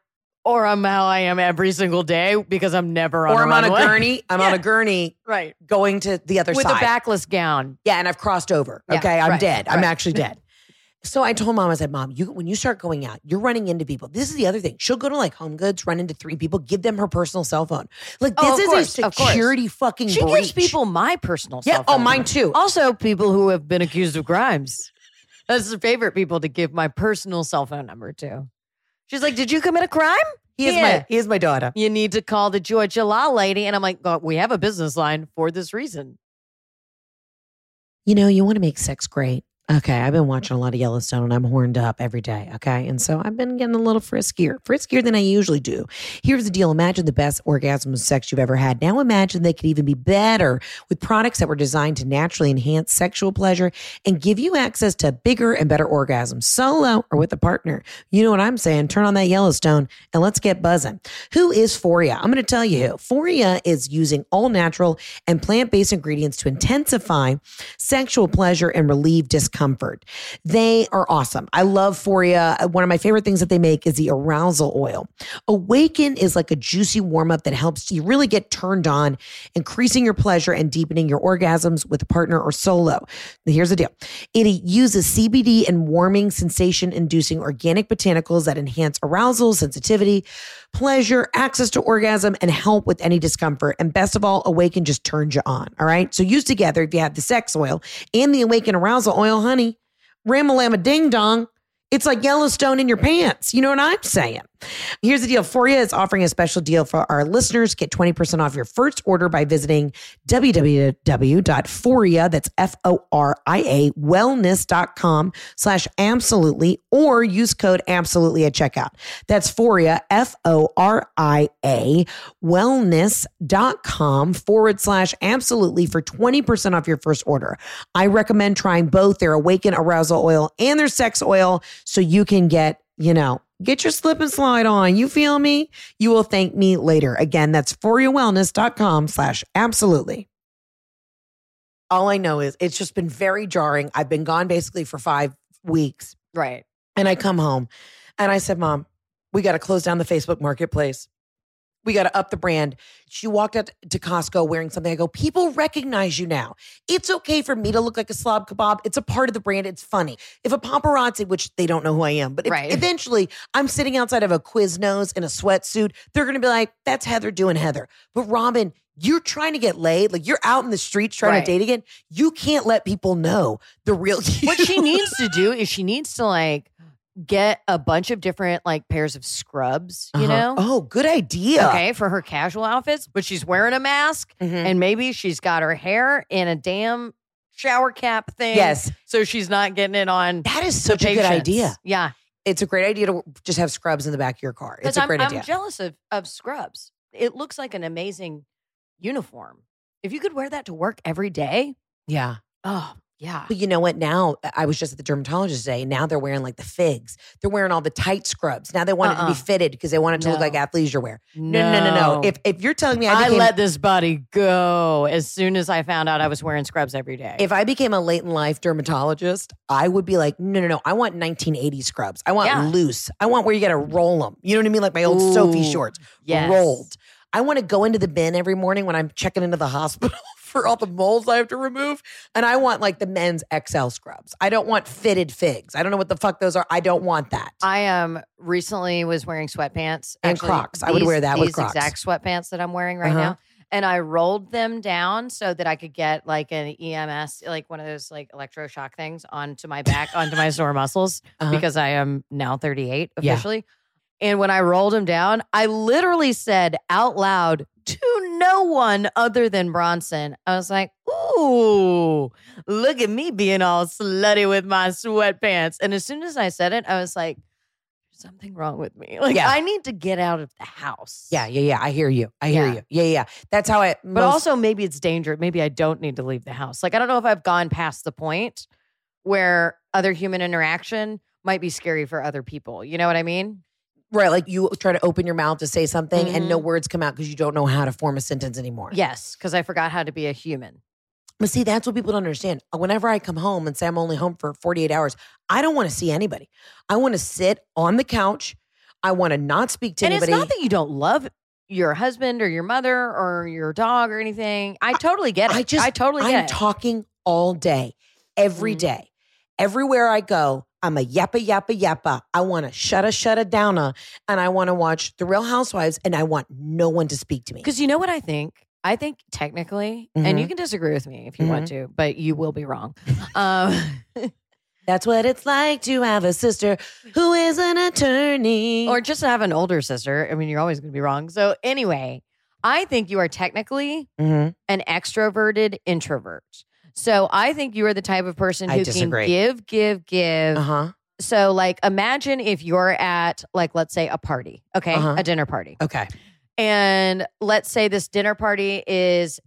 [0.44, 3.52] or I'm how I am every single day because I'm never on or a I'm
[3.52, 4.22] on a gurney.
[4.28, 5.54] I'm on a gurney right?
[5.66, 6.72] going to the other With side.
[6.74, 7.78] With a backless gown.
[7.84, 8.82] Yeah, and I've crossed over.
[8.90, 9.68] Yeah, Okay, I'm right, dead.
[9.68, 10.38] I'm actually dead.
[11.02, 13.68] So I told mom, I said, Mom, you when you start going out, you're running
[13.68, 14.08] into people.
[14.08, 14.76] This is the other thing.
[14.78, 17.64] She'll go to like Home Goods, run into three people, give them her personal cell
[17.64, 17.86] phone.
[18.20, 20.34] Like Oh, this of is course, a security fucking She breach.
[20.34, 21.76] gives people my personal yeah.
[21.76, 22.52] cell Oh, mine too.
[22.54, 24.92] Also, people who have been accused of crimes.
[25.48, 28.46] That's her favorite people to give my personal cell phone number to.
[29.06, 30.16] She's like, "Did you commit a crime?
[30.58, 30.82] He is Yeah.
[30.82, 31.72] my he is my daughter.
[31.74, 34.58] You need to call the Georgia Law lady." And I'm like, "God, "We have a
[34.58, 36.18] business line for this reason."
[38.04, 39.44] You know, you want to make sex great.
[39.70, 42.50] Okay, I've been watching a lot of Yellowstone and I'm horned up every day.
[42.56, 42.88] Okay.
[42.88, 45.86] And so I've been getting a little friskier, friskier than I usually do.
[46.24, 48.80] Here's the deal imagine the best orgasm of sex you've ever had.
[48.80, 52.92] Now imagine they could even be better with products that were designed to naturally enhance
[52.92, 53.70] sexual pleasure
[54.04, 57.84] and give you access to bigger and better orgasms, solo or with a partner.
[58.10, 58.88] You know what I'm saying?
[58.88, 60.98] Turn on that Yellowstone and let's get buzzing.
[61.32, 62.16] Who is Foria?
[62.16, 62.94] I'm going to tell you who.
[62.94, 64.98] Foria is using all natural
[65.28, 67.36] and plant based ingredients to intensify
[67.78, 69.59] sexual pleasure and relieve discomfort.
[70.44, 71.48] They are awesome.
[71.52, 72.60] I love Foria.
[72.60, 75.08] Uh, one of my favorite things that they make is the arousal oil.
[75.48, 79.18] Awaken is like a juicy warm up that helps you really get turned on,
[79.54, 83.04] increasing your pleasure and deepening your orgasms with a partner or solo.
[83.44, 83.90] Here's the deal
[84.34, 90.24] it uses CBD and warming sensation inducing organic botanicals that enhance arousal, sensitivity,
[90.72, 93.76] pleasure, access to orgasm, and help with any discomfort.
[93.78, 95.68] And best of all, Awaken just turns you on.
[95.78, 96.12] All right.
[96.14, 97.82] So use together if you have the sex oil
[98.14, 99.78] and the Awaken arousal oil, honey.
[100.26, 101.46] Ramalama ding dong.
[101.90, 103.52] It's like Yellowstone in your pants.
[103.52, 104.42] You know what I'm saying?
[105.02, 105.42] Here's the deal.
[105.42, 107.74] Foria is offering a special deal for our listeners.
[107.74, 109.92] Get 20% off your first order by visiting
[110.28, 111.00] www.foria,
[112.30, 118.90] that's F-O-R-I-A, wellness.com slash absolutely, or use code absolutely at checkout.
[119.28, 122.04] That's Foria, F-O-R-I-A,
[122.44, 127.56] wellness.com forward slash absolutely for 20% off your first order.
[127.94, 132.48] I recommend trying both their awaken arousal oil and their sex oil so you can
[132.48, 134.96] get, you know, Get your slip and slide on.
[134.96, 135.70] You feel me?
[135.98, 137.14] You will thank me later.
[137.14, 140.28] Again, that's foriawellness.com slash absolutely.
[141.90, 143.90] All I know is it's just been very jarring.
[143.94, 145.34] I've been gone basically for five
[145.64, 146.64] weeks Right.
[146.96, 147.68] and I come home
[148.16, 148.86] and I said, Mom,
[149.32, 151.08] we got to close down the Facebook marketplace.
[151.84, 152.76] We got to up the brand.
[153.08, 154.92] She walked out to Costco wearing something.
[154.92, 156.54] I go, people recognize you now.
[156.88, 158.80] It's okay for me to look like a slob kebab.
[158.84, 159.66] It's a part of the brand.
[159.66, 160.18] It's funny.
[160.44, 162.72] If a paparazzi, which they don't know who I am, but Right.
[162.72, 166.72] eventually I'm sitting outside of a Quiznos in a sweatsuit, they're going to be like,
[166.84, 167.88] that's Heather doing Heather.
[168.14, 168.72] But Robin,
[169.02, 170.12] you're trying to get laid.
[170.12, 171.44] Like you're out in the streets trying Right.
[171.46, 171.82] to date again.
[172.10, 174.46] You can't let people know the real you.
[174.46, 176.69] What she needs to do is she needs to like
[177.26, 180.28] get a bunch of different like pairs of scrubs, you Uh-huh.
[180.28, 180.54] know?
[180.58, 181.68] Oh, good idea.
[181.68, 184.52] Okay, for her casual outfits, but she's wearing a mask Mhm.
[184.52, 187.12] and maybe she's got her hair in a damn
[187.52, 188.56] shower cap thing.
[188.56, 188.90] Yes.
[189.04, 190.42] So she's not getting it on.
[190.42, 191.76] That is such a good idea.
[191.84, 192.12] Yeah.
[192.46, 194.78] It's a great idea to just have scrubs in the back of your car.
[194.82, 196.90] It's a I'm, great I'm jealous of, of scrubs.
[197.12, 198.46] It looks like an amazing
[198.98, 199.58] uniform.
[200.02, 201.74] If you could wear that to work every day,
[202.06, 202.36] yeah.
[202.64, 203.44] oh, yeah.
[203.46, 203.96] But you know what?
[203.96, 205.84] Now uh, I was just at the dermatologist today.
[205.84, 207.16] Now they're wearing like the figs.
[207.40, 208.74] They're wearing all the tight scrubs.
[208.74, 209.28] Now they want it to Uh-uh.
[209.28, 210.46] be fitted because they want it to look No.
[210.46, 211.20] like athleisure wear.
[211.36, 212.20] No, no, no, no.
[212.24, 215.82] If if you're telling me I, I, let this body go as soon as I
[215.82, 217.36] found out I was wearing scrubs every day.
[217.38, 220.80] if I became a late in life dermatologist, I would be like, no, no, no.
[220.84, 222.22] I want 1980 scrubs.
[222.26, 222.62] I want Yeah.
[222.62, 223.10] loose.
[223.20, 224.36] I want where you got to roll them.
[224.42, 224.82] You know what I mean?
[224.82, 225.98] Like my old Soffe shorts.
[226.24, 226.50] yes.
[226.50, 226.94] rolled.
[227.32, 230.18] I want to go into the bin every morning when I'm checking into the hospital
[230.50, 232.02] for all the moles I have to remove.
[232.34, 234.34] And I want like the men's XL scrubs.
[234.40, 235.74] I don't want fitted figs.
[235.74, 236.66] I don't know what the fuck those are.
[236.70, 237.52] I don't want that.
[237.62, 240.82] I um recently was wearing sweatpants And Actually, Crocs.
[240.82, 241.74] I would wear that with Crocs.
[241.74, 243.20] exact sweatpants that I'm wearing right Uh-huh.
[243.20, 243.38] now.
[243.72, 247.78] And I rolled them down so that I could get like an EMS, like one
[247.78, 251.52] of those like electroshock things onto my back, onto my sore muscles, Uh-huh.
[251.52, 253.34] because I am now 38 Yeah.
[254.20, 257.98] And when I rolled him down, I literally said out loud to
[258.38, 260.90] no one other than Bronson, I was like,
[261.38, 262.30] Ooh,
[262.66, 265.76] look at me being all slutty with my sweatpants.
[265.80, 269.18] And as soon as I said it, I was like, "There's something wrong with me.
[269.20, 269.48] Like, Yeah.
[269.48, 271.26] I need to get out of the house.
[271.30, 271.78] yeah, yeah, yeah.
[271.80, 272.30] I hear you.
[272.40, 272.72] I hear Yeah.
[272.74, 272.82] you.
[272.90, 273.24] Yeah, yeah.
[273.50, 273.96] That's how I.
[274.04, 275.40] But also, maybe it's dangerous.
[275.40, 276.82] Maybe I don't need to leave the house.
[276.82, 278.66] Like, I don't know if I've gone past the point
[279.22, 282.84] where other human interaction might be scary for other people.
[282.84, 283.62] You know what I mean?
[284.12, 286.48] Right, like you try to open your mouth to say something and Mm-hmm.
[286.48, 288.90] no words come out because you don't know how to form a sentence anymore.
[288.92, 290.82] Yes, because I forgot how to be a human.
[291.38, 292.62] But see, that's what people don't understand.
[292.76, 295.16] Whenever I come home and say I'm only home for 48 hours,
[295.48, 296.50] I don't want to see anybody.
[296.88, 298.56] I want to sit on the couch.
[299.02, 300.32] I want to not speak to and anybody.
[300.32, 301.26] it's not that you don't love
[301.68, 304.76] your husband or your mother or your dog or anything.
[304.82, 305.56] I totally get it.
[305.56, 306.48] I just, I totally I'm get it.
[306.48, 307.94] talking all day,
[308.36, 308.80] every Mhm.
[308.80, 309.10] day.
[309.58, 312.20] Everywhere I go, I'm a yappa, yappa, yappa.
[312.32, 313.94] I want to shut a, shut a downa,
[314.28, 317.44] and I want to watch The Real Housewives, and I want no one to speak
[317.46, 317.60] to me.
[317.60, 318.54] Because you know what I think?
[318.82, 322.34] I think technically, and you can disagree with me if you want to, but you
[322.34, 322.94] will be wrong.
[323.34, 323.78] Um,
[324.86, 326.78] That's what it's like to have a sister
[327.14, 328.88] who is an attorney.
[328.88, 330.26] or just to have an older sister.
[330.30, 331.28] I mean, you're always going to be wrong.
[331.28, 332.22] So, anyway,
[332.64, 334.54] I think you are technically Mhm.
[334.68, 336.42] an extroverted introvert.
[336.94, 340.56] So, I think you are the type of person who can give, give, give.
[340.56, 340.92] uh-huh.
[341.20, 345.16] So, like, imagine if you're at, like, let's say a party, okay, Uh-huh.
[345.18, 345.76] a dinner party.
[345.80, 346.08] Okay.
[346.56, 349.40] And let's say this dinner party is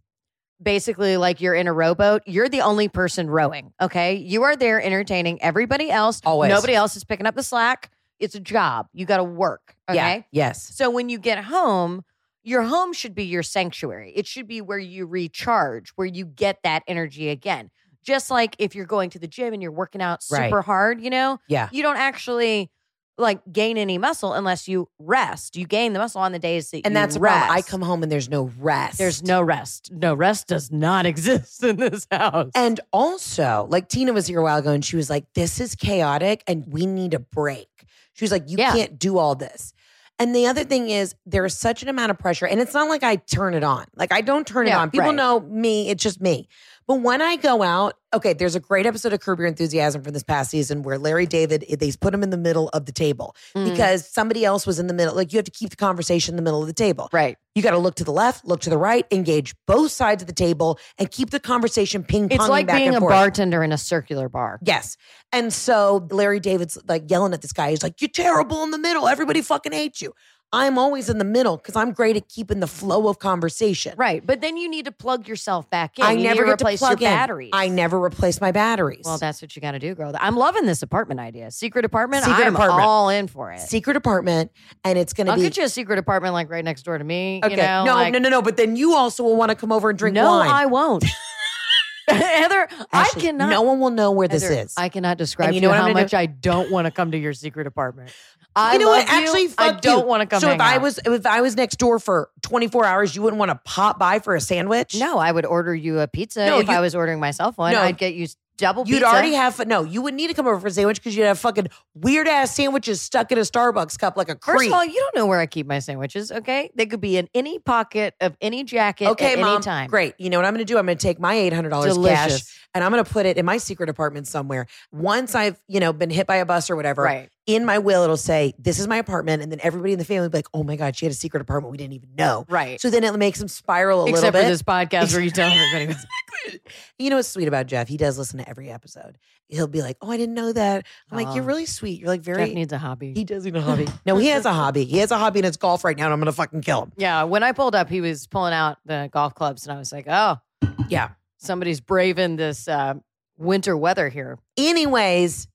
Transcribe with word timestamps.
basically 0.62 1.18
like 1.18 1.42
you're 1.42 1.54
in 1.56 1.68
a 1.68 1.74
rowboat. 1.74 2.24
You're 2.26 2.48
the 2.50 2.62
only 2.62 2.88
person 2.88 3.30
rowing. 3.30 3.74
Okay. 3.82 4.16
You 4.16 4.44
are 4.44 4.56
there 4.56 4.82
entertaining 4.82 5.42
everybody 5.42 5.92
else. 5.92 6.22
Always. 6.26 6.50
Nobody 6.50 6.74
else 6.74 6.96
is 6.96 7.04
picking 7.04 7.26
up 7.26 7.36
the 7.36 7.44
slack. 7.44 7.92
It's 8.20 8.36
a 8.36 8.40
job. 8.40 8.88
You 8.94 9.06
got 9.06 9.18
to 9.18 9.24
work. 9.24 9.76
Okay. 9.90 9.96
Yeah. 9.98 10.22
Yes. 10.32 10.72
So 10.76 10.90
when 10.90 11.10
you 11.10 11.20
get 11.20 11.44
home, 11.44 12.04
your 12.44 12.64
home 12.64 12.94
should 12.94 13.16
be 13.16 13.24
your 13.26 13.44
sanctuary. 13.44 14.12
It 14.16 14.28
should 14.28 14.48
be 14.48 14.62
where 14.62 14.78
you 14.80 15.06
recharge, 15.06 15.90
where 15.96 16.08
you 16.08 16.26
get 16.26 16.60
that 16.64 16.84
energy 16.88 17.30
again. 17.30 17.70
Just 18.06 18.30
like 18.30 18.56
if 18.60 18.76
you're 18.76 18.86
going 18.86 19.10
to 19.12 19.20
the 19.20 19.28
gym 19.28 19.54
and 19.54 19.62
you're 19.62 19.72
working 19.72 20.02
out 20.02 20.22
Right. 20.30 20.48
super 20.50 20.62
hard, 20.62 21.02
you 21.02 21.10
know, 21.10 21.40
Yeah. 21.48 21.70
you 21.72 21.82
don't 21.82 21.98
actually 21.98 22.70
like 23.18 23.40
gain 23.52 23.78
any 23.78 23.98
muscle 24.00 24.34
unless 24.34 24.68
you 24.68 24.90
rest. 24.98 25.56
You 25.56 25.68
gain 25.68 25.94
the 25.94 26.00
muscle 26.00 26.20
on 26.20 26.32
the 26.32 26.40
days 26.40 26.72
that 26.72 26.78
you 26.78 26.82
And 26.84 26.96
that's 26.96 27.16
problem. 27.18 27.52
I 27.52 27.62
come 27.62 27.82
home 27.82 28.02
and 28.04 28.12
there's 28.12 28.28
no 28.28 28.52
rest. 28.58 28.98
There's 28.98 29.22
no 29.24 29.42
rest. 29.42 29.92
No 29.94 30.16
rest 30.16 30.48
does 30.48 30.72
not 30.72 31.06
exist 31.14 31.64
in 31.64 31.76
this 31.78 32.08
house. 32.12 32.52
And 32.56 32.80
also, 32.92 33.68
like 33.70 33.88
Tina 33.88 34.14
was 34.14 34.28
here 34.28 34.40
a 34.40 34.44
while 34.44 34.58
ago 34.58 34.72
and 34.72 34.84
she 34.84 34.96
was 34.96 35.10
like, 35.10 35.26
This 35.36 35.62
is 35.62 35.76
chaotic 35.76 36.44
and 36.48 36.66
we 36.68 36.86
need 36.88 37.14
a 37.14 37.20
break. 37.20 37.68
She 38.14 38.24
was 38.26 38.32
like, 38.32 38.50
You 38.50 38.58
Yeah. 38.58 38.74
can't 38.74 38.98
do 39.00 39.18
all 39.18 39.36
this. 39.36 39.73
And 40.20 40.36
the 40.36 40.48
other 40.48 40.64
thing 40.64 40.90
is, 40.90 41.16
there 41.26 41.44
is 41.44 41.58
such 41.58 41.82
an 41.82 41.90
amount 41.90 42.12
of 42.12 42.20
pressure. 42.20 42.46
And 42.46 42.62
it's 42.62 42.74
not 42.74 42.88
like 42.88 43.04
I 43.04 43.16
turn 43.16 43.54
it 43.56 43.64
on. 43.64 43.86
Like, 43.96 44.14
I 44.14 44.22
don't 44.22 44.46
turn 44.46 44.68
it 44.68 44.70
Yeah, 44.70 44.80
on. 44.80 44.92
People 44.92 45.08
right. 45.08 45.16
know 45.16 45.40
me, 45.40 45.90
it's 45.90 46.04
just 46.04 46.22
me. 46.22 46.48
But 46.88 46.96
when 47.02 47.22
I 47.22 47.36
go 47.38 47.62
out, 47.64 47.96
okay, 48.14 48.34
there's 48.34 48.56
a 48.56 48.60
great 48.60 48.86
episode 48.86 49.14
of 49.14 49.20
Curb 49.22 49.40
Your 49.40 49.48
Enthusiasm 49.48 50.04
from 50.04 50.14
this 50.14 50.24
past 50.24 50.52
season 50.52 50.84
where 50.84 50.98
Larry 51.00 51.26
David, 51.26 51.66
they 51.80 51.92
put 52.00 52.14
him 52.14 52.22
in 52.24 52.30
the 52.30 52.38
middle 52.38 52.70
of 52.70 52.86
the 52.86 52.92
table 52.92 53.36
Mm. 53.56 53.70
because 53.72 54.08
somebody 54.08 54.46
else 54.46 54.68
was 54.68 54.80
in 54.80 54.88
the 54.88 54.94
middle. 54.94 55.16
Like 55.16 55.34
you 55.34 55.38
have 55.38 55.46
to 55.46 55.52
keep 55.52 55.70
the 55.70 55.76
conversation 55.76 56.34
in 56.34 56.36
the 56.36 56.42
middle 56.44 56.62
of 56.62 56.68
the 56.68 56.74
table. 56.74 57.10
Right. 57.12 57.38
You 57.56 57.62
got 57.62 57.72
to 57.72 57.78
look 57.78 57.96
to 57.96 58.04
the 58.04 58.12
left, 58.12 58.46
look 58.46 58.62
to 58.62 58.70
the 58.70 58.78
right, 58.78 59.06
engage 59.12 59.54
both 59.68 59.92
sides 59.92 60.24
of 60.24 60.28
the 60.28 60.34
table, 60.34 60.80
and 60.98 61.10
keep 61.12 61.30
the 61.30 61.40
conversation 61.40 62.04
ping 62.04 62.28
ponging 62.28 62.30
back 62.30 62.32
and 62.32 62.40
forth. 62.40 62.46
It's 62.46 62.50
like 62.50 62.68
back 62.68 62.78
being 62.78 62.96
a 62.96 63.00
forth. 63.00 63.12
bartender 63.12 63.64
in 63.64 63.72
a 63.72 63.78
circular 63.78 64.28
bar. 64.30 64.60
Yes. 64.64 64.98
And 65.32 65.54
so 65.54 66.08
Larry 66.12 66.40
David's 66.40 66.78
like 66.88 67.10
yelling 67.10 67.34
at 67.34 67.42
this 67.42 67.54
guy. 67.54 67.70
He's 67.70 67.84
like, 67.84 68.02
You're 68.02 68.10
terrible 68.10 68.64
in 68.64 68.72
the 68.72 68.78
middle. 68.80 69.08
Everybody 69.08 69.42
fucking 69.42 69.72
hates 69.72 70.02
you. 70.02 70.14
I'm 70.54 70.78
always 70.78 71.10
in 71.10 71.18
the 71.18 71.26
middle 71.26 71.58
because 71.58 71.76
I'm 71.76 71.92
great 71.92 72.16
at 72.16 72.30
keeping 72.30 72.60
the 72.60 72.68
flow 72.68 73.08
of 73.08 73.18
conversation. 73.20 73.96
Right. 73.98 74.26
But 74.26 74.40
then 74.40 74.56
you 74.56 74.70
need 74.70 74.86
to 74.86 74.92
plug 74.92 75.28
yourself 75.28 75.68
back 75.70 75.98
in. 75.98 76.06
I 76.06 76.12
You 76.12 76.24
never 76.24 76.44
to 76.44 76.50
get 76.52 76.60
to 76.60 76.64
replace 76.64 76.80
plug 76.80 77.02
your 77.02 77.10
in. 77.10 77.16
batteries. 77.16 77.50
I 77.54 77.68
never 77.70 78.02
replace 78.02 78.40
my 78.40 78.52
batteries. 78.52 79.02
Well, 79.04 79.18
that's 79.18 79.42
what 79.42 79.56
you 79.56 79.62
got 79.62 79.72
to 79.72 79.80
do, 79.80 79.96
girl. 79.96 80.14
I'm 80.20 80.38
loving 80.38 80.66
this 80.68 80.84
apartment 80.84 81.20
idea. 81.20 81.50
Secret 81.50 81.86
apartment. 81.86 82.24
Secret 82.24 82.46
I'm 82.46 82.56
apartment. 82.56 82.82
all 82.88 83.10
in 83.10 83.28
for 83.28 83.52
it. 83.52 83.60
secret 83.62 83.98
apartment, 83.98 84.52
and 84.84 84.98
it's 85.00 85.12
going 85.14 85.26
to 85.26 85.32
I'll 85.34 85.38
be 85.38 85.44
get 85.44 85.58
you 85.58 85.64
a 85.64 85.70
secret 85.70 85.98
apartment 85.98 86.34
like 86.36 86.50
right 86.50 86.64
next 86.64 86.84
door 86.84 86.98
to 86.98 87.04
me. 87.04 87.42
okay. 87.44 87.52
You 87.56 87.58
know, 87.58 87.84
no, 87.86 87.94
like- 87.96 88.14
no, 88.14 88.20
no, 88.20 88.30
no. 88.30 88.42
But 88.44 88.56
then 88.58 88.76
you 88.76 88.94
also 88.94 89.24
will 89.24 89.36
want 89.36 89.50
to 89.50 89.56
come 89.56 89.72
over 89.72 89.90
and 89.90 89.98
drink 89.98 90.14
no, 90.16 90.24
wine. 90.30 90.48
No, 90.48 90.54
I 90.54 90.66
won't. 90.68 91.04
Heather, 92.08 92.68
Ashley, 92.92 93.22
I 93.22 93.24
cannot. 93.26 93.50
No 93.50 93.62
one 93.62 93.80
will 93.80 93.90
know 93.90 94.12
where 94.12 94.28
this 94.28 94.44
is. 94.44 94.74
I 94.78 94.90
cannot 94.90 95.18
describe 95.18 95.48
And 95.48 95.56
you 95.56 95.62
know 95.62 95.72
how 95.72 95.92
much 95.94 96.12
do? 96.12 96.18
I 96.18 96.26
don't 96.26 96.70
want 96.70 96.86
to 96.86 96.92
come 96.92 97.12
to 97.12 97.18
your 97.18 97.34
secret 97.34 97.66
apartment. 97.66 98.12
I 98.56 98.74
you 98.74 98.80
know 98.80 98.90
what? 98.90 99.08
Actually, 99.10 99.44
you. 99.44 99.50
fuck 99.50 99.76
I 99.76 99.80
don't 99.80 100.02
you. 100.02 100.06
want 100.08 100.22
to 100.22 100.28
come. 100.28 100.40
So 100.42 100.50
if 100.50 100.60
I 100.60 100.76
out. 100.76 100.82
was 100.82 101.00
if 101.06 101.26
I 101.26 101.42
was 101.42 101.56
next 101.56 101.78
door 101.78 102.00
for 102.00 102.30
24 102.42 102.86
hours, 102.86 103.16
you 103.16 103.22
wouldn't 103.22 103.40
want 103.40 103.50
to 103.50 103.60
pop 103.64 103.98
by 104.00 104.20
for 104.20 104.36
a 104.36 104.42
sandwich. 104.42 104.96
no, 105.00 105.18
I 105.18 105.32
would 105.32 105.46
order 105.46 105.74
you 105.74 106.00
a 106.00 106.08
pizza 106.08 106.46
No, 106.46 106.60
if 106.60 106.68
you- 106.68 106.74
I 106.74 106.80
was 106.80 106.94
ordering 106.96 107.20
myself 107.20 107.58
one. 107.58 107.74
No. 107.74 107.82
I'd 107.82 107.98
get 107.98 108.14
you 108.14 108.28
double. 108.58 108.84
Pizza. 108.84 108.94
You'd 108.96 109.00
pizza. 109.02 109.12
already 109.14 109.34
have 109.34 109.68
no. 109.68 109.84
You 109.84 110.04
wouldn't 110.04 110.22
need 110.22 110.28
to 110.28 110.34
come 110.36 110.46
over 110.46 110.60
for 110.60 110.68
a 110.68 110.72
sandwich 110.72 110.98
because 111.00 111.16
you'd 111.18 111.26
have 111.26 111.40
fucking 111.40 111.68
weird 111.96 112.28
ass 112.28 112.56
sandwiches 112.56 113.02
stuck 113.02 113.32
in 113.32 113.38
a 113.40 113.42
Starbucks 113.42 113.98
cup 113.98 114.16
like 114.16 114.30
a 114.30 114.38
First 114.44 114.68
of 114.68 114.74
all, 114.74 114.86
you 114.86 114.94
don't 114.94 115.16
know 115.16 115.26
where 115.26 115.40
I 115.40 115.48
keep 115.48 115.66
my 115.66 115.80
sandwiches. 115.80 116.32
Okay, 116.32 116.70
they 116.76 116.86
could 116.86 117.02
be 117.02 117.18
in 117.18 117.28
any 117.34 117.58
pocket 117.60 118.14
of 118.22 118.38
any 118.42 118.64
jacket 118.64 119.08
okay, 119.10 119.34
at 119.34 119.40
mom. 119.40 119.56
any 119.56 119.64
time. 119.64 119.90
Great. 119.90 120.14
You 120.20 120.30
know 120.30 120.38
what 120.38 120.46
I'm 120.46 120.54
going 120.54 120.66
to 120.66 120.72
do? 120.72 120.78
I'm 120.78 120.86
going 120.86 120.98
to 120.98 121.02
take 121.02 121.20
my 121.20 121.34
eight 121.34 121.54
hundred 121.54 121.70
dollars 121.70 121.98
cash 121.98 122.42
and 122.76 122.84
I'm 122.84 122.92
going 122.92 123.04
to 123.04 123.10
put 123.12 123.26
it 123.26 123.38
in 123.38 123.46
my 123.46 123.58
secret 123.58 123.90
apartment 123.90 124.28
somewhere. 124.28 124.68
Once 124.92 125.34
I've 125.34 125.60
you 125.68 125.80
know 125.80 125.92
been 125.92 126.12
hit 126.12 126.28
by 126.28 126.36
a 126.36 126.46
bus 126.46 126.70
or 126.70 126.76
whatever, 126.76 127.02
Right. 127.04 127.30
In 127.46 127.66
my 127.66 127.78
will 127.78 128.04
it'll 128.04 128.16
say 128.18 128.54
this 128.58 128.80
is 128.80 128.88
my 128.88 128.98
apartment, 128.98 129.42
and 129.44 129.52
then 129.52 129.60
everybody 129.64 129.94
in 129.94 130.00
the 130.00 130.06
family 130.06 130.22
will 130.22 130.30
be 130.30 130.38
like, 130.38 130.48
oh 130.54 130.64
my 130.64 130.76
god, 130.76 130.96
she 130.96 131.06
had 131.06 131.12
a 131.12 131.16
secret 131.16 131.42
apartment 131.42 131.72
we 131.72 131.78
didn't 131.78 131.94
even 131.94 132.16
know. 132.16 132.46
Right. 132.50 132.80
So 132.80 132.90
then 132.90 133.04
it 133.04 133.14
makes 133.18 133.40
them 133.40 133.48
spiral 133.48 134.04
a 134.04 134.10
Except 134.10 134.34
little 134.34 134.40
for 134.42 134.46
bit. 134.46 134.50
this 134.50 134.64
podcast 134.64 135.14
where 135.14 135.22
you 135.22 135.30
tell 135.32 135.52
everybody. 135.52 135.84
Exactly. 135.84 136.62
You 137.00 137.10
know 137.10 137.18
what's 137.18 137.28
sweet 137.30 137.48
about 137.48 137.68
Jeff? 137.68 137.88
He 137.88 137.98
does 137.98 138.18
listen 138.18 138.40
to 138.40 138.50
every 138.50 138.70
episode. 138.70 139.18
He'll 139.50 139.68
be 139.68 139.82
like, 139.82 139.98
"Oh, 140.02 140.10
I 140.12 140.18
didn't 140.18 140.36
know 140.36 140.52
that." 140.54 140.86
I'm 141.12 141.18
like, 141.18 141.36
"You're 141.36 141.44
Oh. 141.44 141.48
really 141.48 141.66
sweet. 141.66 142.00
You're 142.00 142.10
like 142.10 142.22
very." 142.22 142.46
Jeff 142.46 142.54
needs 142.56 142.74
a 142.74 142.78
hobby. 142.78 143.14
he 143.14 143.24
does 143.24 143.46
need 143.46 143.56
a 143.56 143.62
hobby. 143.62 143.88
no, 144.06 144.18
he 144.18 144.28
has 144.28 144.46
a 144.46 144.52
hobby. 144.54 144.84
He 144.86 144.98
has 144.98 145.12
a 145.12 145.18
hobby 145.18 145.40
and 145.40 145.46
it's 145.46 145.58
golf 145.58 145.84
right 145.84 145.98
now, 145.98 146.06
and 146.06 146.14
I'm 146.14 146.20
gonna 146.20 146.32
fucking 146.32 146.62
kill 146.62 146.84
him. 146.84 146.92
yeah, 146.98 147.24
when 147.24 147.44
I 147.44 147.52
pulled 147.52 147.76
up, 147.76 147.90
he 147.90 148.02
was 148.02 148.28
pulling 148.28 148.54
out 148.54 148.78
the 148.86 149.10
golf 149.12 149.36
clubs, 149.36 149.66
and 149.68 149.74
I 149.76 149.80
was 149.80 149.92
like, 149.92 150.06
"Oh, 150.08 150.38
Yeah. 150.90 151.10
somebody's 151.38 151.82
braving 151.82 152.36
this 152.38 152.68
uh, 152.68 152.96
winter 153.38 153.76
weather 153.78 154.10
here." 154.10 154.38
Anyways, 154.58 155.48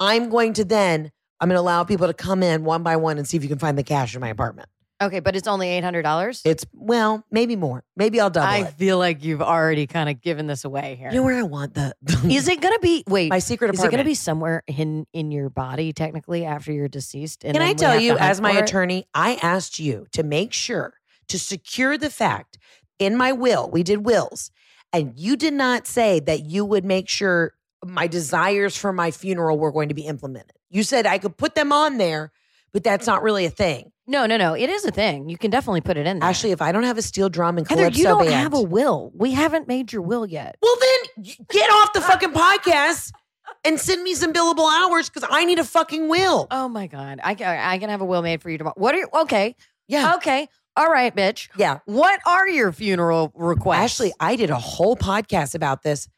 I'm 0.00 0.28
going 0.28 0.54
to 0.54 0.64
then 0.64 1.12
I'm 1.40 1.48
gonna 1.48 1.60
allow 1.60 1.84
people 1.84 2.06
to 2.06 2.14
come 2.14 2.42
in 2.42 2.64
one 2.64 2.82
by 2.82 2.96
one 2.96 3.18
and 3.18 3.26
see 3.26 3.36
if 3.36 3.42
you 3.42 3.48
can 3.48 3.58
find 3.58 3.76
the 3.76 3.82
cash 3.82 4.14
in 4.14 4.20
my 4.20 4.28
apartment. 4.28 4.68
Okay, 5.02 5.20
but 5.20 5.36
it's 5.36 5.46
only 5.46 5.68
eight 5.68 5.84
hundred 5.84 6.02
dollars. 6.02 6.40
It's 6.44 6.64
well, 6.72 7.22
maybe 7.30 7.54
more. 7.54 7.84
Maybe 7.96 8.18
I'll 8.18 8.30
double 8.30 8.48
I 8.48 8.60
it. 8.60 8.72
feel 8.74 8.96
like 8.96 9.22
you've 9.22 9.42
already 9.42 9.86
kind 9.86 10.08
of 10.08 10.22
given 10.22 10.46
this 10.46 10.64
away 10.64 10.96
here. 10.98 11.10
You 11.10 11.16
know 11.16 11.22
where 11.22 11.36
I 11.38 11.42
want 11.42 11.74
the 11.74 11.92
Is 12.24 12.48
it 12.48 12.62
gonna 12.62 12.78
be? 12.78 13.04
Wait, 13.06 13.28
my 13.28 13.38
secret 13.38 13.74
is 13.74 13.84
it 13.84 13.90
gonna 13.90 14.04
be 14.04 14.14
somewhere 14.14 14.62
in 14.66 15.06
in 15.12 15.30
your 15.30 15.50
body 15.50 15.92
technically 15.92 16.46
after 16.46 16.72
you're 16.72 16.88
deceased? 16.88 17.40
Can 17.40 17.60
I 17.60 17.74
tell 17.74 18.00
you, 18.00 18.16
as 18.16 18.40
my 18.40 18.52
for 18.52 18.58
it? 18.60 18.62
attorney, 18.62 19.06
I 19.14 19.34
asked 19.42 19.78
you 19.78 20.06
to 20.12 20.22
make 20.22 20.54
sure 20.54 20.94
to 21.28 21.38
secure 21.38 21.98
the 21.98 22.10
fact 22.10 22.56
in 22.98 23.16
my 23.16 23.32
will, 23.32 23.68
we 23.70 23.82
did 23.82 24.06
wills, 24.06 24.50
and 24.92 25.12
you 25.18 25.36
did 25.36 25.52
not 25.52 25.86
say 25.86 26.20
that 26.20 26.46
you 26.46 26.64
would 26.64 26.86
make 26.86 27.08
sure 27.08 27.52
my 27.84 28.06
desires 28.06 28.76
for 28.76 28.92
my 28.92 29.10
funeral 29.10 29.58
were 29.58 29.72
going 29.72 29.88
to 29.88 29.94
be 29.94 30.06
implemented. 30.06 30.52
You 30.70 30.82
said 30.82 31.06
I 31.06 31.18
could 31.18 31.36
put 31.36 31.54
them 31.54 31.72
on 31.72 31.98
there, 31.98 32.32
but 32.72 32.84
that's 32.84 33.06
not 33.06 33.22
really 33.22 33.44
a 33.46 33.50
thing. 33.50 33.92
No, 34.06 34.26
no, 34.26 34.36
no. 34.36 34.54
It 34.54 34.70
is 34.70 34.84
a 34.84 34.90
thing. 34.90 35.28
You 35.28 35.36
can 35.36 35.50
definitely 35.50 35.80
put 35.80 35.96
it 35.96 36.06
in 36.06 36.20
there. 36.20 36.28
Actually, 36.28 36.52
if 36.52 36.62
I 36.62 36.70
don't 36.70 36.84
have 36.84 36.98
a 36.98 37.02
steel 37.02 37.28
drum 37.28 37.58
and 37.58 37.68
Heather, 37.68 37.82
calypso 37.82 37.98
you 37.98 38.04
don't 38.04 38.24
band, 38.24 38.34
have 38.34 38.54
a 38.54 38.62
will. 38.62 39.10
We 39.14 39.32
haven't 39.32 39.66
made 39.66 39.92
your 39.92 40.02
will 40.02 40.26
yet. 40.26 40.56
well, 40.62 40.76
then 40.80 41.24
get 41.50 41.70
off 41.70 41.92
the 41.92 42.00
uh. 42.00 42.02
fucking 42.02 42.30
podcast 42.30 43.12
and 43.64 43.80
send 43.80 44.02
me 44.02 44.14
some 44.14 44.32
billable 44.32 44.70
hours 44.70 45.08
because 45.08 45.28
I 45.30 45.44
need 45.44 45.58
a 45.58 45.64
fucking 45.64 46.08
will. 46.08 46.46
Oh 46.50 46.68
my 46.68 46.86
god, 46.86 47.20
I 47.22 47.34
can 47.34 47.58
I 47.58 47.78
can 47.78 47.90
have 47.90 48.00
a 48.00 48.04
will 48.04 48.22
made 48.22 48.42
for 48.42 48.50
you 48.50 48.58
tomorrow. 48.58 48.74
What 48.76 48.94
are 48.94 48.98
you? 48.98 49.08
Okay, 49.22 49.56
yeah, 49.88 50.14
okay, 50.16 50.48
all 50.76 50.90
right, 50.90 51.14
bitch. 51.14 51.48
yeah. 51.56 51.80
What 51.86 52.20
are 52.26 52.48
your 52.48 52.70
funeral 52.72 53.32
requests? 53.34 54.00
Ashley, 54.00 54.12
I 54.20 54.36
did 54.36 54.50
a 54.50 54.58
whole 54.58 54.96
podcast 54.96 55.54
about 55.54 55.82
this. 55.82 56.08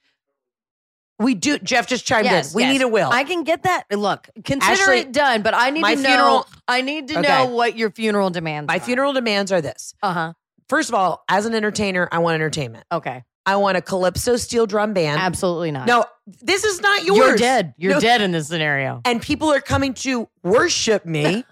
We 1.19 1.35
do. 1.35 1.59
Jeff 1.59 1.87
just 1.89 2.07
chimed 2.07 2.27
Yes, 2.27 2.53
in. 2.53 2.57
We 2.57 2.63
yes. 2.63 2.73
need 2.75 2.83
a 2.83 2.89
will. 2.89 3.11
I 3.11 3.25
can 3.25 3.43
get 3.45 3.65
that. 3.65 3.85
Look, 3.91 4.29
consider 4.45 4.73
Ashley, 4.73 4.99
it 5.01 5.13
done, 5.13 5.43
but 5.43 5.53
I 5.55 5.71
need 5.71 5.81
my 5.83 5.95
to 5.97 6.01
know. 6.01 6.09
funeral- 6.09 6.47
I 6.69 6.81
need 6.83 7.09
to 7.09 7.19
Okay. 7.19 7.29
know 7.29 7.47
what 7.47 7.77
your 7.77 7.91
funeral 7.91 8.31
demands. 8.31 8.69
Are. 8.69 8.75
My 8.75 8.79
funeral 8.79 9.13
demands 9.13 9.51
are 9.51 9.61
this. 9.61 9.95
Uh 10.03 10.13
huh. 10.13 10.33
First 10.69 10.89
of 10.91 10.95
all, 10.95 11.25
as 11.29 11.47
an 11.47 11.55
entertainer, 11.55 12.09
I 12.13 12.19
want 12.19 12.35
entertainment. 12.35 12.85
Okay. 12.93 13.25
I 13.47 13.57
want 13.57 13.79
a 13.79 13.81
calypso 13.83 14.37
steel 14.37 14.67
drum 14.67 14.93
band. 14.93 15.19
Absolutely 15.19 15.71
not. 15.71 15.87
No, 15.87 16.05
this 16.43 16.65
is 16.65 16.83
not 16.83 17.05
yours. 17.05 17.17
you're 17.17 17.37
dead. 17.37 17.73
You're 17.79 17.95
No. 17.95 18.01
dead 18.01 18.21
in 18.21 18.31
this 18.33 18.49
scenario. 18.49 19.01
And 19.07 19.23
people 19.23 19.51
are 19.51 19.61
coming 19.63 19.95
to 19.95 20.29
worship 20.45 21.07
me. 21.07 21.45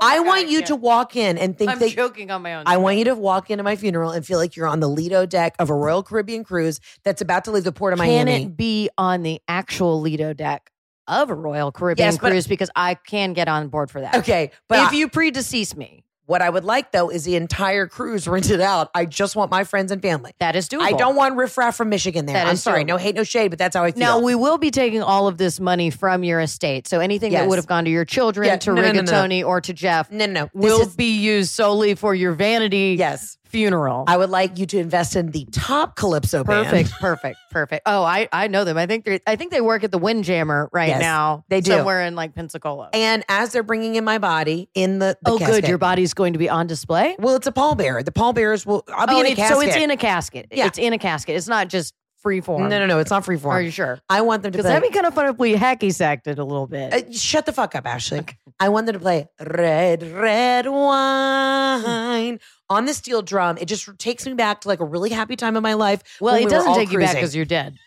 I 0.00 0.20
want 0.20 0.48
you 0.48 0.62
to 0.66 0.76
walk 0.76 1.16
in 1.16 1.36
and 1.38 1.56
think 1.56 1.70
I'm 1.70 1.78
that 1.78 1.90
choking 1.92 2.30
on 2.30 2.42
my 2.42 2.54
own. 2.54 2.64
I 2.66 2.76
want 2.78 2.96
you 2.98 3.04
to 3.04 3.14
walk 3.14 3.50
into 3.50 3.62
my 3.64 3.76
funeral 3.76 4.10
and 4.10 4.24
feel 4.24 4.38
like 4.38 4.56
you're 4.56 4.66
on 4.66 4.80
the 4.80 4.88
Lido 4.88 5.26
deck 5.26 5.54
of 5.58 5.70
a 5.70 5.74
Royal 5.74 6.02
Caribbean 6.02 6.44
cruise 6.44 6.80
that's 7.04 7.20
about 7.20 7.44
to 7.44 7.50
leave 7.50 7.64
the 7.64 7.72
port 7.72 7.92
of 7.92 7.98
Can 7.98 8.26
Miami. 8.26 8.44
it 8.44 8.56
be 8.56 8.88
on 8.96 9.22
the 9.22 9.40
actual 9.48 10.00
Lido 10.00 10.32
deck 10.32 10.70
of 11.06 11.28
a 11.30 11.34
Royal 11.34 11.72
Caribbean 11.72 12.06
Yes, 12.06 12.18
cruise? 12.18 12.46
Because 12.46 12.70
I 12.74 12.94
can 12.94 13.32
get 13.32 13.48
on 13.48 13.68
board 13.68 13.90
for 13.90 14.00
that. 14.00 14.14
Okay, 14.16 14.52
but 14.68 14.78
if 14.86 14.92
I- 14.92 14.96
you 14.96 15.08
predecease 15.08 15.76
me, 15.76 16.04
what 16.30 16.42
I 16.42 16.48
would 16.48 16.64
like 16.64 16.92
though 16.92 17.10
is 17.10 17.24
the 17.24 17.34
entire 17.36 17.86
cruise 17.86 18.26
rented 18.36 18.60
out. 18.60 18.90
I 18.94 19.04
just 19.04 19.34
want 19.36 19.50
my 19.50 19.64
friends 19.64 19.90
and 19.90 20.00
family. 20.00 20.32
that 20.38 20.54
is 20.54 20.68
doable. 20.68 20.82
I 20.82 20.92
don't 20.92 21.16
want 21.16 21.34
riffraff 21.36 21.76
from 21.76 21.88
Michigan 21.88 22.24
there. 22.26 22.34
That 22.34 22.46
I'm 22.46 22.56
sorry, 22.56 22.84
doable. 22.84 22.88
no 22.88 22.96
hate, 22.98 23.14
no 23.16 23.24
shade, 23.24 23.48
but 23.48 23.58
that's 23.58 23.74
how 23.76 23.82
I 23.84 23.90
feel. 23.90 24.00
Now 24.00 24.20
we 24.20 24.34
will 24.36 24.56
be 24.58 24.70
taking 24.70 25.02
all 25.02 25.26
of 25.26 25.38
this 25.38 25.58
money 25.58 25.90
from 25.90 26.22
your 26.24 26.40
estate. 26.40 26.86
So 26.86 27.00
anything 27.00 27.32
Yes. 27.32 27.42
that 27.42 27.48
would 27.48 27.56
have 27.56 27.66
gone 27.66 27.84
to 27.84 27.90
your 27.90 28.04
children, 28.04 28.46
Yeah, 28.46 28.56
to 28.58 28.72
no, 28.72 28.92
no, 28.92 29.00
no, 29.02 29.26
no. 29.26 29.42
Or 29.42 29.60
to 29.60 29.72
Jeff 29.72 30.10
no, 30.10 30.26
no, 30.26 30.32
no. 30.44 30.50
Will 30.54 30.82
is- 30.82 30.94
be 30.94 31.18
used 31.18 31.50
solely 31.50 31.94
for 31.96 32.14
your 32.14 32.32
vanity 32.32 32.94
yes. 32.98 33.36
Funeral. 33.50 34.04
I 34.06 34.16
would 34.16 34.30
like 34.30 34.58
you 34.58 34.66
to 34.66 34.78
invest 34.78 35.16
in 35.16 35.30
the 35.30 35.44
top 35.52 35.96
calypso 35.96 36.44
band. 36.44 36.66
perfect, 36.66 36.92
perfect, 37.00 37.38
perfect. 37.50 37.82
Oh, 37.86 38.02
I 38.02 38.28
I 38.32 38.48
know 38.48 38.64
them. 38.64 38.78
I 38.78 38.86
think 38.86 39.04
they 39.04 39.20
I 39.26 39.36
think 39.36 39.50
they 39.50 39.60
work 39.60 39.84
at 39.84 39.90
the 39.90 39.98
Windjammer 39.98 40.68
right 40.72 40.88
Yes, 40.88 41.00
now. 41.00 41.44
they 41.48 41.60
do. 41.60 41.72
somewhere 41.72 42.02
in 42.02 42.14
like 42.14 42.34
Pensacola. 42.34 42.90
And 42.92 43.24
as 43.28 43.52
they're 43.52 43.62
bringing 43.62 43.96
in 43.96 44.04
my 44.04 44.18
body 44.18 44.68
in 44.74 44.98
the, 44.98 45.16
the 45.22 45.32
oh, 45.32 45.38
casket- 45.38 45.62
good. 45.62 45.68
Your 45.68 45.78
body's 45.78 46.14
going 46.14 46.32
to 46.32 46.38
be 46.38 46.48
on 46.48 46.66
display. 46.66 47.16
Well, 47.18 47.36
it's 47.36 47.46
a 47.46 47.52
pallbearer. 47.52 48.04
The 48.04 48.12
pallbearers 48.12 48.64
will. 48.64 48.84
I'll 48.88 49.06
be 49.06 49.14
oh, 49.14 49.20
in 49.20 49.26
a 49.26 49.34
casket. 49.34 49.56
so 49.56 49.60
it's 49.60 49.76
in 49.76 49.90
a 49.90 49.96
casket. 49.96 50.48
Yeah. 50.50 50.66
It's 50.66 50.78
in 50.78 50.92
a 50.92 50.98
casket. 50.98 51.36
It's 51.36 51.48
not 51.48 51.68
just 51.68 51.94
free 52.22 52.40
form. 52.40 52.68
No, 52.68 52.78
no, 52.78 52.86
no. 52.86 52.98
It's 52.98 53.10
not 53.10 53.24
free 53.24 53.36
form. 53.36 53.54
Are 53.56 53.60
you 53.62 53.70
sure? 53.70 53.98
I 54.08 54.20
want 54.22 54.42
them 54.42 54.52
to 54.52 54.58
Because 54.58 54.64
play. 54.70 54.74
that'd 54.74 54.88
be 54.90 54.94
kind 54.94 55.06
of 55.06 55.14
fun 55.14 55.26
if 55.26 55.38
we 55.38 55.54
hacky 55.54 55.92
sacked 55.92 56.26
it 56.26 56.38
a 56.38 56.44
little 56.44 56.66
bit. 56.66 56.92
Uh, 56.92 57.12
shut 57.12 57.46
the 57.46 57.52
fuck 57.52 57.74
up, 57.74 57.86
Ashley. 57.86 58.24
I 58.58 58.68
want 58.68 58.86
them 58.86 58.94
to 58.94 58.98
play 59.00 59.28
red, 59.40 60.02
red 60.02 60.66
wine 60.66 62.40
on 62.68 62.84
the 62.84 62.94
steel 62.94 63.22
drum. 63.22 63.58
It 63.60 63.66
just 63.66 63.88
takes 63.98 64.26
me 64.26 64.34
back 64.34 64.60
to 64.62 64.68
like 64.68 64.80
a 64.80 64.84
really 64.84 65.10
happy 65.10 65.36
time 65.36 65.56
in 65.56 65.62
my 65.62 65.74
life. 65.74 66.02
well, 66.20 66.34
it 66.34 66.44
we 66.44 66.50
doesn't 66.50 66.74
take 66.74 66.92
you 66.92 66.98
back 66.98 67.14
because 67.14 67.34
you're 67.34 67.44
dead. 67.44 67.74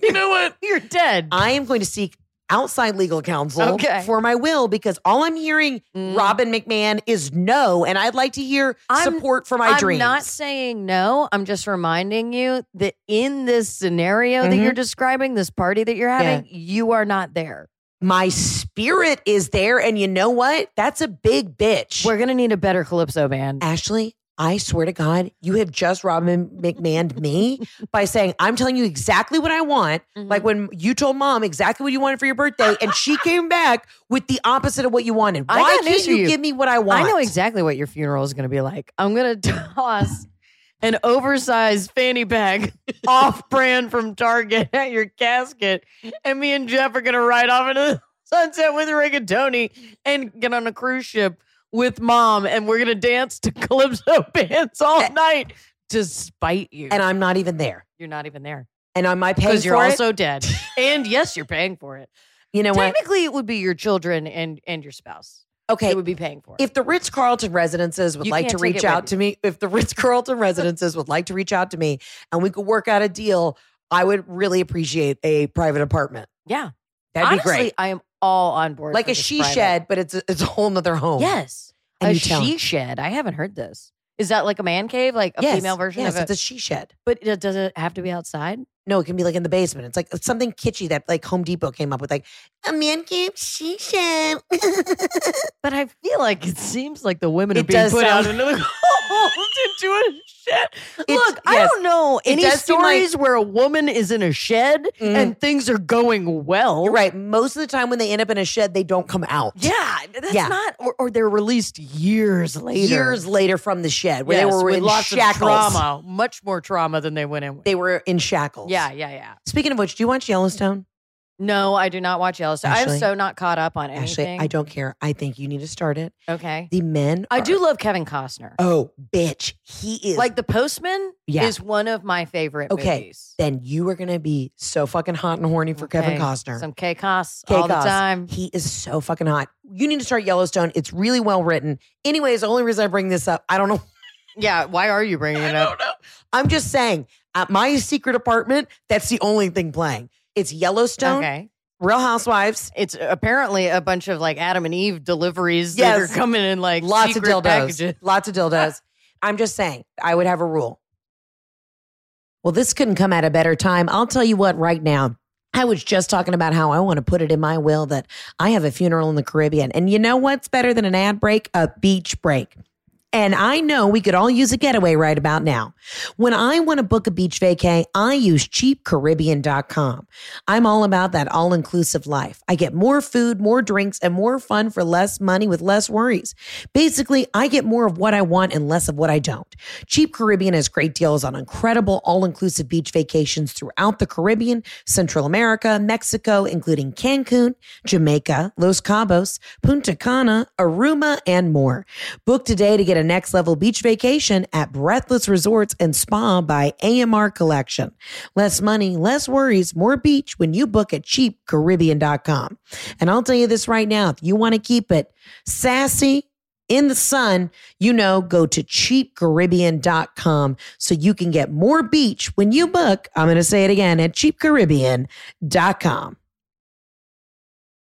You 0.00 0.12
know 0.12 0.28
what? 0.28 0.56
You're 0.62 0.78
dead. 0.78 1.26
I 1.32 1.50
am 1.52 1.64
going 1.64 1.80
to 1.80 1.86
seek 1.86 2.16
outside 2.50 2.96
legal 2.96 3.22
counsel 3.22 3.74
Okay. 3.74 4.02
for 4.06 4.20
my 4.20 4.34
will 4.34 4.68
because 4.68 4.98
all 5.04 5.24
I'm 5.24 5.36
hearing, 5.36 5.82
Mm. 5.96 6.16
Robin 6.16 6.52
McMahan, 6.52 7.00
is 7.06 7.32
no, 7.32 7.84
and 7.84 7.96
I'd 7.98 8.14
like 8.14 8.32
to 8.34 8.42
hear 8.42 8.76
I'm- 8.88 9.02
support 9.04 9.46
for 9.46 9.58
my 9.58 9.66
dream. 9.66 9.74
I'm 9.76 9.80
dreams. 9.80 9.98
not 10.00 10.22
saying 10.24 10.86
no. 10.86 11.28
I'm 11.32 11.44
just 11.44 11.66
reminding 11.66 12.32
you 12.32 12.62
that 12.74 12.94
in 13.08 13.46
this 13.46 13.68
scenario 13.68 14.42
that 14.42 14.52
Mhm. 14.52 14.62
you're 14.62 14.72
describing, 14.72 15.34
this 15.34 15.50
party 15.50 15.84
that 15.84 15.96
you're 15.96 16.08
having, 16.08 16.46
you 16.50 16.92
are 16.92 17.04
not 17.04 17.34
there. 17.34 17.68
my 18.02 18.28
spirit 18.28 19.20
is 19.24 19.48
there, 19.48 19.80
and 19.80 19.98
you 19.98 20.06
know 20.06 20.28
what? 20.28 20.68
That's 20.76 21.00
a 21.00 21.08
big 21.08 21.56
bitch. 21.56 22.04
We're 22.04 22.18
gonna 22.18 22.34
need 22.34 22.52
a 22.52 22.56
better 22.58 22.84
calypso 22.84 23.26
band. 23.26 23.64
Ashley, 23.64 24.14
I 24.38 24.58
swear 24.58 24.86
to 24.86 24.92
God, 24.92 25.30
you 25.40 25.54
have 25.54 25.70
just 25.70 26.04
Robin 26.04 26.48
McMahan 26.48 27.18
me 27.18 27.60
by 27.90 28.04
saying, 28.04 28.34
I'm 28.38 28.56
telling 28.56 28.76
you 28.76 28.84
exactly 28.84 29.38
what 29.38 29.50
I 29.50 29.62
want. 29.62 30.02
Mm-hmm. 30.16 30.28
Like 30.28 30.44
when 30.44 30.68
you 30.72 30.94
told 30.94 31.16
mom 31.16 31.42
exactly 31.42 31.84
what 31.84 31.92
you 31.92 32.00
wanted 32.00 32.18
for 32.18 32.26
your 32.26 32.34
birthday, 32.34 32.76
and 32.80 32.94
she 32.94 33.16
came 33.24 33.48
back 33.48 33.88
with 34.08 34.26
the 34.26 34.40
opposite 34.44 34.84
of 34.84 34.92
what 34.92 35.04
you 35.04 35.14
wanted. 35.14 35.46
I 35.48 35.60
Why 35.60 35.78
can't 35.82 36.06
you, 36.06 36.16
you. 36.16 36.26
give 36.26 36.40
me 36.40 36.52
what 36.52 36.68
I 36.68 36.78
want? 36.78 37.04
I 37.04 37.08
know 37.08 37.18
exactly 37.18 37.62
what 37.62 37.76
your 37.76 37.86
funeral 37.86 38.24
is 38.24 38.34
going 38.34 38.42
to 38.42 38.48
be 38.48 38.60
like. 38.60 38.92
I'm 38.98 39.14
going 39.14 39.40
to 39.40 39.52
toss 39.74 40.26
an 40.82 40.98
oversized 41.02 41.90
fanny 41.92 42.24
pack 42.24 42.72
off 43.08 43.48
brand 43.48 43.90
from 43.90 44.14
Target 44.14 44.68
at 44.72 44.90
your 44.90 45.06
casket. 45.06 45.84
And 46.24 46.38
me 46.38 46.52
and 46.52 46.68
Jeff 46.68 46.94
are 46.94 47.00
going 47.00 47.14
to 47.14 47.20
ride 47.20 47.48
off 47.48 47.68
into 47.68 47.80
the 47.80 48.02
sunset 48.24 48.74
with 48.74 48.88
rigatoni 48.88 49.70
and 50.04 50.32
get 50.38 50.52
on 50.52 50.66
a 50.66 50.72
cruise 50.72 51.06
ship 51.06 51.42
with 51.76 52.00
mom. 52.00 52.46
And 52.46 52.66
we're 52.66 52.78
going 52.78 52.88
to 52.88 52.94
dance 52.94 53.38
to 53.40 53.52
Calypso 53.52 54.24
bands 54.32 54.80
all 54.80 55.08
night 55.12 55.52
to 55.90 56.04
spite 56.04 56.72
you. 56.72 56.88
and 56.90 57.02
I'm 57.02 57.18
not 57.18 57.36
even 57.36 57.56
there. 57.58 57.86
you're 57.98 58.08
not 58.08 58.26
even 58.26 58.42
there 58.42 58.66
And 58.96 59.06
am 59.06 59.22
I 59.22 59.32
paying 59.34 59.48
because 59.50 59.62
for 59.62 59.68
you're 59.68 59.84
it? 59.84 59.90
also 59.90 60.10
dead. 60.12 60.44
and 60.78 61.06
yes, 61.06 61.36
you're 61.36 61.44
paying 61.46 61.76
for 61.76 61.96
it. 61.98 62.08
you 62.52 62.62
know 62.64 62.72
what? 62.72 62.94
Technically, 62.94 63.24
it 63.24 63.32
would 63.32 63.46
be 63.46 63.56
your 63.58 63.74
children 63.74 64.26
and, 64.26 64.60
and 64.66 64.82
your 64.84 64.92
spouse. 64.92 65.44
Okay, 65.68 65.88
They 65.88 65.94
would 65.96 66.04
be 66.04 66.14
paying 66.14 66.40
for 66.42 66.54
it. 66.58 66.62
if 66.62 66.74
the 66.74 66.82
Ritz 66.82 67.10
Carlton 67.10 67.52
residences 67.52 68.16
would 68.16 68.26
You 68.26 68.30
like 68.30 68.46
to 68.46 68.50
can't 68.50 68.60
take 68.62 68.74
reach 68.74 68.84
it 68.84 68.84
out 68.84 69.08
to 69.08 69.16
me, 69.16 69.36
if 69.42 69.58
the 69.58 69.66
Ritz 69.68 69.92
Carlton 69.92 70.38
residences 70.38 70.96
would 70.96 71.08
like 71.08 71.26
to 71.26 71.34
reach 71.34 71.52
out 71.52 71.72
to 71.72 71.76
me 71.76 71.98
and 72.32 72.40
we 72.42 72.50
could 72.50 72.66
work 72.66 72.86
out 72.88 73.02
a 73.02 73.08
deal, 73.08 73.58
I 73.90 74.04
would 74.04 74.24
really 74.28 74.60
appreciate 74.60 75.18
a 75.24 75.46
private 75.48 75.82
apartment. 75.82 76.28
yeah. 76.46 76.70
That'd 77.14 77.32
Honestly, 77.32 77.52
be 77.52 77.56
great. 77.58 77.74
I 77.78 77.88
am 77.88 78.00
all 78.22 78.52
on 78.52 78.74
board. 78.74 78.94
Like 78.94 79.08
a 79.08 79.14
she 79.14 79.38
private. 79.38 79.54
shed, 79.54 79.86
but 79.88 79.98
it's 79.98 80.14
a, 80.14 80.22
it's 80.28 80.42
a 80.42 80.46
whole 80.46 80.70
nother 80.70 80.96
home. 80.96 81.20
Yes. 81.20 81.72
And 82.00 82.10
a 82.10 82.14
you 82.14 82.20
tell 82.20 82.40
'em. 82.40 82.46
she 82.46 82.58
shed. 82.58 82.98
I 82.98 83.08
haven't 83.08 83.34
heard 83.34 83.54
this. 83.54 83.92
Is 84.18 84.30
that 84.30 84.44
like 84.44 84.58
a 84.58 84.62
man 84.62 84.88
cave, 84.88 85.14
like 85.14 85.34
a 85.36 85.42
yes, 85.42 85.56
female 85.56 85.76
version 85.76 86.02
yes, 86.02 86.14
of 86.14 86.20
it? 86.20 86.22
it's 86.22 86.30
a 86.32 86.36
she 86.36 86.58
shed. 86.58 86.94
but 87.04 87.18
it, 87.20 87.40
does 87.40 87.56
it 87.56 87.76
have 87.76 87.94
to 87.94 88.02
be 88.02 88.10
outside? 88.10 88.60
No, 88.88 89.00
it 89.00 89.04
can 89.04 89.16
be 89.16 89.24
like 89.24 89.34
in 89.34 89.42
the 89.42 89.48
basement. 89.48 89.86
It's 89.86 89.96
like 89.96 90.08
something 90.22 90.52
kitschy 90.52 90.88
that 90.90 91.04
like 91.08 91.24
Home 91.24 91.42
Depot 91.42 91.72
came 91.72 91.92
up 91.92 92.00
with, 92.00 92.10
like 92.10 92.24
a 92.68 92.72
man 92.72 93.02
cave 93.04 93.32
she 93.34 93.76
shed. 93.78 94.38
But 95.62 95.72
I 95.72 95.86
feel 95.86 96.18
like 96.20 96.46
it 96.46 96.56
seems 96.58 97.04
like 97.04 97.18
the 97.20 97.30
women 97.30 97.58
are 97.58 97.64
being 97.64 97.90
put 97.90 98.04
out 98.04 98.26
into 98.26 98.44
the 98.44 98.52
cold 99.08 99.32
into 99.82 99.88
a 99.88 100.20
shed. 100.26 100.68
It's- 101.00 101.16
Look, 101.16 101.40
I 101.46 101.56
don't 101.66 101.82
know 101.82 102.20
any 102.24 102.42
seem 102.42 102.50
like- 102.50 102.58
stories 102.60 103.16
where 103.16 103.34
a 103.34 103.42
woman 103.42 103.88
is 103.88 104.12
in 104.12 104.22
a 104.22 104.32
shed 104.32 104.86
Mhm. 105.00 105.14
and 105.16 105.40
things 105.40 105.68
are 105.68 105.78
going 105.78 106.44
well. 106.46 106.84
You're 106.84 106.92
right. 106.92 107.12
Most 107.14 107.56
of 107.56 107.60
the 107.62 107.66
time 107.66 107.90
when 107.90 107.98
they 107.98 108.12
end 108.12 108.22
up 108.22 108.30
in 108.30 108.38
a 108.38 108.44
shed, 108.44 108.72
they 108.74 108.84
don't 108.84 109.08
come 109.08 109.24
out. 109.28 109.54
Yeah, 109.56 109.72
that's 110.12 110.32
Yeah. 110.32 110.46
not, 110.46 110.76
or, 110.78 110.94
or 111.00 111.10
they're 111.10 111.28
released 111.28 111.78
years 111.80 112.56
later. 112.56 112.86
Years 112.94 113.26
later 113.26 113.58
from 113.58 113.82
the 113.82 113.90
shed, 113.90 114.26
where 114.28 114.38
Yes, 114.38 114.48
they 114.48 114.56
were 114.56 114.64
with 114.64 114.76
in 114.76 114.84
lots 114.84 115.06
shackles. 115.06 115.50
of 115.50 115.72
trauma, 115.72 116.02
much 116.04 116.44
more 116.44 116.60
trauma 116.60 117.00
than 117.00 117.14
they 117.14 117.26
went 117.26 117.44
in 117.44 117.56
with. 117.56 117.64
They 117.64 117.74
were 117.74 117.96
in 118.06 118.18
shackles. 118.18 118.70
yeah, 118.70 118.75
yeah, 118.76 118.92
yeah. 118.92 119.10
Yeah. 119.10 119.34
Speaking 119.46 119.72
of 119.72 119.78
which, 119.78 119.94
do 119.96 120.02
you 120.02 120.08
watch 120.08 120.28
Yellowstone? 120.28 120.86
No, 121.38 121.74
I 121.74 121.90
do 121.90 122.00
not 122.00 122.18
watch 122.18 122.40
Yellowstone. 122.40 122.70
Ashley? 122.72 122.94
I'm 122.94 122.98
so 122.98 123.12
not 123.12 123.36
caught 123.36 123.58
up 123.58 123.76
on 123.76 123.90
anything. 123.90 124.40
I 124.40 124.46
don't 124.46 124.66
care. 124.66 124.96
I 125.02 125.12
think 125.12 125.38
you 125.38 125.48
need 125.48 125.60
to 125.60 125.68
start 125.68 125.98
it. 125.98 126.14
Okay. 126.26 126.66
The 126.70 126.80
men. 126.80 127.26
I 127.30 127.40
are- 127.40 127.42
do 127.42 127.60
love 127.62 127.76
Kevin 127.76 128.06
Costner. 128.06 128.54
Oh, 128.58 128.90
bitch. 129.12 129.52
He 129.62 129.96
is 129.96 130.16
like 130.16 130.34
The 130.36 130.42
Postman 130.42 131.12
Yeah. 131.26 131.42
is 131.44 131.60
one 131.60 131.88
of 131.88 132.02
my 132.04 132.24
favorite 132.24 132.70
Okay. 132.70 133.00
movies. 133.00 133.34
Then 133.36 133.60
you 133.62 133.86
are 133.90 133.94
gonna 133.94 134.18
be 134.18 134.52
so 134.56 134.86
fucking 134.86 135.16
hot 135.16 135.36
and 135.38 135.46
horny 135.46 135.74
for 135.74 135.86
Kevin 135.86 136.18
Costner. 136.18 136.58
Some 136.58 136.72
K 136.72 136.94
Cos 136.94 137.44
K. 137.46 137.54
all 137.54 137.68
the 137.68 137.74
time. 137.74 138.28
He 138.28 138.46
is 138.54 138.72
so 138.72 139.02
fucking 139.02 139.26
hot. 139.26 139.48
You 139.70 139.88
need 139.88 139.98
to 139.98 140.06
start 140.06 140.24
Yellowstone. 140.24 140.72
It's 140.74 140.90
really 140.94 141.20
well 141.20 141.44
written. 141.44 141.78
Anyways, 142.06 142.40
the 142.40 142.46
only 142.46 142.62
reason 142.62 142.82
I 142.84 142.86
bring 142.86 143.10
this 143.10 143.28
up, 143.28 143.44
I 143.46 143.58
don't 143.58 143.68
know. 143.68 143.82
Yeah, 144.38 144.64
why 144.66 144.88
are 144.88 145.04
you 145.04 145.18
bringing 145.18 145.42
it 145.42 145.54
I 145.54 145.60
up? 145.64 145.78
don't 145.78 145.86
know. 145.86 145.92
I'm 146.32 146.48
just 146.48 146.70
saying, 146.70 147.06
at 147.36 147.50
my 147.50 147.76
secret 147.76 148.16
apartment, 148.16 148.66
that's 148.88 149.08
the 149.08 149.20
only 149.20 149.50
thing 149.50 149.70
playing. 149.70 150.10
It's 150.34 150.52
Yellowstone, 150.52 151.18
Okay. 151.18 151.48
Real 151.78 152.00
Housewives, 152.00 152.72
It's 152.74 152.94
uh, 152.96 153.06
apparently 153.10 153.68
a 153.68 153.80
bunch 153.82 154.08
of 154.08 154.18
like 154.20 154.38
Adam 154.38 154.64
and 154.64 154.74
Eve 154.74 155.04
deliveries 155.04 155.76
that 155.76 155.98
Yes. 155.98 156.10
are 156.10 156.14
coming 156.14 156.42
in 156.42 156.60
like 156.60 156.82
lots 156.82 157.16
of 157.16 157.22
dildos. 157.22 157.42
packages. 157.44 157.94
Lots 158.00 158.28
of 158.28 158.34
dildos. 158.34 158.80
I'm 159.22 159.36
just 159.36 159.54
saying, 159.56 159.84
I 160.02 160.14
would 160.14 160.26
have 160.26 160.40
a 160.40 160.46
rule. 160.46 160.80
Well, 162.42 162.52
this 162.52 162.72
couldn't 162.74 162.94
come 162.94 163.12
at 163.12 163.24
a 163.24 163.30
better 163.30 163.54
time. 163.54 163.88
I'll 163.90 164.06
tell 164.06 164.24
you 164.24 164.36
what, 164.36 164.56
right 164.58 164.82
now, 164.82 165.16
I 165.52 165.64
was 165.64 165.82
just 165.82 166.10
talking 166.10 166.34
about 166.34 166.54
how 166.54 166.70
I 166.70 166.80
want 166.80 166.96
to 166.98 167.02
put 167.02 167.20
it 167.22 167.32
in 167.32 167.40
my 167.40 167.58
will 167.58 167.86
that 167.86 168.06
I 168.38 168.50
have 168.50 168.64
a 168.64 168.70
funeral 168.70 169.08
in 169.10 169.16
the 169.16 169.22
Caribbean. 169.22 169.72
And 169.72 169.90
you 169.90 169.98
know 169.98 170.16
what's 170.16 170.48
better 170.48 170.72
than 170.72 170.84
an 170.84 170.94
ad 170.94 171.18
break? 171.18 171.50
A 171.54 171.68
beach 171.80 172.20
break. 172.22 172.56
And 173.16 173.34
I 173.34 173.60
know 173.60 173.88
we 173.88 174.02
could 174.02 174.14
all 174.14 174.28
use 174.28 174.52
a 174.52 174.58
getaway 174.58 174.94
right 174.94 175.16
about 175.16 175.42
now. 175.42 175.72
When 176.16 176.34
I 176.34 176.60
want 176.60 176.80
to 176.80 176.82
book 176.82 177.06
a 177.06 177.10
beach 177.10 177.40
vacay, 177.40 177.86
I 177.94 178.12
use 178.12 178.46
cheapcaribbean.com. 178.46 180.06
I'm 180.46 180.66
all 180.66 180.84
about 180.84 181.12
that 181.12 181.32
all 181.32 181.54
inclusive 181.54 182.06
life. 182.06 182.42
I 182.46 182.56
get 182.56 182.74
more 182.74 183.00
food, 183.00 183.40
more 183.40 183.62
drinks, 183.62 183.98
and 184.00 184.12
more 184.12 184.38
fun 184.38 184.68
for 184.68 184.84
less 184.84 185.18
money 185.18 185.48
with 185.48 185.62
less 185.62 185.88
worries. 185.88 186.34
Basically, 186.74 187.26
I 187.32 187.48
get 187.48 187.64
more 187.64 187.86
of 187.86 187.96
what 187.96 188.12
I 188.12 188.20
want 188.20 188.52
and 188.52 188.68
less 188.68 188.86
of 188.86 188.96
what 188.96 189.08
I 189.08 189.18
don't. 189.18 189.56
Cheap 189.86 190.12
Caribbean 190.12 190.52
has 190.52 190.68
great 190.68 190.92
deals 190.92 191.24
on 191.24 191.34
incredible 191.34 192.02
all 192.04 192.22
inclusive 192.22 192.68
beach 192.68 192.90
vacations 192.90 193.54
throughout 193.54 193.98
the 193.98 194.06
Caribbean, 194.06 194.62
Central 194.84 195.24
America, 195.24 195.78
Mexico, 195.78 196.44
including 196.44 196.92
Cancun, 196.92 197.54
Jamaica, 197.86 198.52
Los 198.58 198.82
Cabos, 198.82 199.38
Punta 199.62 199.96
Cana, 199.96 200.48
Aruba, 200.58 201.18
and 201.26 201.50
more. 201.54 201.86
Book 202.26 202.44
today 202.44 202.76
to 202.76 202.84
get 202.84 202.98
a 202.98 203.05
next 203.06 203.32
level 203.32 203.56
beach 203.56 203.82
vacation 203.82 204.46
at 204.52 204.72
Breathless 204.72 205.28
Resorts 205.28 205.74
and 205.80 205.94
Spa 205.94 206.40
by 206.40 206.72
AMR 206.82 207.30
Collection. 207.30 207.92
Less 208.34 208.60
money, 208.60 208.96
less 208.96 209.28
worries, 209.28 209.74
more 209.74 209.96
beach 209.96 210.38
when 210.38 210.52
you 210.52 210.66
book 210.66 210.92
at 210.92 211.02
cheapcaribbean.com. 211.02 212.58
And 213.00 213.10
I'll 213.10 213.22
tell 213.22 213.36
you 213.36 213.46
this 213.46 213.68
right 213.68 213.88
now 213.88 214.10
if 214.10 214.22
you 214.22 214.36
want 214.36 214.54
to 214.54 214.60
keep 214.60 214.92
it 214.92 215.12
sassy, 215.44 216.24
in 216.68 216.88
the 216.88 216.94
sun, 216.94 217.50
you 217.78 217.92
know, 217.92 218.20
go 218.20 218.46
to 218.46 218.62
cheapcaribbean.com 218.62 220.56
so 220.78 220.94
you 220.94 221.14
can 221.14 221.30
get 221.30 221.52
more 221.52 221.82
beach 221.82 222.36
when 222.36 222.52
you 222.52 222.66
book. 222.66 223.08
I'm 223.14 223.26
going 223.26 223.36
to 223.36 223.44
say 223.44 223.64
it 223.64 223.70
again 223.70 224.00
at 224.00 224.14
cheapcaribbean.com. 224.14 226.16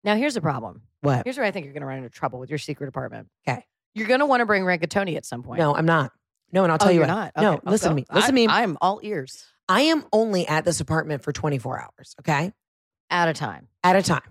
Now 0.02 0.16
here's 0.16 0.34
the 0.34 0.40
problem. 0.40 0.82
What? 1.02 1.24
Here's 1.24 1.36
where 1.36 1.46
I 1.46 1.50
think 1.50 1.64
you're 1.64 1.72
going 1.72 1.82
to 1.82 1.86
run 1.86 1.98
into 1.98 2.10
trouble 2.10 2.38
with 2.38 2.50
your 2.50 2.58
secret 2.58 2.88
apartment. 2.88 3.28
Okay. 3.46 3.64
You're 3.94 4.06
going 4.08 4.20
to 4.20 4.26
want 4.26 4.40
to 4.40 4.46
bring 4.46 4.62
rigatoni 4.62 5.16
at 5.16 5.24
some 5.26 5.42
point. 5.42 5.58
No, 5.58 5.74
I'm 5.74 5.86
not. 5.86 6.12
No, 6.52 6.64
and 6.64 6.72
I'll 6.72 6.76
oh, 6.80 6.84
tell 6.84 6.92
you 6.92 6.98
you're 7.00 7.06
what. 7.08 7.32
not. 7.36 7.42
No, 7.42 7.52
Okay. 7.54 7.70
listen 7.70 7.90
to 7.90 7.94
me. 7.94 8.04
Listen 8.12 8.28
to 8.30 8.34
me. 8.34 8.46
I, 8.46 8.62
I'm 8.62 8.76
all 8.80 9.00
ears 9.02 9.46
I 9.68 9.82
am 9.82 10.04
only 10.12 10.48
at 10.48 10.64
this 10.64 10.80
apartment 10.80 11.22
for 11.22 11.32
24 11.32 11.80
hours, 11.80 12.14
okay? 12.20 12.52
at 13.12 13.28
a 13.28 13.32
time. 13.32 13.66
At 13.84 13.96
a 13.96 14.02
time. 14.02 14.22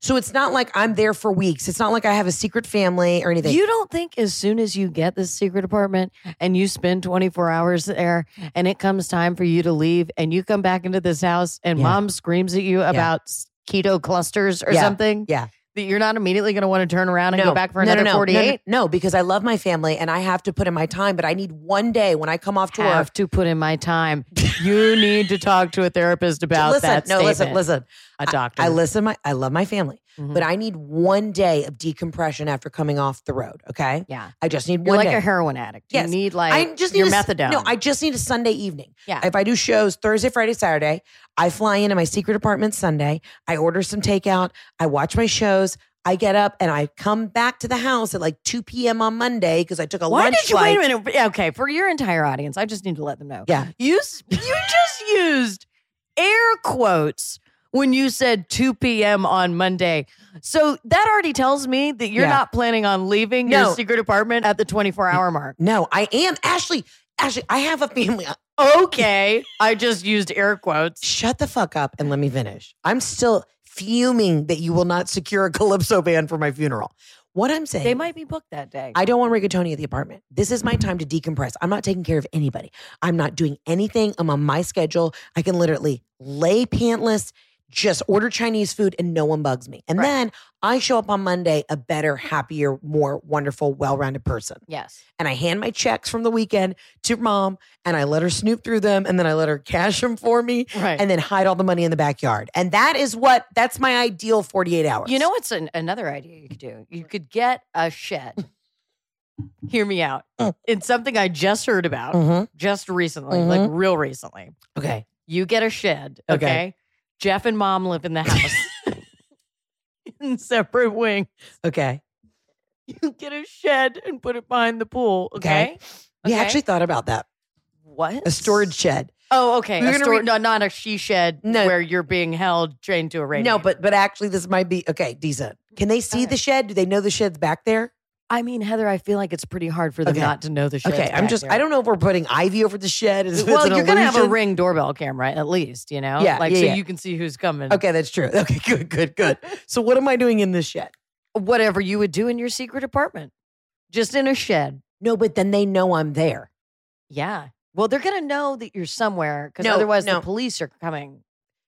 So 0.00 0.16
it's 0.16 0.32
not 0.32 0.52
like 0.52 0.70
I'm 0.76 0.94
there 0.94 1.14
for 1.14 1.32
weeks. 1.32 1.66
It's 1.68 1.78
not 1.78 1.90
like 1.92 2.04
I 2.04 2.12
have 2.14 2.26
a 2.26 2.32
secret 2.32 2.66
family 2.66 3.24
or 3.24 3.30
anything. 3.30 3.54
You 3.54 3.66
don't 3.66 3.90
think 3.90 4.18
as 4.18 4.34
soon 4.34 4.58
as 4.58 4.76
you 4.76 4.88
get 4.90 5.14
this 5.14 5.30
secret 5.30 5.64
apartment 5.64 6.12
and 6.40 6.56
you 6.56 6.68
spend 6.68 7.04
24 7.04 7.48
hours 7.50 7.84
there 7.86 8.26
and 8.54 8.68
it 8.68 8.78
comes 8.78 9.08
time 9.08 9.34
for 9.34 9.44
you 9.44 9.62
to 9.62 9.72
leave 9.72 10.10
and 10.16 10.34
you 10.34 10.42
come 10.44 10.62
back 10.62 10.84
into 10.84 11.00
this 11.00 11.22
house 11.22 11.58
and 11.62 11.78
Yeah. 11.78 11.84
mom 11.84 12.08
screams 12.10 12.54
at 12.54 12.62
you 12.64 12.82
about 12.82 13.22
s- 13.22 13.46
keto 13.68 14.00
clusters 14.02 14.62
or 14.62 14.72
Yeah. 14.72 14.80
something? 14.82 15.24
Yeah. 15.28 15.46
That 15.74 15.82
you're 15.82 15.98
not 15.98 16.16
immediately 16.16 16.52
going 16.52 16.62
to 16.62 16.68
want 16.68 16.88
to 16.88 16.94
turn 16.94 17.08
around 17.08 17.34
and 17.34 17.42
go 17.42 17.52
back 17.52 17.72
for 17.72 17.84
no, 17.84 17.86
no, 17.86 18.00
another 18.00 18.04
no, 18.04 18.12
no, 18.12 18.18
48? 18.18 18.60
No, 18.66 18.80
no, 18.82 18.88
because 18.88 19.12
I 19.12 19.22
love 19.22 19.42
my 19.42 19.56
family 19.56 19.96
and 19.96 20.08
I 20.08 20.20
have 20.20 20.42
to 20.44 20.52
put 20.52 20.68
in 20.68 20.74
my 20.74 20.86
time, 20.86 21.16
but 21.16 21.24
I 21.24 21.34
need 21.34 21.50
one 21.50 21.90
day 21.90 22.14
when 22.14 22.28
I 22.28 22.36
come 22.36 22.56
off 22.56 22.70
tour. 22.70 22.84
I 22.84 22.90
have 22.90 23.12
to 23.14 23.26
put 23.26 23.48
in 23.48 23.58
my 23.58 23.74
time. 23.74 24.24
you 24.62 24.94
need 24.94 25.28
to 25.30 25.38
talk 25.38 25.72
to 25.72 25.84
a 25.84 25.90
therapist 25.90 26.44
about 26.44 26.72
listen, 26.72 26.88
that. 26.88 27.08
no, 27.08 27.18
listen, 27.18 27.34
statement. 27.34 27.54
listen. 27.56 27.84
A 28.20 28.26
doctor. 28.26 28.62
I 28.62 28.68
listen. 28.68 29.04
My 29.04 29.16
I 29.24 29.32
love 29.32 29.50
my 29.50 29.64
family, 29.64 30.00
Mhm. 30.18 30.32
but 30.34 30.42
I 30.42 30.56
need 30.56 30.76
one 30.76 31.32
day 31.32 31.64
of 31.64 31.76
decompression 31.78 32.48
after 32.48 32.70
coming 32.70 32.98
off 32.98 33.24
the 33.24 33.32
road. 33.34 33.62
Okay, 33.70 34.04
Yeah. 34.08 34.30
I 34.40 34.48
just 34.48 34.68
need 34.68 34.80
You're 34.80 34.94
one 34.94 34.98
like 34.98 35.08
day. 35.08 35.14
a 35.16 35.20
heroin 35.20 35.56
addict. 35.56 35.86
Yes. 35.90 36.06
You 36.06 36.10
need 36.16 36.34
like 36.34 36.52
I 36.52 36.74
just 36.74 36.92
need 36.92 37.00
your 37.00 37.08
a 37.08 37.10
methadone. 37.10 37.50
No, 37.52 37.62
I 37.66 37.76
just 37.76 38.00
need 38.02 38.14
a 38.14 38.18
Sunday 38.18 38.52
evening. 38.52 38.94
Yeah. 39.06 39.20
If 39.24 39.34
I 39.34 39.42
do 39.44 39.56
shows 39.56 39.96
Thursday, 39.96 40.28
Friday, 40.30 40.52
Saturday, 40.52 41.02
I 41.36 41.50
fly 41.50 41.76
into 41.78 41.96
my 41.96 42.04
secret 42.04 42.36
apartment 42.36 42.74
Sunday. 42.74 43.20
I 43.48 43.56
order 43.56 43.82
some 43.82 44.00
takeout. 44.00 44.50
I 44.78 44.86
watch 44.86 45.16
my 45.16 45.26
shows. 45.26 45.76
I 46.06 46.16
get 46.16 46.36
up 46.36 46.54
and 46.60 46.70
I 46.70 46.88
come 46.98 47.28
back 47.28 47.58
to 47.60 47.68
the 47.68 47.78
house 47.78 48.14
at 48.14 48.20
like 48.20 48.36
2 48.44 48.62
p.m. 48.62 49.00
on 49.00 49.16
Monday 49.16 49.62
because 49.62 49.80
I 49.80 49.86
took 49.86 50.02
a 50.02 50.08
Why 50.08 50.24
lunch 50.24 50.36
did 50.36 50.50
you 50.50 50.56
flight. 50.56 50.78
wait 50.78 50.90
a 50.90 50.98
minute? 51.00 51.26
Okay, 51.28 51.50
for 51.50 51.66
your 51.66 51.88
entire 51.88 52.26
audience, 52.26 52.58
I 52.58 52.66
just 52.66 52.84
need 52.84 52.96
to 52.96 53.04
let 53.04 53.18
them 53.18 53.28
know. 53.28 53.44
Yeah. 53.48 53.68
You 53.78 53.94
you 54.28 54.38
just 54.38 55.00
used 55.14 55.66
air 56.16 56.56
quotes 56.62 57.40
when 57.74 57.92
you 57.92 58.08
said 58.08 58.48
2 58.50 58.74
p.m. 58.74 59.26
on 59.26 59.56
Monday. 59.56 60.06
So 60.42 60.78
that 60.84 61.08
already 61.12 61.32
tells 61.32 61.66
me 61.66 61.90
that 61.90 62.08
you're 62.08 62.22
Yeah. 62.24 62.30
not 62.30 62.52
planning 62.52 62.86
on 62.86 63.08
leaving 63.08 63.48
No. 63.48 63.62
your 63.66 63.74
secret 63.74 63.98
apartment 63.98 64.46
at 64.46 64.58
the 64.58 64.64
24 64.64 65.08
hour 65.08 65.32
mark. 65.32 65.56
No, 65.58 65.88
I 65.90 66.06
am 66.12 66.36
Ashley. 66.44 66.84
Ashley, 67.18 67.42
I 67.48 67.58
have 67.58 67.82
a 67.82 67.88
family. 67.88 68.26
Okay. 68.56 69.42
I 69.58 69.74
just 69.74 70.04
used 70.04 70.30
air 70.30 70.56
quotes. 70.56 71.04
Shut 71.04 71.38
the 71.38 71.48
fuck 71.48 71.74
up 71.74 71.96
and 71.98 72.08
let 72.08 72.20
me 72.20 72.30
finish. 72.30 72.72
I'm 72.84 73.00
still 73.00 73.42
fuming 73.64 74.46
that 74.46 74.60
you 74.60 74.72
will 74.72 74.84
not 74.84 75.08
secure 75.08 75.44
a 75.46 75.50
Calypso 75.50 76.00
band 76.02 76.28
for 76.28 76.38
my 76.38 76.52
funeral. 76.52 76.94
What 77.32 77.50
I'm 77.50 77.66
saying, 77.66 77.82
They 77.82 77.94
might 77.94 78.14
be 78.14 78.22
booked 78.22 78.52
that 78.52 78.70
day. 78.70 78.92
I 78.94 79.06
don't 79.06 79.18
want 79.18 79.32
rigatoni 79.32 79.72
at 79.72 79.78
the 79.78 79.82
apartment. 79.82 80.22
This 80.30 80.52
is 80.52 80.62
my 80.62 80.76
time 80.76 80.98
to 80.98 81.04
decompress. 81.04 81.54
I'm 81.60 81.68
not 81.68 81.82
taking 81.82 82.04
care 82.04 82.16
of 82.18 82.28
anybody. 82.32 82.70
I'm 83.02 83.16
not 83.16 83.34
doing 83.34 83.56
anything. 83.66 84.14
I'm 84.18 84.30
on 84.30 84.40
my 84.44 84.62
schedule. 84.62 85.12
I 85.34 85.42
can 85.42 85.58
literally 85.58 86.04
lay 86.20 86.64
pantless, 86.64 87.32
just 87.70 88.02
order 88.06 88.30
Chinese 88.30 88.72
food 88.72 88.94
and 88.98 89.12
no 89.14 89.24
one 89.24 89.42
bugs 89.42 89.68
me. 89.68 89.82
And 89.88 89.98
Right. 89.98 90.04
then 90.04 90.32
I 90.62 90.78
show 90.78 90.96
up 90.98 91.10
on 91.10 91.22
Monday 91.22 91.64
a 91.68 91.76
better, 91.76 92.16
happier, 92.16 92.78
more 92.82 93.18
wonderful, 93.24 93.74
well 93.74 93.96
rounded 93.98 94.24
person. 94.24 94.58
Yes. 94.68 95.02
And 95.18 95.26
I 95.26 95.34
hand 95.34 95.60
my 95.60 95.70
checks 95.70 96.08
from 96.08 96.22
the 96.22 96.30
weekend 96.30 96.76
to 97.04 97.16
mom 97.16 97.58
and 97.84 97.96
I 97.96 98.04
let 98.04 98.22
her 98.22 98.30
snoop 98.30 98.62
through 98.64 98.80
them 98.80 99.06
and 99.06 99.18
then 99.18 99.26
I 99.26 99.34
let 99.34 99.48
her 99.48 99.58
cash 99.58 100.00
them 100.00 100.16
for 100.16 100.42
me 100.42 100.66
Right. 100.76 101.00
and 101.00 101.10
then 101.10 101.18
hide 101.18 101.46
all 101.46 101.54
the 101.56 101.64
money 101.64 101.84
in 101.84 101.90
the 101.90 101.96
backyard. 101.96 102.48
And 102.54 102.70
that 102.72 102.96
is 102.96 103.16
what, 103.16 103.46
that's 103.54 103.78
my 103.80 103.96
ideal 103.98 104.42
48 104.42 104.86
hours. 104.86 105.10
You 105.10 105.18
know 105.18 105.30
what's 105.30 105.50
an, 105.50 105.68
another 105.74 106.08
idea 106.08 106.38
you 106.40 106.48
could 106.48 106.58
do? 106.58 106.86
You 106.90 107.04
could 107.04 107.28
get 107.28 107.62
a 107.74 107.90
shed. 107.90 108.46
Hear 109.68 109.84
me 109.84 110.00
out. 110.00 110.24
Mm. 110.38 110.54
It's 110.64 110.86
something 110.86 111.16
I 111.18 111.26
just 111.28 111.66
heard 111.66 111.86
about 111.86 112.14
Mhm. 112.14 112.48
just 112.56 112.88
recently, 112.88 113.40
like 113.42 113.68
real 113.72 113.96
recently. 113.96 114.50
Okay. 114.78 115.06
You 115.26 115.44
get 115.44 115.62
a 115.64 115.70
shed, 115.70 116.20
Okay. 116.30 116.36
okay? 116.46 116.74
Jeff 117.20 117.46
and 117.46 117.56
mom 117.56 117.86
live 117.86 118.04
in 118.04 118.12
the 118.14 118.22
house 118.22 118.54
in 120.20 120.38
separate 120.38 120.90
wings. 120.90 121.28
Okay. 121.64 122.00
You 122.86 123.12
get 123.12 123.32
a 123.32 123.44
shed 123.46 123.98
and 124.04 124.20
put 124.20 124.36
it 124.36 124.46
behind 124.48 124.80
the 124.80 124.86
pool, 124.86 125.30
okay? 125.36 125.78
We 126.24 126.32
Okay. 126.32 126.40
actually 126.40 126.60
thought 126.62 126.82
about 126.82 127.06
that. 127.06 127.26
what? 127.82 128.26
A 128.26 128.30
storage 128.30 128.74
shed. 128.74 129.10
Oh, 129.30 129.58
okay. 129.58 129.80
We 129.80 129.88
A 129.88 129.92
gonna 129.92 130.10
re- 130.10 130.20
no, 130.22 130.36
not 130.36 130.62
a 130.62 130.68
she 130.68 130.96
shed 130.98 131.40
No. 131.42 131.64
where 131.66 131.80
you're 131.80 132.02
being 132.02 132.32
held 132.34 132.78
chained 132.82 133.10
to 133.12 133.20
a 133.20 133.26
radio. 133.26 133.52
No, 133.52 133.58
but 133.58 133.80
but 133.80 133.94
actually 133.94 134.28
this 134.28 134.46
might 134.46 134.68
be 134.68 134.84
okay, 134.88 135.14
decent. 135.14 135.56
Can 135.76 135.88
they 135.88 136.00
see 136.00 136.18
Okay. 136.24 136.26
the 136.26 136.36
shed? 136.36 136.66
Do 136.66 136.74
they 136.74 136.84
know 136.86 137.00
the 137.00 137.10
shed's 137.10 137.38
back 137.38 137.64
there? 137.64 137.93
I 138.30 138.42
mean, 138.42 138.62
Heather, 138.62 138.88
I 138.88 138.98
feel 138.98 139.18
like 139.18 139.32
it's 139.32 139.44
pretty 139.44 139.68
hard 139.68 139.94
for 139.94 140.02
them 140.04 140.12
Okay. 140.12 140.20
not 140.20 140.42
to 140.42 140.50
know 140.50 140.68
the 140.68 140.78
shed. 140.78 140.94
Okay, 140.94 141.10
I'm 141.12 141.28
just 141.28 141.44
I 141.44 141.58
don't 141.58 141.70
know 141.70 141.80
if 141.80 141.86
we're 141.86 141.96
putting 141.96 142.26
ivy 142.26 142.64
over 142.64 142.78
the 142.78 142.88
shed. 142.88 143.26
Is, 143.26 143.44
Well, 143.44 143.68
you're 143.68 143.84
gonna 143.84 144.02
have 144.02 144.16
a 144.16 144.26
ring 144.26 144.54
doorbell 144.54 144.94
camera 144.94 145.30
at 145.30 145.46
least, 145.46 145.90
you 145.90 146.00
know. 146.00 146.20
Yeah, 146.22 146.38
like 146.38 146.52
yeah, 146.52 146.58
so 146.58 146.64
yeah. 146.66 146.74
you 146.74 146.84
can 146.84 146.96
see 146.96 147.16
who's 147.16 147.36
coming. 147.36 147.72
Okay, 147.72 147.92
that's 147.92 148.10
true. 148.10 148.30
Okay, 148.34 148.58
good, 148.66 148.88
good, 148.88 149.14
good. 149.16 149.38
So 149.66 149.82
what 149.82 149.96
am 149.96 150.08
I 150.08 150.16
doing 150.16 150.40
in 150.40 150.52
this 150.52 150.66
shed? 150.66 150.90
whatever 151.34 151.80
you 151.80 151.98
would 151.98 152.12
do 152.12 152.28
in 152.28 152.38
your 152.38 152.48
secret 152.48 152.84
apartment, 152.84 153.32
just 153.90 154.14
in 154.14 154.28
a 154.28 154.34
shed. 154.36 154.80
No, 155.00 155.16
but 155.16 155.34
then 155.34 155.50
they 155.50 155.66
know 155.66 155.94
I'm 155.94 156.12
there. 156.12 156.50
Yeah. 157.10 157.48
Well, 157.74 157.88
they're 157.88 157.98
gonna 157.98 158.20
know 158.20 158.54
that 158.56 158.74
you're 158.74 158.86
somewhere 158.86 159.48
because 159.52 159.64
No, 159.64 159.74
otherwise 159.74 160.04
no. 160.06 160.14
the 160.14 160.20
police 160.20 160.60
are 160.62 160.70
coming. 160.80 161.24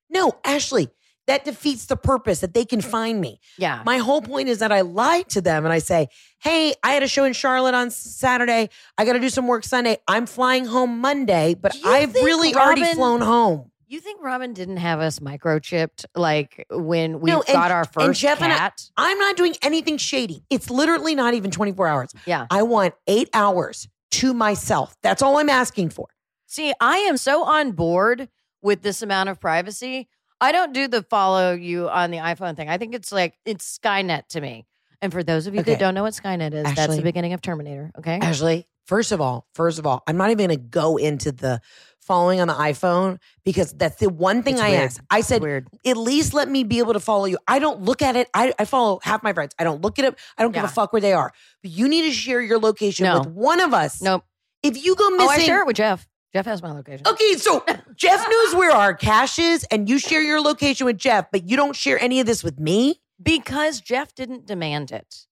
No, 0.08 0.32
Ashley, 0.44 0.88
that 1.26 1.44
defeats 1.44 1.86
the 1.86 1.96
purpose 1.96 2.40
that 2.40 2.54
they 2.54 2.64
can 2.64 2.80
mm. 2.80 2.84
find 2.84 3.20
me. 3.20 3.40
Yeah. 3.58 3.82
My 3.84 3.98
whole 3.98 4.22
point 4.22 4.48
is 4.48 4.58
that 4.58 4.72
I 4.72 4.82
lie 4.82 5.22
to 5.28 5.40
them 5.40 5.64
and 5.64 5.72
I 5.72 5.78
say, 5.78 6.08
"Hey, 6.38 6.74
I 6.82 6.92
had 6.92 7.02
a 7.02 7.08
show 7.08 7.24
in 7.24 7.32
Charlotte 7.32 7.74
on 7.74 7.90
Saturday. 7.90 8.70
I 8.98 9.04
got 9.04 9.14
to 9.14 9.20
do 9.20 9.30
some 9.30 9.46
work 9.46 9.64
Sunday. 9.64 9.98
I'm 10.08 10.26
flying 10.26 10.64
home 10.66 11.00
Monday, 11.00 11.54
but 11.54 11.76
I've 11.84 12.14
really 12.14 12.54
already 12.54 12.84
flown 12.94 13.20
home." 13.20 13.70
you 13.88 14.00
think 14.00 14.22
Robin 14.22 14.52
didn't 14.52 14.78
have 14.78 15.00
us 15.00 15.20
microchipped 15.20 16.06
like 16.14 16.66
when 16.70 17.20
we 17.20 17.30
No, 17.30 17.42
and- 17.42 17.54
got 17.54 17.70
our 17.70 17.82
and 17.82 17.92
first 17.92 18.20
Jeff 18.20 18.42
and 18.42 18.52
I- 18.52 18.58
cat? 18.58 18.90
I'm 18.96 19.18
not 19.18 19.36
doing 19.36 19.54
anything 19.62 19.96
shady. 19.96 20.44
It's 20.50 20.70
literally 20.70 21.14
not 21.14 21.34
even 21.34 21.50
24 21.50 21.86
hours. 21.86 22.10
yeah. 22.24 22.46
I 22.50 22.62
want 22.62 22.94
8 23.06 23.28
hours 23.32 23.88
to 24.12 24.34
myself. 24.34 24.96
That's 25.02 25.22
all 25.22 25.38
I'm 25.38 25.50
asking 25.50 25.90
for. 25.90 26.08
See, 26.46 26.72
I 26.80 26.98
am 26.98 27.16
so 27.16 27.44
on 27.44 27.72
board 27.72 28.28
with 28.62 28.82
this 28.82 29.02
amount 29.02 29.28
of 29.28 29.40
privacy. 29.40 30.08
I 30.40 30.52
don't 30.52 30.72
do 30.72 30.86
the 30.88 31.02
follow 31.02 31.52
you 31.54 31.88
on 31.88 32.10
the 32.10 32.18
iPhone 32.18 32.56
thing. 32.56 32.68
I 32.68 32.78
think 32.78 32.94
it's 32.94 33.10
like 33.12 33.34
it's 33.44 33.78
Skynet 33.78 34.28
to 34.28 34.40
me. 34.40 34.66
And 35.02 35.12
for 35.12 35.22
those 35.22 35.46
of 35.46 35.54
you 35.54 35.60
Okay. 35.60 35.72
that 35.72 35.80
don't 35.80 35.94
know 35.94 36.02
what 36.02 36.14
Skynet 36.14 36.52
is, 36.54 36.74
that's 36.74 36.96
the 36.96 37.02
beginning 37.02 37.32
of 37.32 37.40
Terminator. 37.42 37.90
Okay. 37.98 38.18
Ashley, 38.20 38.66
first 38.86 39.12
of 39.12 39.20
all, 39.20 39.46
first 39.54 39.78
of 39.78 39.86
all, 39.86 40.02
I'm 40.06 40.16
not 40.16 40.30
even 40.30 40.48
going 40.48 40.58
to 40.58 40.64
go 40.64 40.96
into 40.96 41.32
the 41.32 41.60
following 42.00 42.40
on 42.40 42.48
the 42.48 42.54
iPhone 42.54 43.18
because 43.44 43.72
that's 43.72 43.96
the 43.96 44.08
one 44.08 44.42
thing 44.42 44.54
It's 44.54 44.62
I 44.62 44.70
weird. 44.70 44.82
asked. 44.82 45.00
I 45.10 45.20
said, 45.22 45.42
at 45.84 45.96
least 45.96 46.34
let 46.34 46.48
me 46.48 46.64
be 46.64 46.78
able 46.78 46.92
to 46.94 47.00
follow 47.00 47.24
you. 47.26 47.36
I 47.48 47.58
don't 47.58 47.82
look 47.82 48.00
at 48.00 48.14
it. 48.16 48.28
I, 48.32 48.52
I 48.58 48.64
follow 48.64 49.00
half 49.02 49.22
my 49.22 49.32
friends. 49.32 49.54
I 49.58 49.64
don't 49.64 49.82
look 49.82 49.98
at 49.98 50.04
it. 50.04 50.18
I 50.38 50.42
don't 50.42 50.52
give 50.52 50.64
a 50.64 50.68
fuck 50.68 50.92
where 50.92 51.00
they 51.02 51.12
are. 51.12 51.32
But 51.62 51.72
you 51.72 51.88
need 51.88 52.02
to 52.02 52.12
share 52.12 52.40
your 52.40 52.58
location 52.58 53.04
No. 53.04 53.18
with 53.18 53.28
one 53.28 53.60
of 53.60 53.74
us. 53.74 54.00
Nope. 54.00 54.24
If 54.62 54.82
you 54.84 54.94
go 54.94 55.04
Oh, 55.08 55.16
missing. 55.16 55.30
I 55.30 55.38
share 55.44 55.60
it 55.60 55.66
with 55.66 55.76
Jeff. 55.76 56.06
Jeff 56.32 56.46
has 56.46 56.62
my 56.62 56.72
location. 56.72 57.06
Okay, 57.06 57.34
so 57.34 57.64
Jeff 57.96 58.26
knows 58.28 58.54
where 58.54 58.72
our 58.72 58.94
cash 58.94 59.38
is, 59.38 59.64
and 59.70 59.88
you 59.88 59.98
share 59.98 60.22
your 60.22 60.40
location 60.40 60.84
with 60.84 60.98
Jeff, 60.98 61.30
but 61.30 61.48
you 61.48 61.56
don't 61.56 61.74
share 61.76 61.98
any 61.98 62.20
of 62.20 62.26
this 62.26 62.44
with 62.44 62.58
me. 62.58 63.00
Because 63.22 63.80
Jeff 63.80 64.14
didn't 64.14 64.46
demand 64.46 64.92
it. 64.92 65.26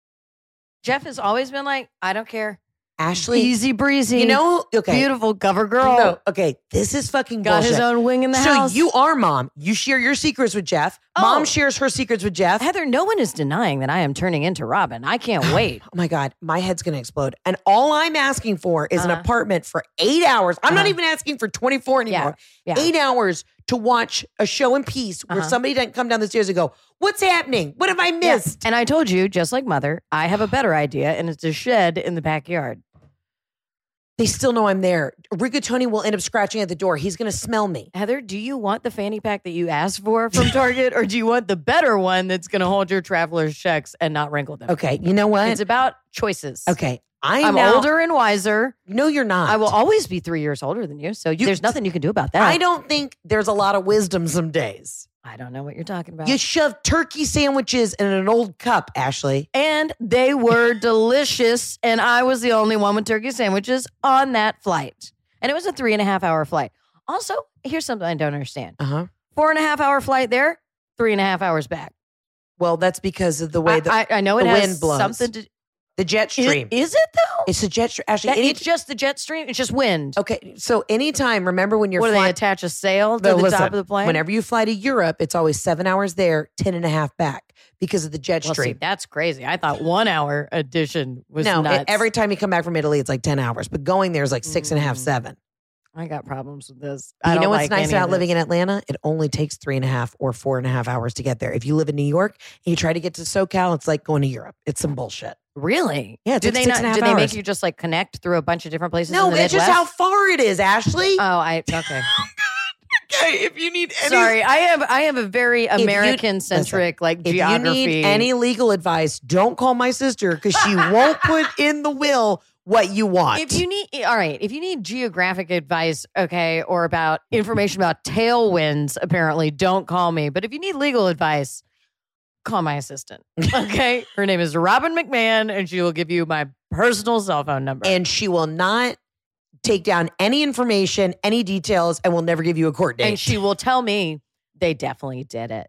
Jeff 0.82 1.04
has 1.04 1.18
always 1.18 1.50
been 1.50 1.64
like, 1.64 1.90
I 2.00 2.12
don't 2.14 2.28
care. 2.28 2.60
Ashley, 2.98 3.40
Easy 3.40 3.72
breezy. 3.72 4.20
you 4.20 4.26
know, 4.26 4.64
okay, 4.72 4.92
beautiful 5.00 5.34
cover 5.34 5.66
girl. 5.66 5.96
No, 5.96 6.18
okay, 6.28 6.56
this 6.70 6.94
is 6.94 7.10
fucking 7.10 7.42
Got 7.42 7.54
bullshit. 7.54 7.70
his 7.72 7.80
own 7.80 8.04
wing 8.04 8.22
in 8.22 8.30
the 8.30 8.38
so 8.38 8.54
house. 8.54 8.70
So 8.72 8.76
you 8.76 8.92
are 8.92 9.16
mom. 9.16 9.50
You 9.56 9.74
share 9.74 9.98
your 9.98 10.14
secrets 10.14 10.54
with 10.54 10.64
Jeff. 10.64 11.00
Oh. 11.16 11.22
Mom 11.22 11.44
shares 11.44 11.76
her 11.78 11.88
secrets 11.88 12.22
with 12.22 12.34
Jeff. 12.34 12.60
Heather, 12.60 12.86
no 12.86 13.04
one 13.04 13.18
is 13.18 13.32
denying 13.32 13.80
that 13.80 13.90
I 13.90 13.98
am 14.00 14.14
turning 14.14 14.44
into 14.44 14.64
Robin. 14.64 15.04
I 15.04 15.18
can't 15.18 15.44
wait. 15.54 15.82
Oh 15.84 15.88
my 15.96 16.06
God, 16.06 16.34
my 16.40 16.60
head's 16.60 16.82
gonna 16.82 16.98
explode. 16.98 17.34
And 17.44 17.56
all 17.66 17.92
I'm 17.92 18.14
asking 18.14 18.58
for 18.58 18.86
is 18.88 19.04
an 19.04 19.10
Uh-huh. 19.10 19.20
apartment 19.22 19.66
for 19.66 19.84
eight 19.98 20.24
hours. 20.24 20.56
I'm 20.62 20.74
not 20.74 20.82
Uh-huh. 20.82 20.90
even 20.90 21.04
asking 21.04 21.38
for 21.38 21.48
24 21.48 22.02
anymore. 22.02 22.36
yeah. 22.64 22.74
Eight 22.78 22.94
hours 22.94 23.44
to 23.68 23.76
watch 23.76 24.24
a 24.38 24.46
show 24.46 24.74
in 24.74 24.84
peace 24.84 25.22
where 25.22 25.38
Uh-huh. 25.40 25.48
somebody 25.48 25.74
doesn't 25.74 25.94
come 25.94 26.08
down 26.08 26.20
the 26.20 26.28
stairs 26.28 26.48
and 26.48 26.56
go, 26.56 26.72
What's 26.98 27.22
happening? 27.22 27.74
What 27.76 27.88
have 27.90 27.98
I 28.00 28.06
Yeah. 28.08 28.18
missed? 28.36 28.64
And 28.64 28.74
I 28.74 28.84
told 28.84 29.10
you, 29.10 29.28
just 29.28 29.52
like 29.52 29.66
mother, 29.66 30.02
I 30.12 30.26
have 30.26 30.40
a 30.40 30.46
better 30.46 30.74
idea, 30.74 31.12
and 31.12 31.28
it's 31.28 31.44
a 31.44 31.52
shed 31.52 31.98
in 31.98 32.14
the 32.14 32.22
backyard. 32.22 32.82
They 34.16 34.26
still 34.26 34.52
know 34.52 34.68
I'm 34.68 34.80
there. 34.80 35.12
Rigatoni 35.34 35.90
will 35.90 36.02
end 36.02 36.14
up 36.14 36.20
scratching 36.20 36.60
at 36.60 36.68
the 36.68 36.76
door. 36.76 36.96
He's 36.96 37.16
gonna 37.16 37.32
smell 37.32 37.66
me. 37.66 37.90
Heather, 37.94 38.20
do 38.20 38.38
you 38.38 38.56
want 38.56 38.84
the 38.84 38.90
fanny 38.92 39.18
pack 39.18 39.42
that 39.42 39.50
you 39.50 39.68
asked 39.68 40.04
for 40.04 40.30
from 40.30 40.50
Target, 40.50 40.92
or 40.94 41.04
do 41.04 41.16
you 41.18 41.26
want 41.26 41.48
the 41.48 41.56
better 41.56 41.98
one 41.98 42.28
that's 42.28 42.46
going 42.46 42.60
to 42.60 42.66
hold 42.66 42.92
your 42.92 43.00
traveler's 43.00 43.56
checks 43.58 43.96
and 44.00 44.14
not 44.14 44.30
wrinkle 44.30 44.56
them? 44.56 44.70
Okay, 44.70 45.00
you 45.02 45.12
know 45.12 45.26
what? 45.26 45.48
It's 45.48 45.60
about 45.60 45.94
choices. 46.12 46.62
okay. 46.70 47.00
I 47.24 47.42
I'm 47.42 47.54
now- 47.54 47.74
older 47.76 47.98
and 47.98 48.12
wiser. 48.12 48.76
No, 48.86 49.06
you're 49.08 49.24
not. 49.24 49.48
I 49.48 49.56
will 49.56 49.68
always 49.68 50.06
be 50.06 50.20
three 50.20 50.42
years 50.42 50.62
older 50.62 50.86
than 50.86 51.00
you, 51.00 51.14
so 51.14 51.30
You- 51.30 51.46
there's 51.46 51.62
nothing 51.62 51.84
you 51.86 51.90
can 51.90 52.02
do 52.02 52.10
about 52.10 52.32
that. 52.32 52.42
I 52.42 52.58
don't 52.58 52.86
think 52.86 53.16
there's 53.24 53.48
a 53.48 53.52
lot 53.52 53.74
of 53.74 53.84
wisdom 53.86 54.28
some 54.28 54.50
days. 54.50 55.08
I 55.26 55.38
don't 55.38 55.54
know 55.54 55.62
what 55.62 55.74
you're 55.74 55.84
talking 55.84 56.12
about. 56.12 56.28
You 56.28 56.36
shove 56.36 56.74
turkey 56.82 57.24
sandwiches 57.24 57.94
in 57.94 58.04
an 58.06 58.28
old 58.28 58.58
cup, 58.58 58.90
Ashley. 58.94 59.48
and 59.54 59.90
they 59.98 60.34
were 60.34 60.74
delicious, 61.08 61.78
and 61.82 61.98
I 61.98 62.24
was 62.24 62.42
the 62.42 62.52
only 62.52 62.76
one 62.76 62.94
with 62.94 63.06
turkey 63.06 63.30
sandwiches 63.30 63.86
on 64.02 64.32
that 64.32 64.62
flight, 64.62 65.12
and 65.40 65.50
it 65.50 65.54
was 65.54 65.64
a 65.64 65.72
three 65.72 65.94
and 65.94 66.02
a 66.02 66.04
half 66.04 66.22
hour 66.22 66.44
flight. 66.44 66.72
Also, 67.08 67.34
here's 67.62 67.86
something 67.86 68.06
I 68.06 68.12
don't 68.14 68.34
understand: 68.34 68.76
Uh 68.78 68.84
huh. 68.84 69.06
four 69.34 69.48
and 69.48 69.58
a 69.58 69.62
half 69.62 69.80
hour 69.80 70.02
flight 70.02 70.28
there, 70.28 70.60
three 70.98 71.12
and 71.12 71.20
a 71.22 71.24
half 71.24 71.40
hours 71.40 71.66
back. 71.68 71.94
Well, 72.58 72.76
that's 72.76 73.00
because 73.00 73.40
of 73.40 73.50
the 73.50 73.60
way 73.62 73.80
the, 73.80 73.92
I, 73.92 74.06
I 74.10 74.20
know 74.20 74.36
it 74.38 74.44
the 74.44 74.50
has 74.50 74.68
wind 74.68 74.80
blows. 74.80 74.98
something 74.98 75.32
to. 75.32 75.48
The 75.96 76.04
jet 76.04 76.30
stream. 76.32 76.68
is 76.70 76.92
it 76.94 77.08
though? 77.14 77.44
it's 77.46 77.62
a 77.62 77.68
jet 77.68 77.90
stream. 77.90 78.04
Ashley, 78.08 78.28
That- 78.30 78.38
any, 78.38 78.48
it's 78.48 78.60
just 78.60 78.86
the 78.88 78.94
jet 78.94 79.18
stream. 79.18 79.48
It's 79.48 79.56
just 79.58 79.70
wind. 79.72 80.14
okay. 80.18 80.54
So 80.56 80.84
anytime, 80.88 81.44
remember 81.46 81.78
when 81.78 81.92
you're 81.92 82.00
what 82.00 82.08
do 82.08 82.12
they 82.12 82.18
flying, 82.18 82.30
attach 82.30 82.62
a 82.62 82.68
sail 82.68 83.18
to 83.20 83.22
No, 83.30 83.36
the 83.36 83.42
listen, 83.42 83.58
top 83.58 83.66
of 83.72 83.76
the 83.76 83.84
plane? 83.84 84.06
whenever 84.06 84.30
you 84.30 84.42
fly 84.42 84.64
to 84.64 84.72
Europe, 84.72 85.16
it's 85.20 85.34
always 85.34 85.60
seven 85.60 85.86
hours 85.86 86.14
there, 86.14 86.48
ten 86.56 86.74
and 86.74 86.84
a 86.84 86.88
half 86.88 87.16
back 87.16 87.52
because 87.80 88.04
of 88.04 88.12
the 88.12 88.18
jet 88.18 88.44
Well, 88.44 88.54
see, 88.54 88.62
stream. 88.62 88.78
that's 88.80 89.06
crazy. 89.06 89.46
I 89.46 89.56
thought 89.56 89.82
one 89.82 90.08
hour 90.08 90.48
addition 90.50 91.24
was 91.28 91.46
no, 91.46 91.62
nuts. 91.62 91.82
it- 91.82 91.90
every 91.92 92.10
time 92.10 92.30
you 92.30 92.36
come 92.36 92.50
back 92.50 92.64
from 92.64 92.76
Italy, 92.76 92.98
it's 92.98 93.08
like 93.08 93.22
10 93.22 93.38
hours, 93.38 93.68
but 93.68 93.84
going 93.84 94.12
there 94.12 94.22
is 94.24 94.32
like 94.32 94.44
six 94.44 94.70
and 94.70 94.78
a 94.78 94.82
half, 94.82 94.96
Mm. 94.96 95.00
seven. 95.00 95.36
I 95.96 96.08
got 96.08 96.26
problems 96.26 96.68
with 96.70 96.80
this. 96.80 97.14
I 97.22 97.28
You 97.28 97.34
don't 97.36 97.44
know 97.44 97.50
what's 97.50 97.62
like 97.62 97.70
nice 97.70 97.78
any 97.86 97.92
of 97.94 97.98
about 98.02 98.10
living 98.10 98.28
this. 98.30 98.34
in 98.34 98.40
Atlanta? 98.42 98.82
It 98.88 98.96
only 99.04 99.28
takes 99.28 99.56
three 99.58 99.76
and 99.76 99.84
a 99.84 99.88
half 99.88 100.16
or 100.18 100.32
four 100.32 100.58
and 100.58 100.66
a 100.66 100.70
half 100.70 100.88
hours 100.88 101.14
to 101.14 101.22
get 101.22 101.38
there. 101.38 101.52
If 101.52 101.64
you 101.64 101.76
live 101.76 101.88
in 101.88 101.94
New 101.94 102.02
York 102.02 102.34
and 102.66 102.70
you 102.72 102.74
try 102.74 102.92
to 102.92 102.98
get 102.98 103.14
to 103.14 103.22
SoCal, 103.22 103.76
it's 103.76 103.86
like 103.86 104.02
going 104.02 104.22
to 104.22 104.26
Europe. 104.28 104.56
It's 104.66 104.80
some 104.80 104.96
bullshit. 104.96 105.36
Really? 105.56 106.18
Yeah, 106.24 106.38
Do 106.38 106.50
they 106.50 106.64
not? 106.64 106.82
do 106.94 107.00
they 107.00 107.14
make 107.14 107.32
you 107.32 107.42
just 107.42 107.62
like 107.62 107.76
connect 107.76 108.18
through 108.18 108.38
a 108.38 108.42
bunch 108.42 108.64
of 108.66 108.72
different 108.72 108.92
places? 108.92 109.12
No, 109.12 109.32
it's 109.32 109.52
just 109.52 109.70
how 109.70 109.84
far 109.84 110.28
it 110.28 110.40
is, 110.40 110.58
Ashley. 110.58 111.14
Oh, 111.18 111.22
I 111.38 111.62
okay. 111.72 112.00
okay, 113.14 113.44
if 113.44 113.58
you 113.58 113.70
need 113.70 113.92
any, 114.02 114.08
Sorry, 114.10 114.42
I 114.42 114.56
have 114.56 114.82
I 114.82 115.02
have 115.02 115.16
a 115.16 115.22
very 115.26 115.66
American 115.66 116.40
centric 116.40 117.00
like 117.00 117.20
if 117.24 117.34
geography. 117.34 117.80
you 117.80 117.86
need 117.86 118.04
any 118.04 118.32
legal 118.32 118.70
advice, 118.72 119.20
don't 119.20 119.56
call 119.56 119.74
my 119.74 119.92
sister 119.92 120.34
because 120.34 120.56
she 120.64 120.74
won't 120.74 121.20
put 121.20 121.46
in 121.58 121.82
the 121.82 121.90
will 121.90 122.42
what 122.64 122.90
you 122.90 123.06
want. 123.06 123.40
if 123.40 123.52
you 123.52 123.68
need 123.68 124.04
all 124.04 124.16
right, 124.16 124.38
if 124.40 124.50
you 124.50 124.60
need 124.60 124.82
geographic 124.82 125.50
advice, 125.50 126.04
okay, 126.16 126.62
or 126.62 126.84
about 126.84 127.20
information 127.30 127.80
about 127.80 128.02
tailwinds, 128.04 128.96
apparently 129.00 129.50
don't 129.52 129.86
call 129.86 130.10
me. 130.10 130.30
But 130.30 130.44
if 130.44 130.52
you 130.52 130.58
need 130.58 130.74
legal 130.74 131.06
advice, 131.06 131.62
call 132.44 132.62
my 132.62 132.74
assistant. 132.76 133.22
Okay, 133.54 134.04
her 134.16 134.26
name 134.26 134.40
is 134.40 134.54
Robin 134.56 134.94
McMahan, 134.96 135.50
and 135.50 135.68
she 135.68 135.80
will 135.82 135.92
give 135.92 136.10
you 136.10 136.26
my 136.26 136.48
personal 136.70 137.20
cell 137.20 137.44
phone 137.44 137.64
number. 137.64 137.86
and 137.86 138.06
she 138.06 138.28
will 138.28 138.46
not 138.46 138.96
take 139.62 139.82
down 139.84 140.10
any 140.18 140.42
information, 140.42 141.14
any 141.22 141.42
details, 141.42 142.00
and 142.04 142.12
will 142.12 142.22
never 142.22 142.42
give 142.42 142.58
you 142.58 142.68
a 142.68 142.72
court 142.72 142.98
date. 142.98 143.04
and 143.08 143.18
she 143.18 143.38
will 143.38 143.54
tell 143.54 143.80
me 143.80 144.20
they 144.58 144.74
definitely 144.74 145.24
did 145.24 145.50
it. 145.50 145.68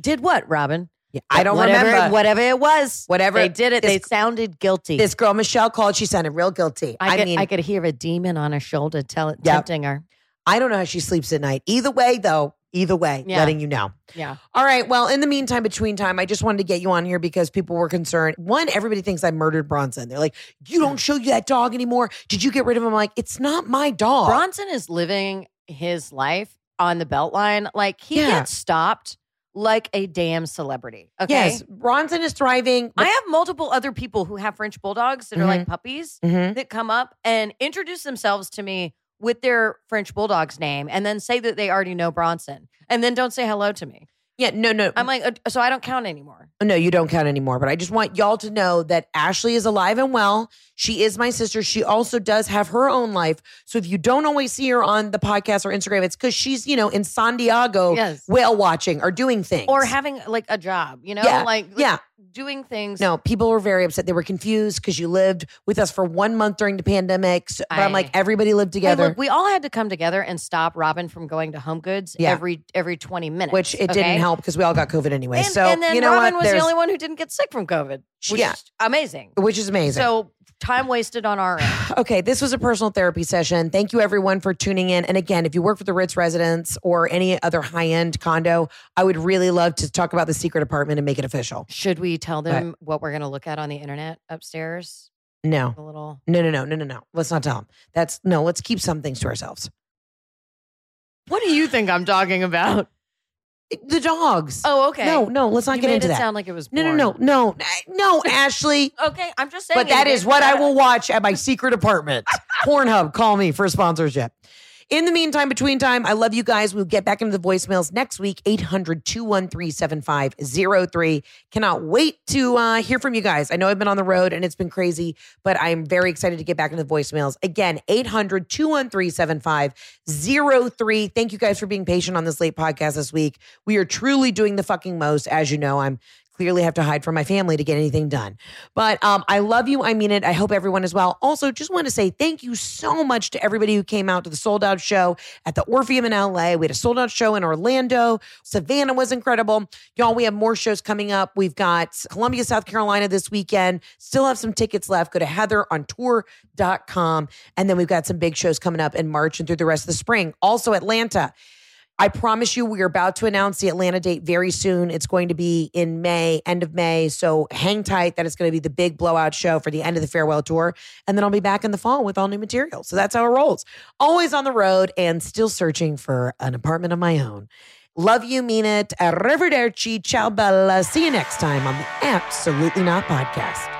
Did 0.00 0.20
what, 0.20 0.48
Robin? 0.48 0.88
Yeah, 1.12 1.20
I 1.28 1.42
don't 1.42 1.56
whatever, 1.56 1.86
remember. 1.86 2.12
Whatever 2.12 2.40
it 2.40 2.60
was, 2.60 3.04
Whatever 3.08 3.40
they 3.40 3.48
did 3.48 3.72
it. 3.72 3.82
this- 3.82 3.90
they 3.90 3.98
sounded 4.00 4.60
guilty. 4.60 4.96
This 4.96 5.14
girl 5.16 5.34
Michelle 5.34 5.68
called. 5.68 5.96
She 5.96 6.06
sounded 6.06 6.30
real 6.30 6.52
guilty. 6.52 6.96
I, 7.00 7.14
I, 7.14 7.16
could, 7.16 7.24
mean, 7.26 7.38
I 7.40 7.46
could 7.46 7.58
hear 7.58 7.84
a 7.84 7.90
demon 7.90 8.36
on 8.36 8.52
her 8.52 8.60
shoulder 8.60 9.02
tell 9.02 9.28
it, 9.30 9.40
Yep. 9.42 9.54
tempting 9.54 9.82
her. 9.82 10.04
I 10.46 10.58
don't 10.60 10.70
know 10.70 10.76
how 10.78 10.84
she 10.84 11.00
sleeps 11.00 11.32
at 11.32 11.40
night. 11.40 11.62
Either 11.66 11.90
way, 11.90 12.18
though, 12.18 12.54
Either 12.72 12.94
way, 12.94 13.24
Yeah. 13.26 13.38
letting 13.38 13.58
you 13.58 13.66
know. 13.66 13.90
Yeah. 14.14 14.36
All 14.54 14.64
right. 14.64 14.86
Well, 14.88 15.08
in 15.08 15.20
the 15.20 15.26
meantime, 15.26 15.62
between 15.64 15.96
time, 15.96 16.20
I 16.20 16.24
just 16.26 16.42
wanted 16.42 16.58
to 16.58 16.64
get 16.64 16.80
you 16.80 16.92
on 16.92 17.04
here 17.04 17.18
because 17.18 17.50
people 17.50 17.74
were 17.74 17.88
concerned. 17.88 18.36
One, 18.38 18.68
everybody 18.68 19.02
thinks 19.02 19.24
I 19.24 19.32
murdered 19.32 19.68
Bronson. 19.68 20.08
They're 20.08 20.20
like, 20.20 20.36
you 20.68 20.78
don't 20.78 20.96
show 20.98 21.16
you 21.16 21.26
that 21.26 21.46
dog 21.46 21.74
anymore. 21.74 22.10
Did 22.28 22.44
you 22.44 22.52
get 22.52 22.64
rid 22.66 22.76
of 22.76 22.82
him? 22.84 22.88
I'm 22.88 22.94
like, 22.94 23.10
it's 23.16 23.40
not 23.40 23.66
my 23.66 23.90
dog. 23.90 24.28
Bronson 24.28 24.68
is 24.70 24.88
living 24.88 25.46
his 25.66 26.12
life 26.12 26.56
on 26.78 26.98
the 26.98 27.06
Beltline. 27.06 27.68
Like 27.74 28.00
he 28.00 28.16
Yeah. 28.20 28.30
gets 28.40 28.52
stopped 28.52 29.16
like 29.52 29.88
a 29.92 30.06
damn 30.06 30.46
celebrity. 30.46 31.10
Okay. 31.20 31.34
Yes, 31.34 31.62
Bronson 31.68 32.22
is 32.22 32.32
thriving. 32.32 32.92
I 32.96 33.04
have 33.06 33.24
multiple 33.26 33.72
other 33.72 33.90
people 33.90 34.24
who 34.24 34.36
have 34.36 34.54
French 34.56 34.80
bulldogs 34.80 35.28
that 35.30 35.40
are 35.40 35.44
like 35.44 35.66
puppies 35.66 36.20
Mhm. 36.24 36.54
that 36.54 36.68
come 36.70 36.88
up 36.88 37.16
and 37.24 37.52
introduce 37.58 38.04
themselves 38.04 38.48
to 38.50 38.62
me 38.62 38.94
with 39.20 39.42
their 39.42 39.76
French 39.88 40.14
bulldog's 40.14 40.58
name 40.58 40.88
and 40.90 41.04
then 41.04 41.20
say 41.20 41.38
that 41.40 41.56
they 41.56 41.70
already 41.70 41.94
know 41.94 42.10
Bronson 42.10 42.68
and 42.88 43.02
then 43.04 43.14
don't 43.14 43.32
say 43.32 43.46
hello 43.46 43.72
to 43.72 43.86
me. 43.86 44.08
Yeah, 44.38 44.52
no, 44.54 44.72
no. 44.72 44.90
I'm 44.96 45.06
like, 45.06 45.22
uh, 45.22 45.32
so 45.50 45.60
I 45.60 45.68
don't 45.68 45.82
count 45.82 46.06
anymore. 46.06 46.48
No, 46.62 46.74
you 46.74 46.90
don't 46.90 47.08
count 47.08 47.28
anymore. 47.28 47.58
But 47.58 47.68
I 47.68 47.76
just 47.76 47.90
want 47.90 48.16
y'all 48.16 48.38
to 48.38 48.48
know 48.48 48.82
that 48.84 49.08
Ashley 49.14 49.54
is 49.54 49.66
alive 49.66 49.98
and 49.98 50.14
well. 50.14 50.50
She 50.76 51.02
is 51.02 51.18
my 51.18 51.28
sister. 51.28 51.62
She 51.62 51.84
also 51.84 52.18
does 52.18 52.46
have 52.46 52.68
her 52.68 52.88
own 52.88 53.12
life. 53.12 53.42
So 53.66 53.76
if 53.76 53.86
you 53.86 53.98
don't 53.98 54.24
always 54.24 54.50
see 54.50 54.66
her 54.70 54.82
on 54.82 55.10
the 55.10 55.18
podcast 55.18 55.66
or 55.66 55.70
Instagram, 55.72 56.04
it's 56.04 56.16
because 56.16 56.32
she's, 56.32 56.66
you 56.66 56.74
know, 56.74 56.88
in 56.88 57.04
San 57.04 57.36
Diego 57.36 57.94
Yes. 57.94 58.24
whale 58.28 58.56
watching 58.56 59.02
or 59.02 59.10
doing 59.10 59.42
things. 59.44 59.66
Or 59.68 59.84
having 59.84 60.22
like 60.26 60.46
a 60.48 60.56
job, 60.56 61.00
you 61.02 61.14
know, 61.14 61.22
Yeah, 61.22 61.42
like 61.42 61.66
yeah. 61.76 61.98
Doing 62.32 62.64
things. 62.64 63.00
No, 63.00 63.18
people 63.18 63.50
were 63.50 63.60
very 63.60 63.84
upset. 63.84 64.06
They 64.06 64.12
were 64.12 64.22
confused 64.22 64.80
because 64.80 64.98
you 64.98 65.08
lived 65.08 65.46
with 65.66 65.78
us 65.78 65.90
for 65.90 66.04
one 66.04 66.36
month 66.36 66.56
during 66.58 66.76
the 66.76 66.82
pandemic. 66.82 67.50
So, 67.50 67.64
but 67.70 67.78
I'm 67.78 67.92
like, 67.92 68.10
everybody 68.14 68.54
lived 68.54 68.74
Hey, 68.74 68.80
together, 68.80 69.08
look, 69.08 69.18
we 69.18 69.28
all 69.28 69.48
had 69.48 69.62
to 69.62 69.70
come 69.70 69.88
together 69.88 70.22
and 70.22 70.40
stop 70.40 70.76
Robin 70.76 71.08
from 71.08 71.26
going 71.26 71.52
to 71.52 71.60
Home 71.60 71.80
Goods 71.80 72.16
Yeah. 72.18 72.30
every 72.30 72.62
every 72.74 72.96
20 72.96 73.30
minutes. 73.30 73.52
which 73.52 73.74
it 73.74 73.90
okay? 73.90 73.92
didn't 73.94 74.20
help 74.20 74.38
because 74.38 74.56
we 74.56 74.64
all 74.64 74.74
got 74.74 74.88
COVID 74.88 75.12
anyway. 75.12 75.38
And, 75.38 75.46
so 75.46 75.62
and 75.64 75.82
then 75.82 75.94
you 75.94 76.00
know 76.00 76.12
Robin 76.12 76.34
what? 76.34 76.44
was 76.44 76.52
the 76.52 76.58
only 76.60 76.74
one 76.74 76.88
who 76.88 76.96
didn't 76.98 77.16
get 77.16 77.32
sick 77.32 77.50
from 77.52 77.66
COVID, 77.66 78.02
which 78.30 78.40
Yeah. 78.40 78.52
is 78.52 78.64
amazing. 78.80 79.32
which 79.36 79.58
is 79.58 79.68
amazing. 79.68 80.00
So 80.02 80.30
time 80.60 80.86
wasted 80.86 81.26
on 81.26 81.38
our 81.38 81.58
end. 81.58 81.70
Okay, 81.98 82.20
this 82.20 82.40
was 82.40 82.52
a 82.52 82.58
personal 82.58 82.90
therapy 82.90 83.24
session. 83.24 83.68
Thank 83.70 83.92
you 83.92 84.00
everyone 84.00 84.40
for 84.40 84.54
tuning 84.54 84.90
in. 84.90 85.04
And 85.04 85.16
again, 85.16 85.44
if 85.44 85.54
you 85.54 85.60
work 85.62 85.76
for 85.78 85.84
the 85.84 85.92
Ritz 85.92 86.16
residence 86.16 86.78
or 86.82 87.10
any 87.10 87.42
other 87.42 87.60
high 87.60 87.88
end 87.88 88.20
condo, 88.20 88.68
I 88.96 89.02
would 89.04 89.16
really 89.16 89.50
love 89.50 89.74
to 89.76 89.90
talk 89.90 90.12
about 90.12 90.26
the 90.28 90.34
secret 90.34 90.62
apartment 90.62 90.98
and 90.98 91.04
make 91.04 91.18
it 91.18 91.24
official. 91.24 91.66
Should 91.68 91.98
we 91.98 92.16
tell 92.16 92.42
them 92.42 92.76
what 92.78 93.02
we're 93.02 93.10
going 93.10 93.22
to 93.22 93.28
look 93.28 93.46
at 93.46 93.58
on 93.58 93.68
the 93.68 93.76
internet 93.76 94.18
upstairs? 94.28 95.10
No, 95.42 95.74
A 95.76 95.82
little. 95.82 96.20
no, 96.26 96.42
no, 96.42 96.50
no, 96.50 96.64
no, 96.64 96.76
no, 96.76 96.84
no. 96.84 97.00
Let's 97.12 97.30
not 97.30 97.42
tell 97.42 97.56
them. 97.56 97.66
That's 97.94 98.20
no. 98.24 98.42
Let's 98.42 98.60
keep 98.60 98.78
some 98.78 99.02
things 99.02 99.20
to 99.20 99.26
ourselves. 99.26 99.68
What 101.28 101.42
do 101.42 101.50
you 101.50 101.66
think 101.66 101.88
I'm 101.90 102.04
talking 102.04 102.42
about? 102.42 102.88
The 103.86 104.00
dogs. 104.00 104.62
Oh, 104.64 104.88
okay. 104.88 105.06
no, 105.06 105.26
no. 105.26 105.48
Let's 105.48 105.66
not 105.66 105.76
you 105.76 105.82
get 105.82 105.88
made 105.88 105.94
into 105.96 106.06
it 106.06 106.08
that. 106.08 106.18
sound 106.18 106.34
like 106.34 106.48
it 106.48 106.52
was. 106.52 106.72
no, 106.72 106.82
no, 106.82 106.94
no, 106.94 107.14
no, 107.18 107.56
no, 107.88 108.22
Ashley. 108.26 108.92
Okay, 109.10 109.30
I'm 109.38 109.50
just 109.50 109.66
saying. 109.66 109.78
But 109.78 109.88
that 109.88 110.06
is 110.06 110.24
what 110.24 110.42
I 110.42 110.54
will 110.54 110.74
watch 110.74 111.10
at 111.10 111.22
my 111.22 111.34
secret 111.34 111.72
apartment. 111.72 112.26
Pornhub, 112.64 113.12
call 113.12 113.36
me 113.36 113.52
for 113.52 113.68
sponsorship. 113.68 114.32
In 114.90 115.04
the 115.04 115.12
meantime, 115.12 115.48
between 115.48 115.78
time, 115.78 116.04
I 116.04 116.14
love 116.14 116.34
you 116.34 116.42
guys. 116.42 116.74
We'll 116.74 116.84
get 116.84 117.04
back 117.04 117.22
into 117.22 117.38
the 117.38 117.42
voicemails 117.42 117.92
next 117.92 118.18
week, 118.18 118.42
800 118.44 119.04
213 119.04 119.70
7503. 119.70 121.22
Cannot 121.52 121.84
wait 121.84 122.18
to 122.26 122.56
uh, 122.56 122.82
hear 122.82 122.98
from 122.98 123.14
you 123.14 123.20
guys. 123.20 123.52
I 123.52 123.56
know 123.56 123.68
I've 123.68 123.78
been 123.78 123.86
on 123.86 123.96
the 123.96 124.02
road 124.02 124.32
and 124.32 124.44
it's 124.44 124.56
been 124.56 124.68
crazy, 124.68 125.14
but 125.44 125.56
I'm 125.60 125.86
very 125.86 126.10
excited 126.10 126.40
to 126.40 126.44
get 126.44 126.56
back 126.56 126.72
into 126.72 126.82
the 126.82 126.92
voicemails. 126.92 127.36
Again, 127.44 127.78
800 127.86 128.50
213 128.50 129.12
7503. 129.12 131.06
Thank 131.06 131.30
you 131.30 131.38
guys 131.38 131.60
for 131.60 131.66
being 131.66 131.84
patient 131.84 132.16
on 132.16 132.24
this 132.24 132.40
late 132.40 132.56
podcast 132.56 132.96
this 132.96 133.12
week. 133.12 133.38
We 133.66 133.76
are 133.76 133.84
truly 133.84 134.32
doing 134.32 134.56
the 134.56 134.64
fucking 134.64 134.98
most. 134.98 135.28
As 135.28 135.52
you 135.52 135.58
know, 135.58 135.78
I'm 135.78 136.00
clearly 136.34 136.62
have 136.62 136.74
to 136.74 136.82
hide 136.82 137.04
from 137.04 137.14
my 137.14 137.24
family 137.24 137.56
to 137.56 137.64
get 137.64 137.76
anything 137.76 138.08
done. 138.08 138.38
But 138.74 139.02
um, 139.04 139.24
I 139.28 139.40
love 139.40 139.68
you. 139.68 139.82
I 139.82 139.94
mean 139.94 140.10
it. 140.10 140.24
I 140.24 140.32
hope 140.32 140.52
everyone 140.52 140.84
as 140.84 140.94
well. 140.94 141.18
Also, 141.20 141.52
just 141.52 141.70
want 141.70 141.86
to 141.86 141.90
say 141.90 142.10
thank 142.10 142.42
you 142.42 142.54
so 142.54 143.04
much 143.04 143.30
to 143.30 143.44
everybody 143.44 143.74
who 143.74 143.84
came 143.84 144.08
out 144.08 144.24
to 144.24 144.30
the 144.30 144.36
sold 144.36 144.64
out 144.64 144.80
show 144.80 145.16
at 145.44 145.54
the 145.54 145.62
Orpheum 145.62 146.04
in 146.04 146.12
LA. 146.12 146.54
We 146.54 146.64
had 146.64 146.70
a 146.70 146.74
sold 146.74 146.98
out 146.98 147.10
show 147.10 147.34
in 147.34 147.44
Orlando. 147.44 148.20
Savannah 148.42 148.94
was 148.94 149.12
incredible. 149.12 149.68
Y'all, 149.96 150.14
we 150.14 150.24
have 150.24 150.34
more 150.34 150.56
shows 150.56 150.80
coming 150.80 151.12
up. 151.12 151.32
We've 151.36 151.54
got 151.54 151.94
Columbia, 152.10 152.44
South 152.44 152.64
Carolina 152.64 153.08
this 153.08 153.30
weekend. 153.30 153.80
Still 153.98 154.26
have 154.26 154.38
some 154.38 154.52
tickets 154.52 154.88
left. 154.88 155.12
Go 155.12 155.18
to 155.18 155.26
heatherontour.com. 155.26 157.28
And 157.56 157.70
then 157.70 157.76
we've 157.76 157.86
got 157.86 158.06
some 158.06 158.18
big 158.18 158.36
shows 158.36 158.58
coming 158.58 158.80
up 158.80 158.94
in 158.94 159.08
March 159.08 159.40
and 159.40 159.46
through 159.46 159.56
the 159.56 159.66
rest 159.66 159.84
of 159.84 159.88
the 159.88 159.94
spring. 159.94 160.34
Also, 160.40 160.72
Atlanta. 160.72 161.32
I 162.00 162.08
promise 162.08 162.56
you, 162.56 162.64
we 162.64 162.80
are 162.80 162.86
about 162.86 163.16
to 163.16 163.26
announce 163.26 163.58
the 163.58 163.68
Atlanta 163.68 164.00
date 164.00 164.22
very 164.22 164.50
soon. 164.50 164.90
It's 164.90 165.06
going 165.06 165.28
to 165.28 165.34
be 165.34 165.70
in 165.74 166.00
May, 166.00 166.40
end 166.46 166.62
of 166.62 166.72
May. 166.72 167.10
So 167.10 167.46
hang 167.50 167.82
tight 167.82 168.16
that 168.16 168.24
it's 168.24 168.34
going 168.34 168.48
to 168.48 168.52
be 168.52 168.58
the 168.58 168.70
big 168.70 168.96
blowout 168.96 169.34
show 169.34 169.58
for 169.58 169.70
the 169.70 169.82
end 169.82 169.98
of 169.98 170.00
the 170.00 170.06
farewell 170.06 170.42
tour. 170.42 170.74
And 171.06 171.18
then 171.18 171.24
I'll 171.24 171.30
be 171.30 171.40
back 171.40 171.62
in 171.62 171.72
the 171.72 171.78
fall 171.78 172.02
with 172.02 172.16
all 172.16 172.26
new 172.26 172.38
material. 172.38 172.84
So 172.84 172.96
that's 172.96 173.14
how 173.14 173.26
it 173.26 173.28
rolls. 173.28 173.66
Always 174.00 174.32
on 174.32 174.44
the 174.44 174.52
road 174.52 174.92
and 174.96 175.22
still 175.22 175.50
searching 175.50 175.98
for 175.98 176.34
an 176.40 176.54
apartment 176.54 176.94
of 176.94 176.98
my 176.98 177.18
own. 177.18 177.50
Love 177.96 178.24
you, 178.24 178.42
mean 178.42 178.64
it. 178.64 178.94
Arrivederci. 178.98 180.02
Ciao, 180.02 180.30
bella. 180.30 180.82
See 180.84 181.04
you 181.04 181.10
next 181.10 181.38
time 181.38 181.66
on 181.66 181.76
the 181.76 181.86
Absolutely 182.06 182.82
Not 182.82 183.04
podcast. 183.04 183.79